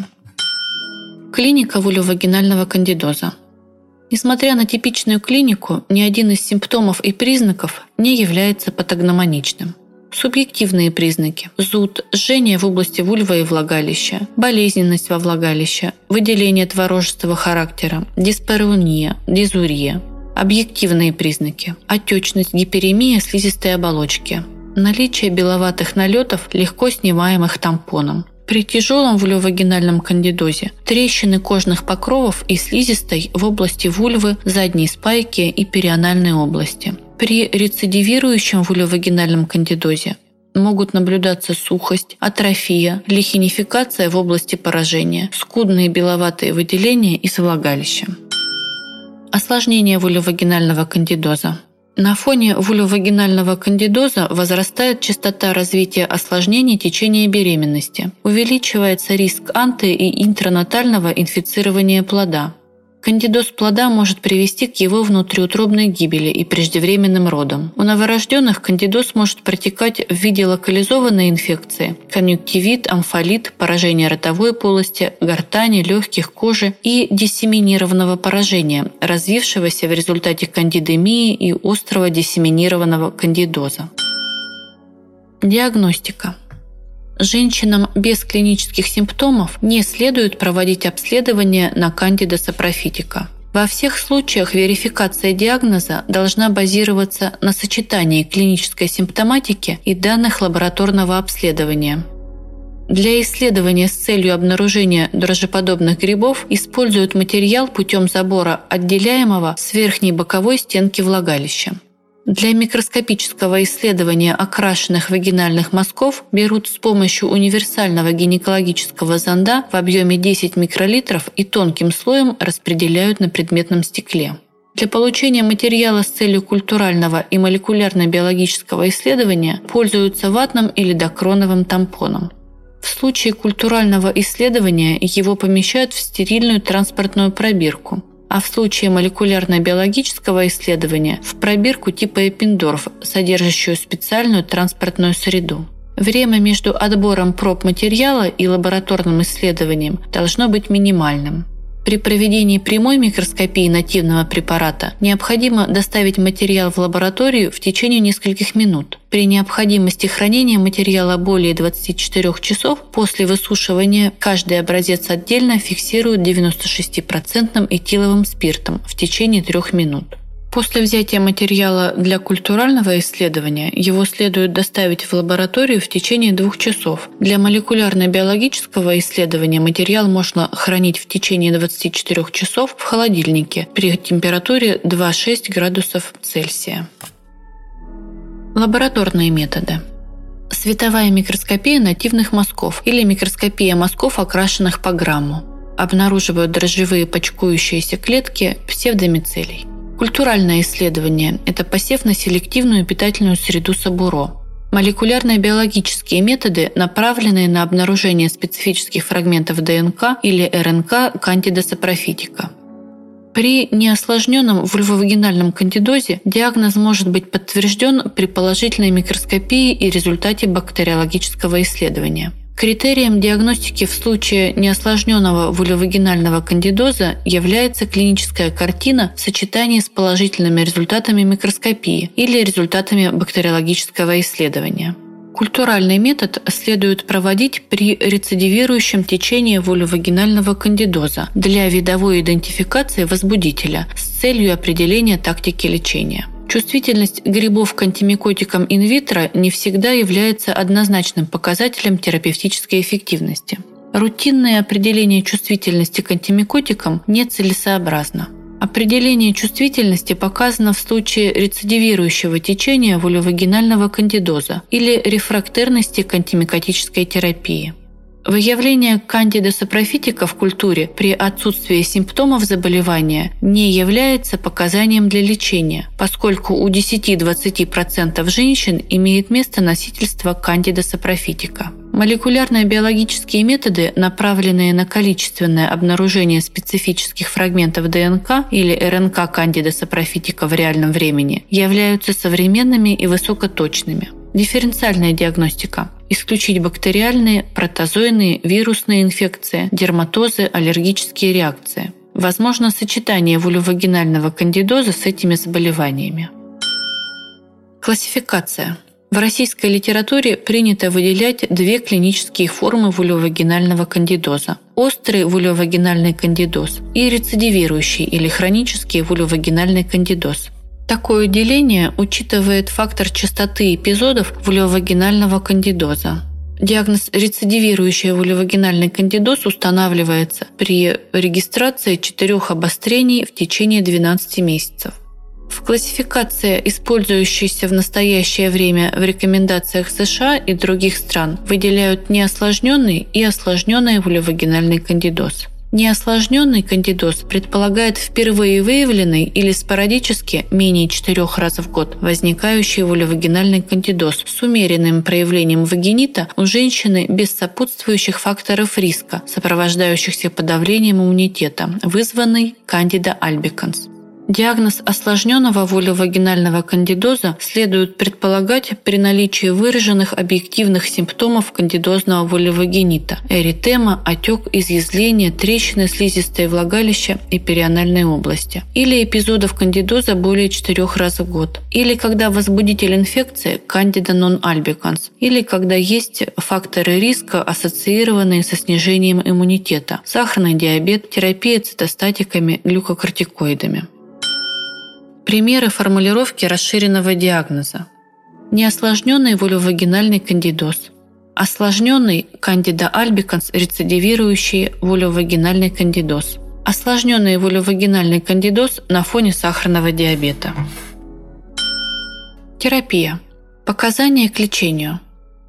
Клиника 1.33 1.81
вулевагинального 1.81 2.65
кандидоза– 2.65 3.33
Несмотря 4.09 4.55
на 4.55 4.65
типичную 4.65 5.19
клинику, 5.19 5.83
ни 5.89 6.01
один 6.01 6.31
из 6.31 6.41
симптомов 6.41 7.01
и 7.01 7.11
признаков 7.11 7.85
не 7.97 8.15
является 8.15 8.71
патогномоничным. 8.71 9.75
Субъективные 10.11 10.89
признаки– 10.89 11.49
зуд, 11.57 12.05
жжение 12.15 12.57
в 12.57 12.65
области 12.65 13.01
вульва 13.01 13.37
и 13.37 13.43
влагалища, 13.43 14.21
болезненность 14.37 15.09
во 15.09 15.19
влагалище, 15.19 15.91
выделение 16.07 16.65
творожистого 16.65 17.35
характера, 17.35 18.05
диспарония, 18.15 19.17
дизурия. 19.27 20.01
Объективные 20.35 21.11
признаки– 21.11 21.75
отечность, 21.87 22.53
гиперемия 22.53 23.19
слизистой 23.19 23.75
оболочки, 23.75 24.43
наличие 24.77 25.29
беловатых 25.29 25.95
налетов, 25.97 26.47
легко 26.53 26.89
снимаемых 26.89 27.57
тампоном, 27.57 28.25
при 28.47 28.63
тяжелом 28.63 29.17
вульвовагинальном 29.17 29.99
кандидозе 29.99 30.71
трещины 30.85 31.39
кожных 31.39 31.85
покровов 31.85 32.45
и 32.47 32.55
слизистой 32.55 33.29
в 33.33 33.43
области 33.43 33.89
вульвы, 33.89 34.37
задней 34.45 34.87
спайки 34.87 35.41
и 35.41 35.65
перианальной 35.65 36.33
области. 36.33 36.95
При 37.19 37.47
рецидивирующем 37.47 38.63
вульвовагинальном 38.63 39.45
кандидозе 39.45 40.15
могут 40.55 40.93
наблюдаться 40.93 41.53
сухость, 41.53 42.15
атрофия, 42.19 43.03
лихинификация 43.07 44.09
в 44.09 44.15
области 44.15 44.55
поражения, 44.55 45.29
скудные 45.33 45.89
беловатые 45.89 46.53
выделения 46.53 47.17
из 47.17 47.37
влагалища. 47.37 48.07
Осложнение 49.31 49.99
вульвовагинального 49.99 50.85
кандидоза. 50.85 51.59
На 51.99 52.13
фоне 52.13 52.55
вульвовагинального 52.55 53.55
кандидоза 53.55 54.27
возрастает 54.29 55.01
частота 55.01 55.51
развития 55.51 56.05
осложнений 56.05 56.77
течения 56.77 57.27
беременности, 57.27 58.11
увеличивается 58.21 59.15
риск 59.15 59.49
анте- 59.55 59.95
и 59.95 60.23
интранатального 60.23 61.07
инфицирования 61.09 62.03
плода, 62.03 62.53
Кандидоз 63.07 63.45
плода 63.45 63.89
может 63.89 64.19
привести 64.19 64.67
к 64.67 64.75
его 64.81 65.01
внутриутробной 65.01 65.87
гибели 65.87 66.27
и 66.27 66.43
преждевременным 66.43 67.29
родам. 67.29 67.71
У 67.77 67.83
новорожденных 67.83 68.61
кандидоз 68.61 69.15
может 69.15 69.43
протекать 69.43 70.05
в 70.09 70.13
виде 70.13 70.45
локализованной 70.45 71.29
инфекции– 71.29 71.95
конъюнктивит, 72.11 72.91
амфолит, 72.91 73.53
поражение 73.57 74.09
ротовой 74.09 74.53
полости, 74.53 75.13
гортани, 75.21 75.83
легких, 75.83 76.33
кожи 76.33 76.73
и 76.83 77.07
диссеминированного 77.09 78.17
поражения, 78.17 78.91
развившегося 78.99 79.87
в 79.87 79.93
результате 79.93 80.45
кандидемии 80.45 81.33
и 81.33 81.55
острого 81.63 82.09
диссеминированного 82.09 83.11
кандидоза. 83.11 83.89
Диагностика– 85.41 86.35
Женщинам 87.19 87.89
без 87.95 88.23
клинических 88.23 88.87
симптомов 88.87 89.57
не 89.61 89.81
следует 89.81 90.37
проводить 90.37 90.85
обследование 90.85 91.71
на 91.75 91.91
кандида 91.91 92.37
сапрофитика. 92.37 93.27
Во 93.53 93.65
всех 93.65 93.97
случаях 93.97 94.53
верификация 94.53 95.33
диагноза 95.33 96.03
должна 96.07 96.49
базироваться 96.49 97.33
на 97.41 97.53
сочетании 97.53 98.23
клинической 98.23 98.87
симптоматики 98.87 99.79
и 99.83 99.95
данных 99.95 100.41
лабораторного 100.41 101.17
обследования. 101.17 102.03
Для 102.87 103.19
исследования 103.21 103.87
с 103.87 103.93
целью 103.93 104.33
обнаружения 104.33 105.09
дрожжеподобных 105.11 105.97
грибов 105.97 106.45
используют 106.49 107.15
материал 107.15 107.67
путем 107.67 108.07
забора 108.07 108.61
отделяемого 108.69 109.55
с 109.57 109.73
верхней 109.73 110.11
боковой 110.11 110.57
стенки 110.57 111.01
влагалища. 111.01 111.73
Для 112.27 112.51
микроскопического 112.51 113.63
исследования 113.63 114.35
окрашенных 114.35 115.09
вагинальных 115.09 115.71
мазков 115.71 116.25
берут 116.33 116.67
с 116.67 116.77
помощью 116.77 117.29
универсального 117.29 118.11
гинекологического 118.11 119.17
зонда 119.17 119.63
в 119.71 119.75
объеме 119.75 120.17
10 120.17 120.57
микролитров 120.57 121.29
и 121.37 121.45
тонким 121.45 121.89
слоем 121.89 122.35
распределяют 122.41 123.21
на 123.21 123.29
предметном 123.29 123.81
стекле. 123.81 124.35
Для 124.75 124.89
получения 124.89 125.41
материала 125.41 126.01
с 126.01 126.07
целью 126.07 126.41
культурального 126.41 127.21
и 127.31 127.37
молекулярно-биологического 127.37 128.89
исследования 128.89 129.61
пользуются 129.71 130.29
ватным 130.29 130.67
или 130.67 130.91
докроновым 130.91 131.63
тампоном. 131.63 132.33
В 132.81 132.89
случае 132.89 133.35
культурального 133.35 134.11
исследования 134.15 134.97
его 134.99 135.37
помещают 135.37 135.93
в 135.93 135.99
стерильную 136.01 136.59
транспортную 136.59 137.31
пробирку– 137.31 138.03
а 138.29 138.41
в 138.41 138.47
случае 138.47 138.89
молекулярно-биологического 138.89 140.47
исследования 140.47 141.19
в 141.23 141.35
пробирку 141.35 141.91
типа 141.91 142.27
Эппендорф, 142.27 142.87
содержащую 143.01 143.75
специальную 143.75 144.43
транспортную 144.43 145.13
среду. 145.13 145.65
Время 145.95 146.39
между 146.39 146.75
отбором 146.75 147.33
проб 147.33 147.63
материала 147.63 148.27
и 148.27 148.47
лабораторным 148.47 149.21
исследованием 149.21 149.99
должно 150.11 150.47
быть 150.47 150.69
минимальным. 150.69 151.45
При 151.87 151.95
проведении 151.95 152.57
прямой 152.57 152.97
микроскопии 152.97 153.69
нативного 153.69 154.25
препарата 154.25 154.95
необходимо 154.99 155.67
доставить 155.67 156.17
материал 156.17 156.69
в 156.69 156.79
лабораторию 156.79 157.49
в 157.49 157.61
течение 157.61 158.01
нескольких 158.01 158.55
минут. 158.55 158.99
При 159.09 159.25
необходимости 159.25 160.05
хранения 160.05 160.59
материала 160.59 161.15
более 161.15 161.53
24 161.53 162.33
часов 162.41 162.79
после 162.91 163.25
высушивания 163.25 164.11
каждый 164.19 164.59
образец 164.59 165.09
отдельно 165.09 165.59
фиксируют 165.59 166.27
96% 166.27 167.67
этиловым 167.69 168.25
спиртом 168.25 168.81
в 168.85 168.93
течение 168.93 169.41
трех 169.41 169.71
минут. 169.71 170.17
После 170.51 170.81
взятия 170.81 171.19
материала 171.19 171.93
для 171.95 172.19
культурального 172.19 172.97
исследования 172.99 173.69
его 173.73 174.05
следует 174.05 174.53
доставить 174.53 175.03
в 175.03 175.13
лабораторию 175.13 175.81
в 175.81 175.87
течение 175.87 176.31
двух 176.31 176.57
часов. 176.57 177.09
Для 177.19 177.37
молекулярно-биологического 177.37 178.97
исследования 178.99 179.59
материал 179.59 180.07
можно 180.07 180.49
хранить 180.51 180.97
в 180.99 181.07
течение 181.07 181.51
24 181.51 182.25
часов 182.31 182.75
в 182.77 182.83
холодильнике 182.83 183.67
при 183.75 183.95
температуре 183.97 184.79
2,6 184.83 185.51
градусов 185.53 186.13
Цельсия. 186.21 186.87
Лабораторные 188.55 189.29
методы. 189.29 189.81
Световая 190.49 191.11
микроскопия 191.11 191.79
нативных 191.79 192.31
мазков 192.31 192.81
или 192.85 193.03
микроскопия 193.03 193.75
мазков, 193.75 194.17
окрашенных 194.17 194.81
по 194.81 194.93
грамму. 194.93 195.43
Обнаруживают 195.77 196.51
дрожжевые 196.51 197.05
почкующиеся 197.05 197.97
клетки 197.97 198.57
псевдомицелий. 198.67 199.67
Культуральное 199.97 200.61
исследование– 200.61 201.39
это 201.47 201.63
посев 201.63 202.05
на 202.05 202.13
селективную 202.13 202.85
питательную 202.85 203.35
среду 203.35 203.73
сабуро. 203.73 204.35
Молекулярно-биологические 204.71 206.21
методы, 206.21 206.71
направленные 206.75 207.47
на 207.47 207.63
обнаружение 207.63 208.29
специфических 208.29 209.03
фрагментов 209.03 209.61
ДНК 209.61 210.19
или 210.21 210.47
РНК 210.53 211.19
кандидосапрофитика. 211.19 212.51
При 213.33 213.69
неосложненном 213.71 214.65
вульвовагинальном 214.65 215.51
кандидозе 215.51 216.21
диагноз 216.25 216.75
может 216.75 217.07
быть 217.09 217.31
подтвержден 217.31 218.09
при 218.15 218.27
положительной 218.27 218.91
микроскопии 218.91 219.73
и 219.73 219.89
результате 219.89 220.47
бактериологического 220.47 221.61
исследования. 221.63 222.33
Критерием 222.57 223.21
диагностики 223.21 223.85
в 223.85 223.91
случае 223.91 224.51
неосложненного 224.53 225.51
вулевагинального 225.51 226.41
кандидоза 226.41 227.17
является 227.23 227.85
клиническая 227.85 228.49
картина 228.49 229.13
в 229.15 229.19
сочетании 229.19 229.79
с 229.79 229.89
положительными 229.89 230.61
результатами 230.61 231.21
микроскопии 231.21 232.09
или 232.15 232.43
результатами 232.43 233.09
бактериологического 233.09 234.19
исследования. 234.21 234.95
Культуральный 235.35 235.99
метод 235.99 236.41
следует 236.47 237.05
проводить 237.05 237.61
при 237.69 237.95
рецидивирующем 237.95 239.03
течении 239.03 239.59
вулевагинального 239.59 240.55
кандидоза 240.55 241.29
для 241.35 241.69
видовой 241.69 242.21
идентификации 242.21 243.03
возбудителя 243.03 243.87
с 243.95 244.01
целью 244.01 244.51
определения 244.51 245.19
тактики 245.19 245.67
лечения. 245.67 246.25
Чувствительность 246.47 247.25
грибов 247.25 247.73
к 247.73 247.81
антимикотикам 247.81 248.65
инвитро 248.69 249.29
не 249.33 249.49
всегда 249.49 249.91
является 249.91 250.53
однозначным 250.53 251.25
показателем 251.25 251.97
терапевтической 251.97 252.79
эффективности. 252.79 253.59
Рутинное 253.93 254.59
определение 254.59 255.23
чувствительности 255.23 256.01
к 256.01 256.11
антимикотикам 256.11 257.03
нецелесообразно. 257.07 258.29
Определение 258.61 259.33
чувствительности 259.33 260.13
показано 260.13 260.73
в 260.73 260.79
случае 260.79 261.31
рецидивирующего 261.33 262.39
течения 262.39 262.97
вулевагинального 262.97 263.87
кандидоза 263.87 264.63
или 264.71 264.99
рефрактерности 265.03 266.01
к 266.01 266.13
антимикотической 266.13 267.05
терапии. 267.05 267.73
Выявление 268.27 268.99
кандида 268.99 269.51
сапрофитика 269.51 270.27
в 270.27 270.35
культуре 270.35 270.89
при 270.93 271.13
отсутствии 271.13 271.81
симптомов 271.81 272.43
заболевания 272.43 273.31
не 273.39 273.71
является 273.71 274.37
показанием 274.37 275.07
для 275.07 275.21
лечения, 275.21 275.87
поскольку 275.97 276.53
у 276.53 276.67
10-20% 276.67 278.29
женщин 278.29 278.81
имеет 278.89 279.29
место 279.29 279.63
носительство 279.63 280.33
кандида 280.33 280.83
сапрофитика. 280.83 281.71
Молекулярно-биологические 281.93 283.43
методы, 283.43 283.93
направленные 283.95 284.73
на 284.73 284.85
количественное 284.85 285.69
обнаружение 285.69 286.41
специфических 286.41 287.29
фрагментов 287.29 287.89
ДНК 287.89 288.45
или 288.51 288.73
РНК 288.73 289.31
кандида 289.31 289.71
сапрофитика 289.71 290.47
в 290.47 290.53
реальном 290.53 290.91
времени, 290.91 291.45
являются 291.49 292.11
современными 292.11 292.93
и 292.93 293.07
высокоточными. 293.07 294.09
Дифференциальная 294.37 295.13
диагностика. 295.13 295.89
Исключить 296.09 296.61
бактериальные, 296.61 297.45
протозойные, 297.55 298.39
вирусные 298.43 299.01
инфекции, 299.01 299.67
дерматозы, 299.71 300.47
аллергические 300.53 301.33
реакции. 301.33 301.91
Возможно 302.13 302.69
сочетание 302.69 303.39
вулевагинального 303.39 304.29
кандидоза 304.29 304.91
с 304.91 305.07
этими 305.07 305.33
заболеваниями. 305.33 306.29
Классификация. 307.81 308.77
В 309.09 309.17
российской 309.17 309.71
литературе 309.71 310.37
принято 310.37 310.91
выделять 310.91 311.47
две 311.49 311.79
клинические 311.79 312.47
формы 312.47 312.91
вулевагинального 312.91 313.85
кандидоза– 313.85 314.59
острый 314.75 315.23
вулевагинальный 315.23 316.13
кандидоз 316.13 316.81
и 316.93 317.09
рецидивирующий 317.09 318.05
или 318.05 318.27
хронический 318.27 319.01
вулевагинальный 319.01 319.83
кандидоз– 319.83 320.49
Такое 320.87 321.27
деление 321.27 321.93
учитывает 321.97 322.69
фактор 322.69 323.09
частоты 323.09 323.75
эпизодов 323.75 324.33
вулевагинального 324.45 325.41
кандидоза. 325.41 326.23
Диагноз 326.61 327.09
рецидивирующий 327.11 328.13
вулевагинальный 328.13 328.89
кандидоз 328.89 329.45
устанавливается 329.45 330.47
при 330.57 330.97
регистрации 331.11 331.97
четырех 331.97 332.51
обострений 332.51 333.25
в 333.25 333.35
течение 333.35 333.81
12 333.81 334.39
месяцев. 334.39 334.93
В 335.49 335.61
классификации, 335.61 336.61
использующейся 336.63 337.67
в 337.67 337.73
настоящее 337.73 338.49
время 338.49 338.93
в 338.95 339.03
рекомендациях 339.03 339.89
США 339.89 340.37
и 340.37 340.53
других 340.53 340.95
стран, 340.95 341.37
выделяют 341.45 342.09
неосложненный 342.09 343.07
и 343.11 343.23
осложненный 343.23 343.99
вулевагинальный 343.99 344.79
кандидоз– 344.79 345.47
Неосложненный 345.71 346.63
кандидоз 346.63 347.17
предполагает 347.17 347.97
впервые 347.97 348.63
выявленный 348.63 349.25
или 349.25 349.51
спорадически 349.51 350.45
менее 350.49 350.87
четырех 350.87 351.37
раз 351.37 351.59
в 351.59 351.69
год 351.69 351.97
возникающий 351.99 352.83
волевагинальный 352.83 353.61
кандидоз 353.61 354.23
с 354.25 354.41
умеренным 354.41 355.03
проявлением 355.03 355.65
вагинита 355.65 356.29
у 356.37 356.45
женщины 356.45 357.05
без 357.09 357.31
сопутствующих 357.35 358.19
факторов 358.19 358.77
риска, 358.77 359.21
сопровождающихся 359.27 360.29
подавлением 360.29 360.97
иммунитета, 360.97 361.69
вызванный 361.83 362.55
кандида 362.65 363.17
альбиканс. 363.19 363.89
Диагноз 364.27 364.81
осложненного 364.85 365.65
волевагинального 365.65 366.61
кандидоза 366.61 367.37
следует 367.39 367.95
предполагать 367.95 368.73
при 368.83 368.97
наличии 368.97 369.47
выраженных 369.47 370.11
объективных 370.11 370.85
симптомов 370.85 371.53
кандидозного 371.53 372.27
волевагинита– 372.27 373.19
эритема, 373.29 374.01
отек, 374.03 374.41
изъязвление, 374.51 375.31
трещины 375.31 375.87
слизистой 375.87 376.47
влагалища 376.47 377.19
и 377.31 377.39
перианальной 377.39 378.03
области, 378.03 378.63
или 378.73 379.01
эпизодов 379.01 379.53
кандидоза 379.53 380.13
более 380.15 380.49
4 380.49 380.85
раз 380.95 381.19
в 381.19 381.31
год, 381.31 381.61
или 381.71 381.95
когда 381.95 382.29
возбудитель 382.29 382.95
инфекции– 382.95 383.61
кандида 383.67 384.13
нон-альбиканс, 384.13 385.11
или 385.21 385.41
когда 385.41 385.75
есть 385.75 386.23
факторы 386.35 386.99
риска, 386.99 387.41
ассоциированные 387.41 388.43
со 388.43 388.57
снижением 388.57 389.21
иммунитета– 389.23 390.01
сахарный 390.05 390.53
диабет, 390.53 391.09
терапия 391.09 391.61
цитостатиками, 391.61 392.59
глюкокортикоидами. 392.65 393.87
Примеры 395.27 395.67
формулировки 395.67 396.45
расширенного 396.45 397.13
диагноза. 397.13 397.87
Неосложненный 398.51 399.35
волевагинальный 399.35 400.21
кандидоз. 400.21 400.91
Осложненный 401.35 402.27
кандида 402.39 402.87
альбиканс, 402.87 403.49
рецидивирующий 403.51 404.71
волевагинальный 404.79 405.69
кандидоз. 405.69 406.37
Осложненный 406.63 407.35
волевагинальный 407.35 408.21
кандидоз 408.21 408.79
на 408.87 409.03
фоне 409.03 409.33
сахарного 409.33 409.91
диабета. 409.91 410.53
Терапия. 412.57 413.19
Показания 413.65 414.29
к 414.29 414.39
лечению– 414.39 415.01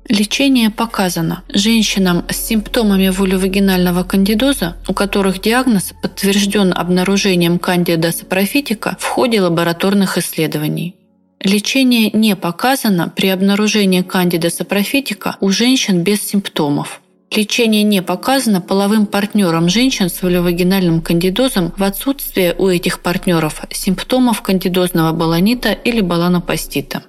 Лечение 0.09 0.71
показано 0.71 1.43
женщинам 1.53 2.25
с 2.31 2.37
симптомами 2.37 3.11
вулевагинального 3.11 4.05
кандидоза, 4.05 4.77
у 4.89 4.95
которых 4.95 5.43
диагноз 5.43 5.93
подтвержден 6.03 6.73
обнаружением 6.75 7.59
кандида 7.59 8.11
сапрофитика 8.13 8.97
в 8.99 9.05
ходе 9.05 9.43
лабораторных 9.43 10.17
исследований. 10.17 10.97
Лечение 11.41 12.11
не 12.11 12.37
показано 12.37 13.13
при 13.15 13.29
обнаружении 13.29 14.01
кандида 14.01 14.49
сапрофитика 14.49 15.37
у 15.41 15.51
женщин 15.51 16.03
без 16.03 16.27
симптомов. 16.27 17.03
Лечение 17.31 17.83
не 17.83 18.01
показано 18.01 18.63
половым 18.63 19.05
партнерам 19.05 19.69
женщин 19.69 20.09
с 20.09 20.23
вулевагинальным 20.23 21.03
кандидозом 21.03 21.75
в 21.77 21.83
отсутствие 21.83 22.55
у 22.59 22.69
этих 22.69 23.01
партнеров 23.01 23.63
симптомов 23.71 24.41
кандидозного 24.41 25.13
баланита 25.13 25.73
или 25.73 26.01
баланопастита. 26.01 27.03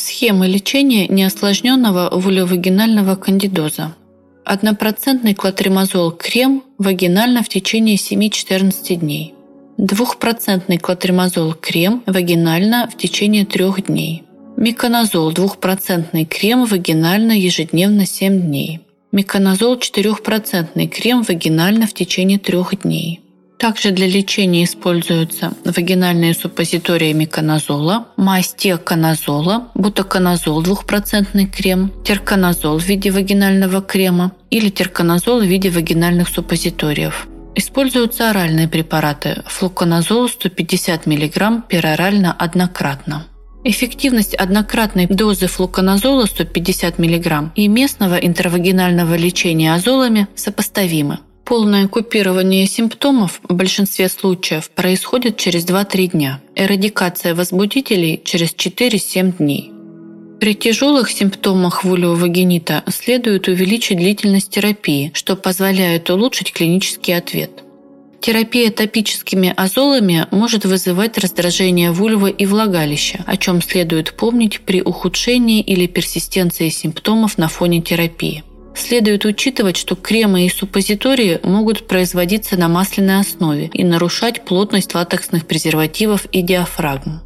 Схема 0.00 0.46
лечения 0.46 1.08
неосложненного 1.08 2.10
вулевагинального 2.12 3.16
кандидоза. 3.16 3.96
Однопроцентный 4.44 5.34
клотримазол 5.34 6.12
крем 6.12 6.62
вагинально 6.78 7.42
в 7.42 7.48
течение 7.48 7.96
7-14 7.96 8.94
дней. 8.94 9.34
Двухпроцентный 9.76 10.78
клотримазол 10.78 11.52
крем 11.52 12.04
вагинально 12.06 12.88
в 12.88 12.96
течение 12.96 13.44
3 13.44 13.82
дней. 13.88 14.22
Миконазол 14.56 15.32
двухпроцентный 15.32 16.26
крем 16.26 16.64
вагинально 16.64 17.32
ежедневно 17.32 18.06
7 18.06 18.40
дней. 18.40 18.80
Миконазол 19.10 19.78
4% 19.78 20.86
крем 20.86 21.22
вагинально 21.22 21.88
в 21.88 21.92
течение 21.92 22.38
3 22.38 22.58
дней. 22.84 23.20
Также 23.58 23.90
для 23.90 24.06
лечения 24.06 24.62
используются 24.62 25.52
вагинальные 25.64 26.32
суппозитории 26.32 27.12
миконазола, 27.12 28.06
мазь 28.16 28.54
теоконазола, 28.56 29.68
бутаконазол 29.74 30.62
2% 30.62 31.46
крем, 31.50 31.92
терконазол 32.04 32.78
в 32.78 32.84
виде 32.84 33.10
вагинального 33.10 33.82
крема 33.82 34.32
или 34.50 34.68
терконазол 34.68 35.40
в 35.40 35.44
виде 35.44 35.70
вагинальных 35.70 36.28
суппозиториев. 36.28 37.26
Используются 37.56 38.30
оральные 38.30 38.68
препараты 38.68 39.42
флуконазол 39.48 40.28
150 40.28 41.06
мг 41.06 41.62
перорально 41.68 42.32
однократно. 42.32 43.26
Эффективность 43.64 44.36
однократной 44.36 45.06
дозы 45.06 45.48
флуконазола 45.48 46.26
150 46.26 47.00
мг 47.00 47.50
и 47.56 47.66
местного 47.66 48.14
интравагинального 48.14 49.16
лечения 49.16 49.74
азолами 49.74 50.28
сопоставимы. 50.36 51.18
Полное 51.48 51.88
купирование 51.88 52.66
симптомов 52.66 53.40
в 53.42 53.54
большинстве 53.54 54.10
случаев 54.10 54.68
происходит 54.68 55.38
через 55.38 55.64
2-3 55.64 56.08
дня. 56.08 56.42
Эрадикация 56.54 57.34
возбудителей 57.34 58.20
через 58.22 58.54
4-7 58.54 59.38
дней. 59.38 59.72
При 60.40 60.54
тяжелых 60.54 61.10
симптомах 61.10 61.84
вулиовагенита 61.84 62.84
следует 62.88 63.48
увеличить 63.48 63.96
длительность 63.96 64.50
терапии, 64.50 65.10
что 65.14 65.36
позволяет 65.36 66.10
улучшить 66.10 66.52
клинический 66.52 67.16
ответ. 67.16 67.64
Терапия 68.20 68.70
топическими 68.70 69.54
азолами 69.56 70.26
может 70.30 70.66
вызывать 70.66 71.16
раздражение 71.16 71.92
вульвы 71.92 72.30
и 72.30 72.44
влагалища, 72.44 73.24
о 73.26 73.38
чем 73.38 73.62
следует 73.62 74.12
помнить 74.12 74.60
при 74.60 74.82
ухудшении 74.82 75.62
или 75.62 75.86
персистенции 75.86 76.68
симптомов 76.68 77.38
на 77.38 77.48
фоне 77.48 77.80
терапии. 77.80 78.44
Следует 78.78 79.24
учитывать, 79.24 79.76
что 79.76 79.96
кремы 79.96 80.46
и 80.46 80.48
суппозитории 80.48 81.40
могут 81.42 81.88
производиться 81.88 82.56
на 82.56 82.68
масляной 82.68 83.20
основе 83.20 83.70
и 83.74 83.82
нарушать 83.82 84.44
плотность 84.44 84.94
латексных 84.94 85.46
презервативов 85.46 86.26
и 86.26 86.42
диафрагм. 86.42 87.20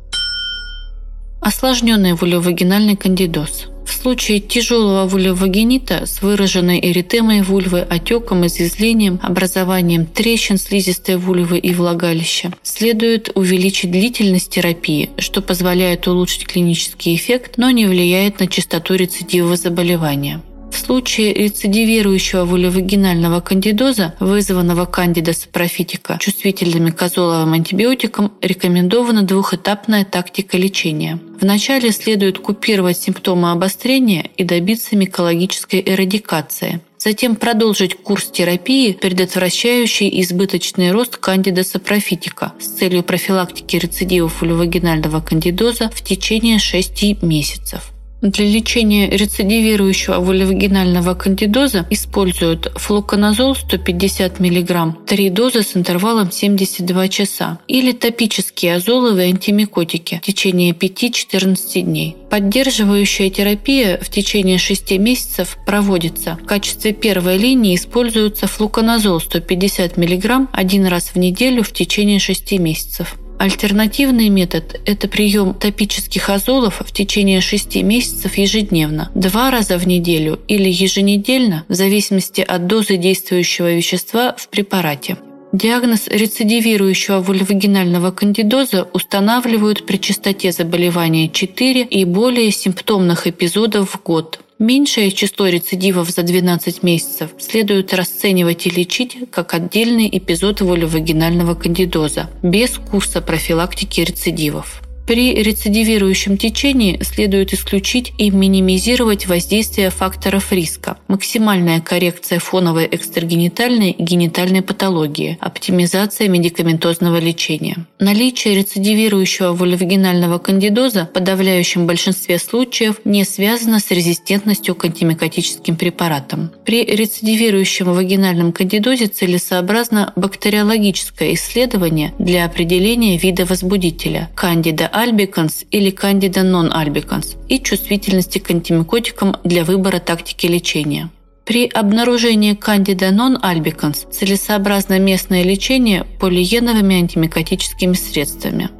Осложненный 1.42 2.14
вульвовагинальный 2.14 2.96
кандидоз– 2.96 3.66
в 3.84 3.92
случае 3.92 4.40
тяжелого 4.40 5.06
вульвовагенита 5.06 6.06
с 6.06 6.22
выраженной 6.22 6.80
эритемой 6.80 7.42
вульвы, 7.42 7.80
отеком, 7.80 8.46
изъязвлением, 8.46 9.20
образованием 9.22 10.06
трещин 10.06 10.56
слизистой 10.56 11.16
вульвы 11.16 11.58
и 11.58 11.74
влагалища 11.74 12.52
следует 12.62 13.30
увеличить 13.34 13.90
длительность 13.90 14.50
терапии, 14.50 15.10
что 15.18 15.42
позволяет 15.42 16.08
улучшить 16.08 16.46
клинический 16.46 17.14
эффект, 17.14 17.58
но 17.58 17.70
не 17.70 17.86
влияет 17.86 18.40
на 18.40 18.46
частоту 18.46 18.94
рецидива 18.94 19.56
заболевания. 19.56 20.40
В 20.72 20.78
случае 20.78 21.34
рецидивирующего 21.34 22.44
вулевагинального 22.44 23.40
кандидоза, 23.40 24.14
вызванного 24.20 24.86
кандида 24.86 25.34
сапрофитика 25.34 26.16
чувствительными 26.18 26.90
к 26.90 27.02
азоловым 27.02 27.52
антибиотикам, 27.52 28.32
рекомендована 28.40 29.22
двухэтапная 29.22 30.06
тактика 30.06 30.56
лечения. 30.56 31.20
Вначале 31.40 31.92
следует 31.92 32.38
купировать 32.38 32.96
симптомы 32.96 33.50
обострения 33.50 34.30
и 34.38 34.44
добиться 34.44 34.96
микологической 34.96 35.82
эрадикации. 35.84 36.80
Затем 36.96 37.36
продолжить 37.36 37.96
курс 37.96 38.26
терапии, 38.26 38.92
предотвращающий 38.92 40.22
избыточный 40.22 40.90
рост 40.92 41.16
кандида 41.18 41.64
сапрофитика 41.64 42.54
с 42.58 42.68
целью 42.68 43.02
профилактики 43.02 43.76
рецидивов 43.76 44.40
вулевагинального 44.40 45.20
кандидоза 45.20 45.90
в 45.90 46.02
течение 46.02 46.58
6 46.58 47.22
месяцев. 47.22 47.91
Для 48.22 48.46
лечения 48.46 49.10
рецидивирующего 49.10 50.20
вульвагинального 50.20 51.14
кандидоза 51.14 51.84
используют 51.90 52.70
флуконазол 52.76 53.56
150 53.56 54.38
мг, 54.38 54.96
три 55.08 55.28
дозы 55.28 55.64
с 55.64 55.76
интервалом 55.76 56.30
72 56.30 57.08
часа, 57.08 57.58
или 57.66 57.90
топические 57.90 58.76
азоловые 58.76 59.30
антимикотики 59.30 60.20
в 60.22 60.26
течение 60.26 60.72
5-14 60.72 61.80
дней. 61.80 62.16
Поддерживающая 62.30 63.28
терапия 63.28 63.98
в 64.00 64.08
течение 64.08 64.58
6 64.58 64.92
месяцев 64.98 65.58
проводится. 65.66 66.38
В 66.40 66.46
качестве 66.46 66.92
первой 66.92 67.38
линии 67.38 67.74
используется 67.74 68.46
флуконазол 68.46 69.20
150 69.20 69.96
мг 69.96 70.48
один 70.52 70.86
раз 70.86 71.10
в 71.12 71.16
неделю 71.16 71.64
в 71.64 71.72
течение 71.72 72.20
6 72.20 72.52
месяцев. 72.52 73.16
Альтернативный 73.42 74.28
метод– 74.28 74.80
это 74.86 75.08
прием 75.08 75.54
топических 75.54 76.30
азолов 76.30 76.80
в 76.80 76.92
течение 76.92 77.40
6 77.40 77.74
месяцев 77.82 78.38
ежедневно, 78.38 79.10
два 79.16 79.50
раза 79.50 79.78
в 79.78 79.86
неделю 79.88 80.38
или 80.46 80.68
еженедельно, 80.68 81.64
в 81.66 81.74
зависимости 81.74 82.40
от 82.40 82.68
дозы 82.68 82.96
действующего 82.98 83.72
вещества 83.74 84.36
в 84.38 84.46
препарате. 84.46 85.16
Диагноз 85.50 86.06
рецидивирующего 86.06 87.18
вульвагинального 87.18 88.12
кандидоза 88.12 88.84
устанавливают 88.92 89.86
при 89.86 89.96
частоте 89.96 90.52
заболевания 90.52 91.28
4 91.28 91.82
и 91.82 92.04
более 92.04 92.52
симптомных 92.52 93.26
эпизодов 93.26 93.90
в 93.90 94.02
год– 94.04 94.38
Меньшее 94.62 95.10
число 95.10 95.48
рецидивов 95.48 96.08
за 96.10 96.22
12 96.22 96.84
месяцев 96.84 97.30
следует 97.36 97.92
расценивать 97.92 98.64
и 98.68 98.70
лечить 98.70 99.18
как 99.32 99.54
отдельный 99.54 100.08
эпизод 100.16 100.60
волевагинального 100.60 101.56
кандидоза, 101.56 102.30
без 102.44 102.78
курса 102.78 103.20
профилактики 103.20 104.02
рецидивов. 104.02 104.80
При 105.06 105.34
рецидивирующем 105.34 106.36
течении 106.36 107.02
следует 107.02 107.52
исключить 107.52 108.12
и 108.18 108.30
минимизировать 108.30 109.26
воздействие 109.26 109.90
факторов 109.90 110.52
риска, 110.52 110.96
максимальная 111.08 111.80
коррекция 111.80 112.38
фоновой 112.38 112.86
экстрагенитальной 112.86 113.90
и 113.90 114.02
генитальной 114.02 114.62
патологии, 114.62 115.38
оптимизация 115.40 116.28
медикаментозного 116.28 117.18
лечения. 117.18 117.86
Наличие 117.98 118.54
рецидивирующего 118.54 119.52
вульвагинального 119.52 120.38
кандидоза 120.38 121.06
в 121.06 121.12
подавляющем 121.12 121.86
большинстве 121.86 122.38
случаев 122.38 123.00
не 123.04 123.24
связано 123.24 123.80
с 123.80 123.90
резистентностью 123.90 124.74
к 124.76 124.84
антимикотическим 124.84 125.76
препаратам. 125.76 126.52
При 126.64 126.84
рецидивирующем 126.84 127.92
вагинальном 127.92 128.52
кандидозе 128.52 129.08
целесообразно 129.08 130.12
бактериологическое 130.14 131.34
исследование 131.34 132.14
для 132.18 132.44
определения 132.44 133.16
вида 133.16 133.44
возбудителя– 133.44 134.30
кандида 134.36 134.91
альбиканс 134.92 135.64
или 135.70 135.90
кандида 135.90 136.42
нон-альбиканс 136.42 137.36
и 137.48 137.58
чувствительности 137.58 138.38
к 138.38 138.50
антимикотикам 138.50 139.36
для 139.44 139.64
выбора 139.64 139.98
тактики 139.98 140.46
лечения. 140.46 141.10
При 141.44 141.66
обнаружении 141.66 142.54
кандида 142.54 143.10
нон-альбиканс 143.10 144.06
целесообразно 144.12 144.98
местное 144.98 145.42
лечение 145.42 146.04
полиеновыми 146.20 146.96
антимикотическими 146.96 147.94
средствами. 147.94 148.70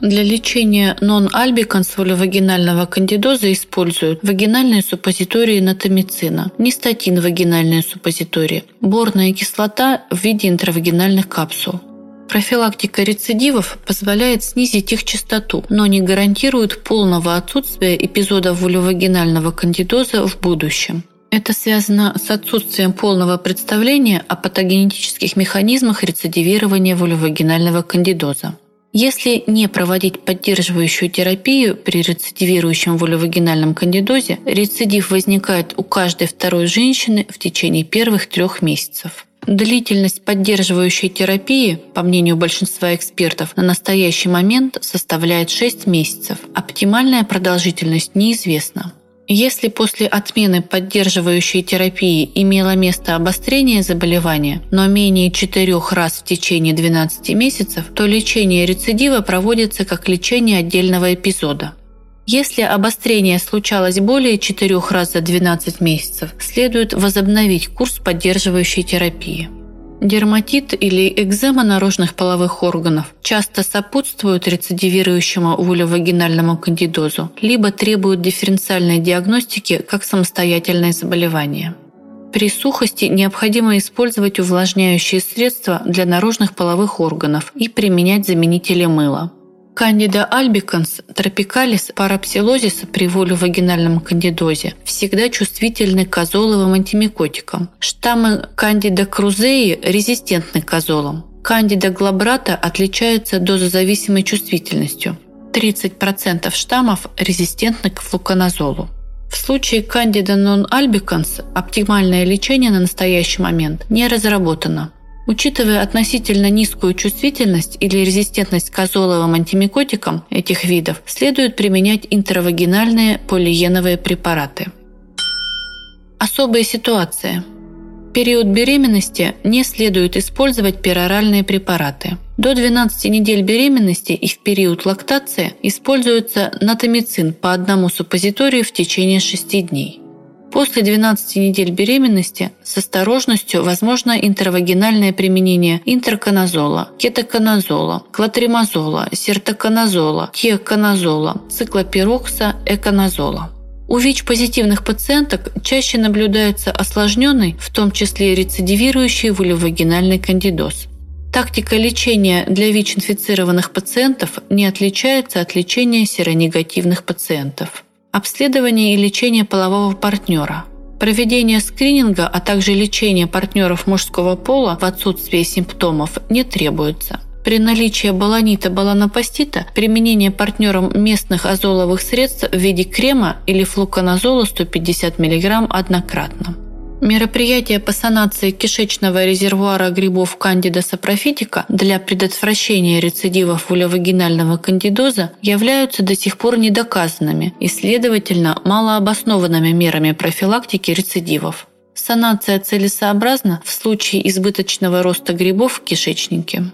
Для 0.00 0.22
лечения 0.22 0.96
нон-альбиканс 1.00 1.96
вагинального 1.96 2.86
кандидоза 2.86 3.52
используют 3.52 4.20
вагинальные 4.22 4.82
суппозитории 4.82 5.60
натомицина, 5.60 6.52
нистатин 6.56 7.20
вагинальные 7.20 7.82
суппозитории, 7.82 8.64
борная 8.80 9.32
кислота 9.34 10.04
в 10.10 10.24
виде 10.24 10.48
интравагинальных 10.48 11.28
капсул. 11.28 11.80
Профилактика 12.30 13.02
рецидивов 13.02 13.76
позволяет 13.84 14.44
снизить 14.44 14.92
их 14.92 15.02
частоту, 15.02 15.64
но 15.68 15.86
не 15.86 16.00
гарантирует 16.00 16.84
полного 16.84 17.34
отсутствия 17.34 17.96
эпизодов 17.96 18.60
вульвагинального 18.60 19.50
кандидоза 19.50 20.28
в 20.28 20.38
будущем. 20.38 21.02
Это 21.32 21.52
связано 21.52 22.14
с 22.24 22.30
отсутствием 22.30 22.92
полного 22.92 23.36
представления 23.36 24.22
о 24.28 24.36
патогенетических 24.36 25.34
механизмах 25.34 26.04
рецидивирования 26.04 26.94
вульвагинального 26.94 27.82
кандидоза. 27.82 28.56
Если 28.92 29.42
не 29.48 29.68
проводить 29.68 30.20
поддерживающую 30.20 31.10
терапию 31.10 31.74
при 31.74 32.00
рецидивирующем 32.00 32.96
вульвагинальном 32.96 33.74
кандидозе, 33.74 34.38
рецидив 34.44 35.10
возникает 35.10 35.74
у 35.76 35.82
каждой 35.82 36.28
второй 36.28 36.66
женщины 36.66 37.26
в 37.28 37.40
течение 37.40 37.82
первых 37.82 38.28
трех 38.28 38.62
месяцев. 38.62 39.26
Длительность 39.50 40.24
поддерживающей 40.24 41.08
терапии, 41.08 41.80
по 41.92 42.04
мнению 42.04 42.36
большинства 42.36 42.94
экспертов, 42.94 43.56
на 43.56 43.64
настоящий 43.64 44.28
момент 44.28 44.78
составляет 44.80 45.50
6 45.50 45.88
месяцев. 45.88 46.38
Оптимальная 46.54 47.24
продолжительность 47.24 48.14
неизвестна. 48.14 48.92
Если 49.26 49.66
после 49.66 50.06
отмены 50.06 50.62
поддерживающей 50.62 51.64
терапии 51.64 52.30
имело 52.36 52.76
место 52.76 53.16
обострение 53.16 53.82
заболевания, 53.82 54.62
но 54.70 54.86
менее 54.86 55.32
4 55.32 55.80
раз 55.90 56.20
в 56.20 56.24
течение 56.24 56.72
12 56.72 57.30
месяцев, 57.30 57.86
то 57.92 58.06
лечение 58.06 58.66
рецидива 58.66 59.20
проводится 59.20 59.84
как 59.84 60.08
лечение 60.08 60.60
отдельного 60.60 61.12
эпизода. 61.12 61.74
Если 62.32 62.62
обострение 62.62 63.40
случалось 63.40 63.98
более 63.98 64.38
4 64.38 64.80
раз 64.90 65.14
за 65.14 65.20
12 65.20 65.80
месяцев, 65.80 66.30
следует 66.38 66.94
возобновить 66.94 67.66
курс 67.66 67.98
поддерживающей 67.98 68.84
терапии. 68.84 69.48
Дерматит 70.00 70.72
или 70.80 71.12
экзема 71.16 71.64
наружных 71.64 72.14
половых 72.14 72.62
органов 72.62 73.12
часто 73.20 73.64
сопутствуют 73.64 74.46
рецидивирующему 74.46 75.56
вулевагинальному 75.56 76.56
кандидозу, 76.56 77.32
либо 77.40 77.72
требуют 77.72 78.22
дифференциальной 78.22 79.00
диагностики 79.00 79.78
как 79.78 80.04
самостоятельное 80.04 80.92
заболевание. 80.92 81.74
При 82.32 82.48
сухости 82.48 83.06
необходимо 83.06 83.76
использовать 83.76 84.38
увлажняющие 84.38 85.20
средства 85.20 85.82
для 85.84 86.06
наружных 86.06 86.54
половых 86.54 87.00
органов 87.00 87.50
и 87.56 87.68
применять 87.68 88.28
заменители 88.28 88.86
мыла. 88.86 89.32
Кандида 89.80 90.26
альбиканс, 90.26 91.00
тропикалис, 91.14 91.90
парапсилозис 91.96 92.82
при 92.92 93.06
вагинальном 93.06 94.00
кандидозе 94.00 94.74
всегда 94.84 95.30
чувствительны 95.30 96.04
к 96.04 96.18
азоловым 96.18 96.74
антимикотикам. 96.74 97.70
Штаммы 97.78 98.46
кандида 98.56 99.06
крузеи 99.06 99.80
резистентны 99.82 100.60
к 100.60 100.74
азолам. 100.74 101.24
Кандида 101.42 101.88
глабрата 101.88 102.56
отличается 102.56 103.38
дозозависимой 103.38 104.22
чувствительностью. 104.22 105.16
30% 105.54 106.54
штаммов 106.54 107.06
резистентны 107.16 107.88
к 107.88 108.02
флуконазолу. 108.02 108.90
В 109.32 109.36
случае 109.38 109.82
кандида 109.82 110.36
нон-альбиканс 110.36 111.40
оптимальное 111.54 112.24
лечение 112.24 112.70
на 112.70 112.80
настоящий 112.80 113.40
момент 113.40 113.86
не 113.88 114.08
разработано. 114.08 114.92
Учитывая 115.30 115.80
относительно 115.80 116.50
низкую 116.50 116.92
чувствительность 116.94 117.76
или 117.78 117.98
резистентность 117.98 118.70
к 118.70 118.78
азоловым 118.80 119.34
антимикотикам 119.34 120.24
этих 120.28 120.64
видов, 120.64 121.00
следует 121.06 121.54
применять 121.54 122.04
интравагинальные 122.10 123.18
полиеновые 123.28 123.96
препараты. 123.96 124.72
Особые 126.18 126.64
ситуации. 126.64 127.44
В 128.08 128.12
период 128.12 128.46
беременности 128.46 129.36
не 129.44 129.62
следует 129.62 130.16
использовать 130.16 130.82
пероральные 130.82 131.44
препараты. 131.44 132.16
До 132.36 132.52
12 132.52 133.08
недель 133.12 133.42
беременности 133.42 134.10
и 134.10 134.26
в 134.26 134.40
период 134.40 134.84
лактации 134.84 135.52
используется 135.62 136.50
натомицин 136.60 137.34
по 137.34 137.52
одному 137.52 137.88
суппозиторию 137.88 138.64
в 138.64 138.72
течение 138.72 139.20
6 139.20 139.68
дней. 139.68 140.00
После 140.52 140.82
12 140.82 141.36
недель 141.36 141.70
беременности 141.70 142.50
с 142.64 142.76
осторожностью 142.76 143.62
возможно 143.62 144.18
интервагинальное 144.20 145.12
применение 145.12 145.80
интерконазола, 145.84 146.90
кетоконазола, 146.98 148.02
клотримазола, 148.12 149.08
сертоконазола, 149.12 150.30
киоконазола, 150.32 151.40
циклопирокса, 151.48 152.56
эконазола. 152.66 153.52
У 153.86 153.98
ВИЧ-позитивных 153.98 154.84
пациенток 154.84 155.52
чаще 155.62 155.98
наблюдается 155.98 156.72
осложненный, 156.72 157.56
в 157.60 157.70
том 157.72 157.92
числе 157.92 158.34
рецидивирующий 158.34 159.30
вулевагинальный 159.30 160.18
кандидоз. 160.18 160.86
Тактика 161.32 161.76
лечения 161.76 162.44
для 162.48 162.72
ВИЧ-инфицированных 162.72 163.72
пациентов 163.72 164.40
не 164.48 164.66
отличается 164.66 165.40
от 165.40 165.54
лечения 165.54 166.06
серонегативных 166.06 167.04
пациентов 167.04 167.84
обследование 168.12 168.94
и 168.94 168.96
лечение 168.96 169.44
полового 169.44 169.94
партнера, 169.94 170.64
проведение 170.98 171.60
скрининга, 171.60 172.26
а 172.26 172.40
также 172.40 172.74
лечение 172.74 173.26
партнеров 173.26 173.86
мужского 173.86 174.36
пола 174.36 174.78
в 174.80 174.84
отсутствии 174.84 175.42
симптомов 175.42 176.18
не 176.28 176.44
требуется. 176.44 177.20
При 177.44 177.58
наличии 177.58 178.10
баланита-баланопастита 178.10 179.66
применение 179.74 180.30
партнером 180.30 180.90
местных 180.94 181.46
азоловых 181.46 182.02
средств 182.02 182.50
в 182.50 182.56
виде 182.56 182.84
крема 182.84 183.38
или 183.46 183.64
флуконазола 183.64 184.44
150 184.44 185.18
мг 185.18 185.66
однократно. 185.70 186.69
Мероприятия 187.00 187.80
по 187.80 187.92
санации 187.92 188.50
кишечного 188.50 189.24
резервуара 189.24 189.88
грибов 189.88 190.36
кандида 190.36 190.82
сапрофитика 190.82 191.64
для 191.70 191.98
предотвращения 191.98 193.00
рецидивов 193.00 193.70
улевагинального 193.70 194.58
кандидоза 194.58 195.32
являются 195.40 196.02
до 196.02 196.14
сих 196.14 196.36
пор 196.36 196.58
недоказанными 196.58 197.54
и, 197.58 197.68
следовательно, 197.68 198.60
малообоснованными 198.64 199.70
мерами 199.70 200.12
профилактики 200.12 200.90
рецидивов. 200.90 201.68
Санация 201.94 202.60
целесообразна 202.60 203.62
в 203.64 203.72
случае 203.72 204.28
избыточного 204.28 205.02
роста 205.02 205.32
грибов 205.32 205.74
в 205.74 205.80
кишечнике. 205.82 206.64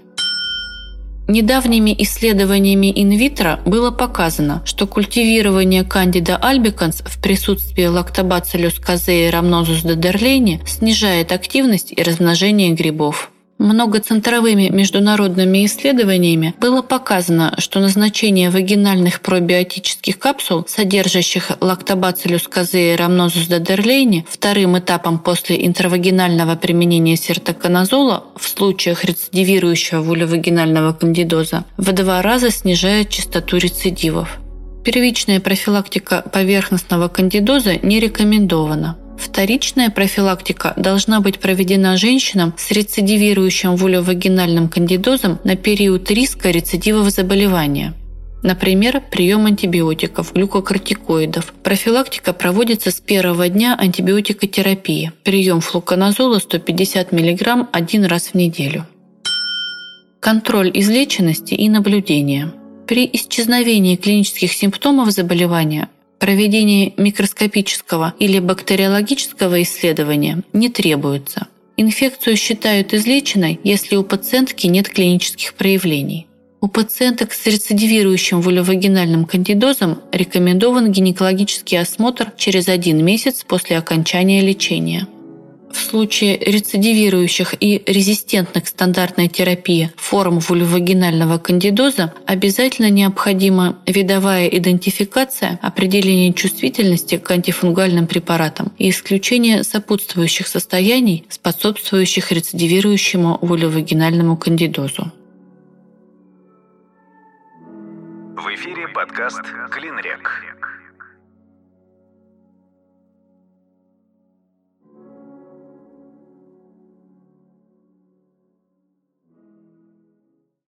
Недавними 1.29 1.95
исследованиями 1.99 2.93
инвитро 2.95 3.61
было 3.65 3.91
показано, 3.91 4.63
что 4.65 4.87
культивирование 4.87 5.83
кандида 5.83 6.37
альбиканс 6.37 7.03
в 7.05 7.21
присутствии 7.21 7.87
лактобациллюс 7.87 8.79
казеи 8.79 9.29
рамнозус 9.29 9.83
додерлейни 9.83 10.61
снижает 10.67 11.33
активность 11.33 11.93
и 11.93 12.01
размножение 12.03 12.73
грибов. 12.73 13.31
Многоцентровыми 13.59 14.69
международными 14.69 15.65
исследованиями 15.65 16.55
было 16.61 16.83
показано, 16.83 17.55
что 17.59 17.81
назначение 17.81 18.51
вагинальных 18.51 19.23
пробиотических 19.23 20.19
капсул, 20.19 20.67
содержащих 20.69 21.53
лактобациллюс 21.61 22.49
казеи 22.49 22.95
рамнозус 22.97 23.47
додерлейни, 23.47 24.27
вторым 24.29 24.79
этапом 24.79 25.19
после 25.19 25.67
интравагинального 25.67 26.55
применения 26.57 27.17
сертоконазола 27.17 28.25
в 28.37 28.47
случаях 28.47 29.05
рецидивирующего 29.05 30.03
вулевагинального 30.03 30.93
кандидоза 30.93 31.65
в 31.79 31.93
два 31.93 32.21
раза 32.21 32.51
снижает 32.51 33.09
частоту 33.09 33.57
рецидивов. 33.57 34.39
Первичная 34.85 35.41
профилактика 35.41 36.23
поверхностного 36.31 37.09
кандидоза 37.09 37.77
не 37.83 38.01
рекомендована. 38.01 38.99
Вторичная 39.19 39.91
профилактика 39.91 40.75
должна 40.77 41.21
быть 41.21 41.39
проведена 41.39 41.97
женщинам 41.97 42.55
с 42.57 42.71
рецидивирующим 42.71 43.77
вулевагинальным 43.77 44.69
кандидозом 44.69 45.39
на 45.45 45.57
период 45.57 46.11
риска 46.11 46.51
рецидивов 46.51 47.11
заболевания. 47.11 47.95
Например, 48.43 49.03
прием 49.11 49.47
антибиотиков, 49.47 50.33
глюкокортикоидов. 50.33 51.53
Профилактика 51.63 52.33
проводится 52.33 52.91
с 52.91 53.01
первого 53.01 53.49
дня 53.49 53.75
антибиотикотерапии. 53.77 55.13
Прием 55.25 55.61
флуконазола 55.61 56.39
150 56.39 57.13
мг 57.13 57.69
один 57.73 58.05
раз 58.05 58.29
в 58.29 58.35
неделю. 58.35 58.87
Контроль 60.21 60.71
излеченности 60.75 61.55
и 61.55 61.69
наблюдение. 61.69 62.53
При 62.87 63.09
исчезновении 63.13 63.97
клинических 63.97 64.53
симптомов 64.53 65.11
заболевания 65.11 65.89
Проведение 66.19 66.95
микроскопического 66.97 68.15
или 68.19 68.39
бактериологического 68.39 69.63
исследования 69.63 70.43
не 70.53 70.71
требуется. 70.71 71.49
Инфекцию 71.77 72.37
считают 72.37 72.95
излеченной, 72.95 73.61
если 73.63 73.97
у 73.97 74.03
пациентки 74.03 74.67
нет 74.67 74.89
клинических 74.89 75.55
проявлений. 75.55 76.27
У 76.63 76.69
пациенток 76.69 77.35
с 77.35 77.47
рецидивирующим 77.47 78.41
вулевагинальным 78.41 79.27
кандидозом 79.27 80.01
рекомендован 80.11 80.91
гинекологический 80.91 81.79
осмотр 81.79 82.33
через 82.37 82.69
один 82.69 83.05
месяц 83.05 83.45
после 83.45 83.77
окончания 83.77 84.41
лечения. 84.41 85.07
В 85.71 85.77
случае 85.77 86.37
рецидивирующих 86.39 87.55
и 87.61 87.83
резистентных 87.87 88.65
к 88.65 88.69
стандартной 88.69 89.29
терапии 89.29 89.91
форм 89.97 90.39
вульвагинального 90.39 91.39
кандидоза 91.39 92.13
обязательно 92.27 92.91
необходима 92.91 93.79
видовая 93.87 94.47
идентификация, 94.47 95.59
определение 95.63 96.33
чувствительности 96.33 97.19
к 97.19 97.31
антифунгальным 97.31 98.07
препаратам 98.07 98.73
и 98.79 98.91
исключение 98.91 99.65
сопутствующих 99.65 100.47
состояний, 100.47 101.27
способствующих 101.29 102.33
рецидивирующему 102.33 103.39
вульвагинальному 103.41 104.37
кандидозу. 104.37 105.13
В 108.37 108.55
эфире 108.55 108.89
подкаст 108.89 109.43
«Клинрек». 109.71 110.56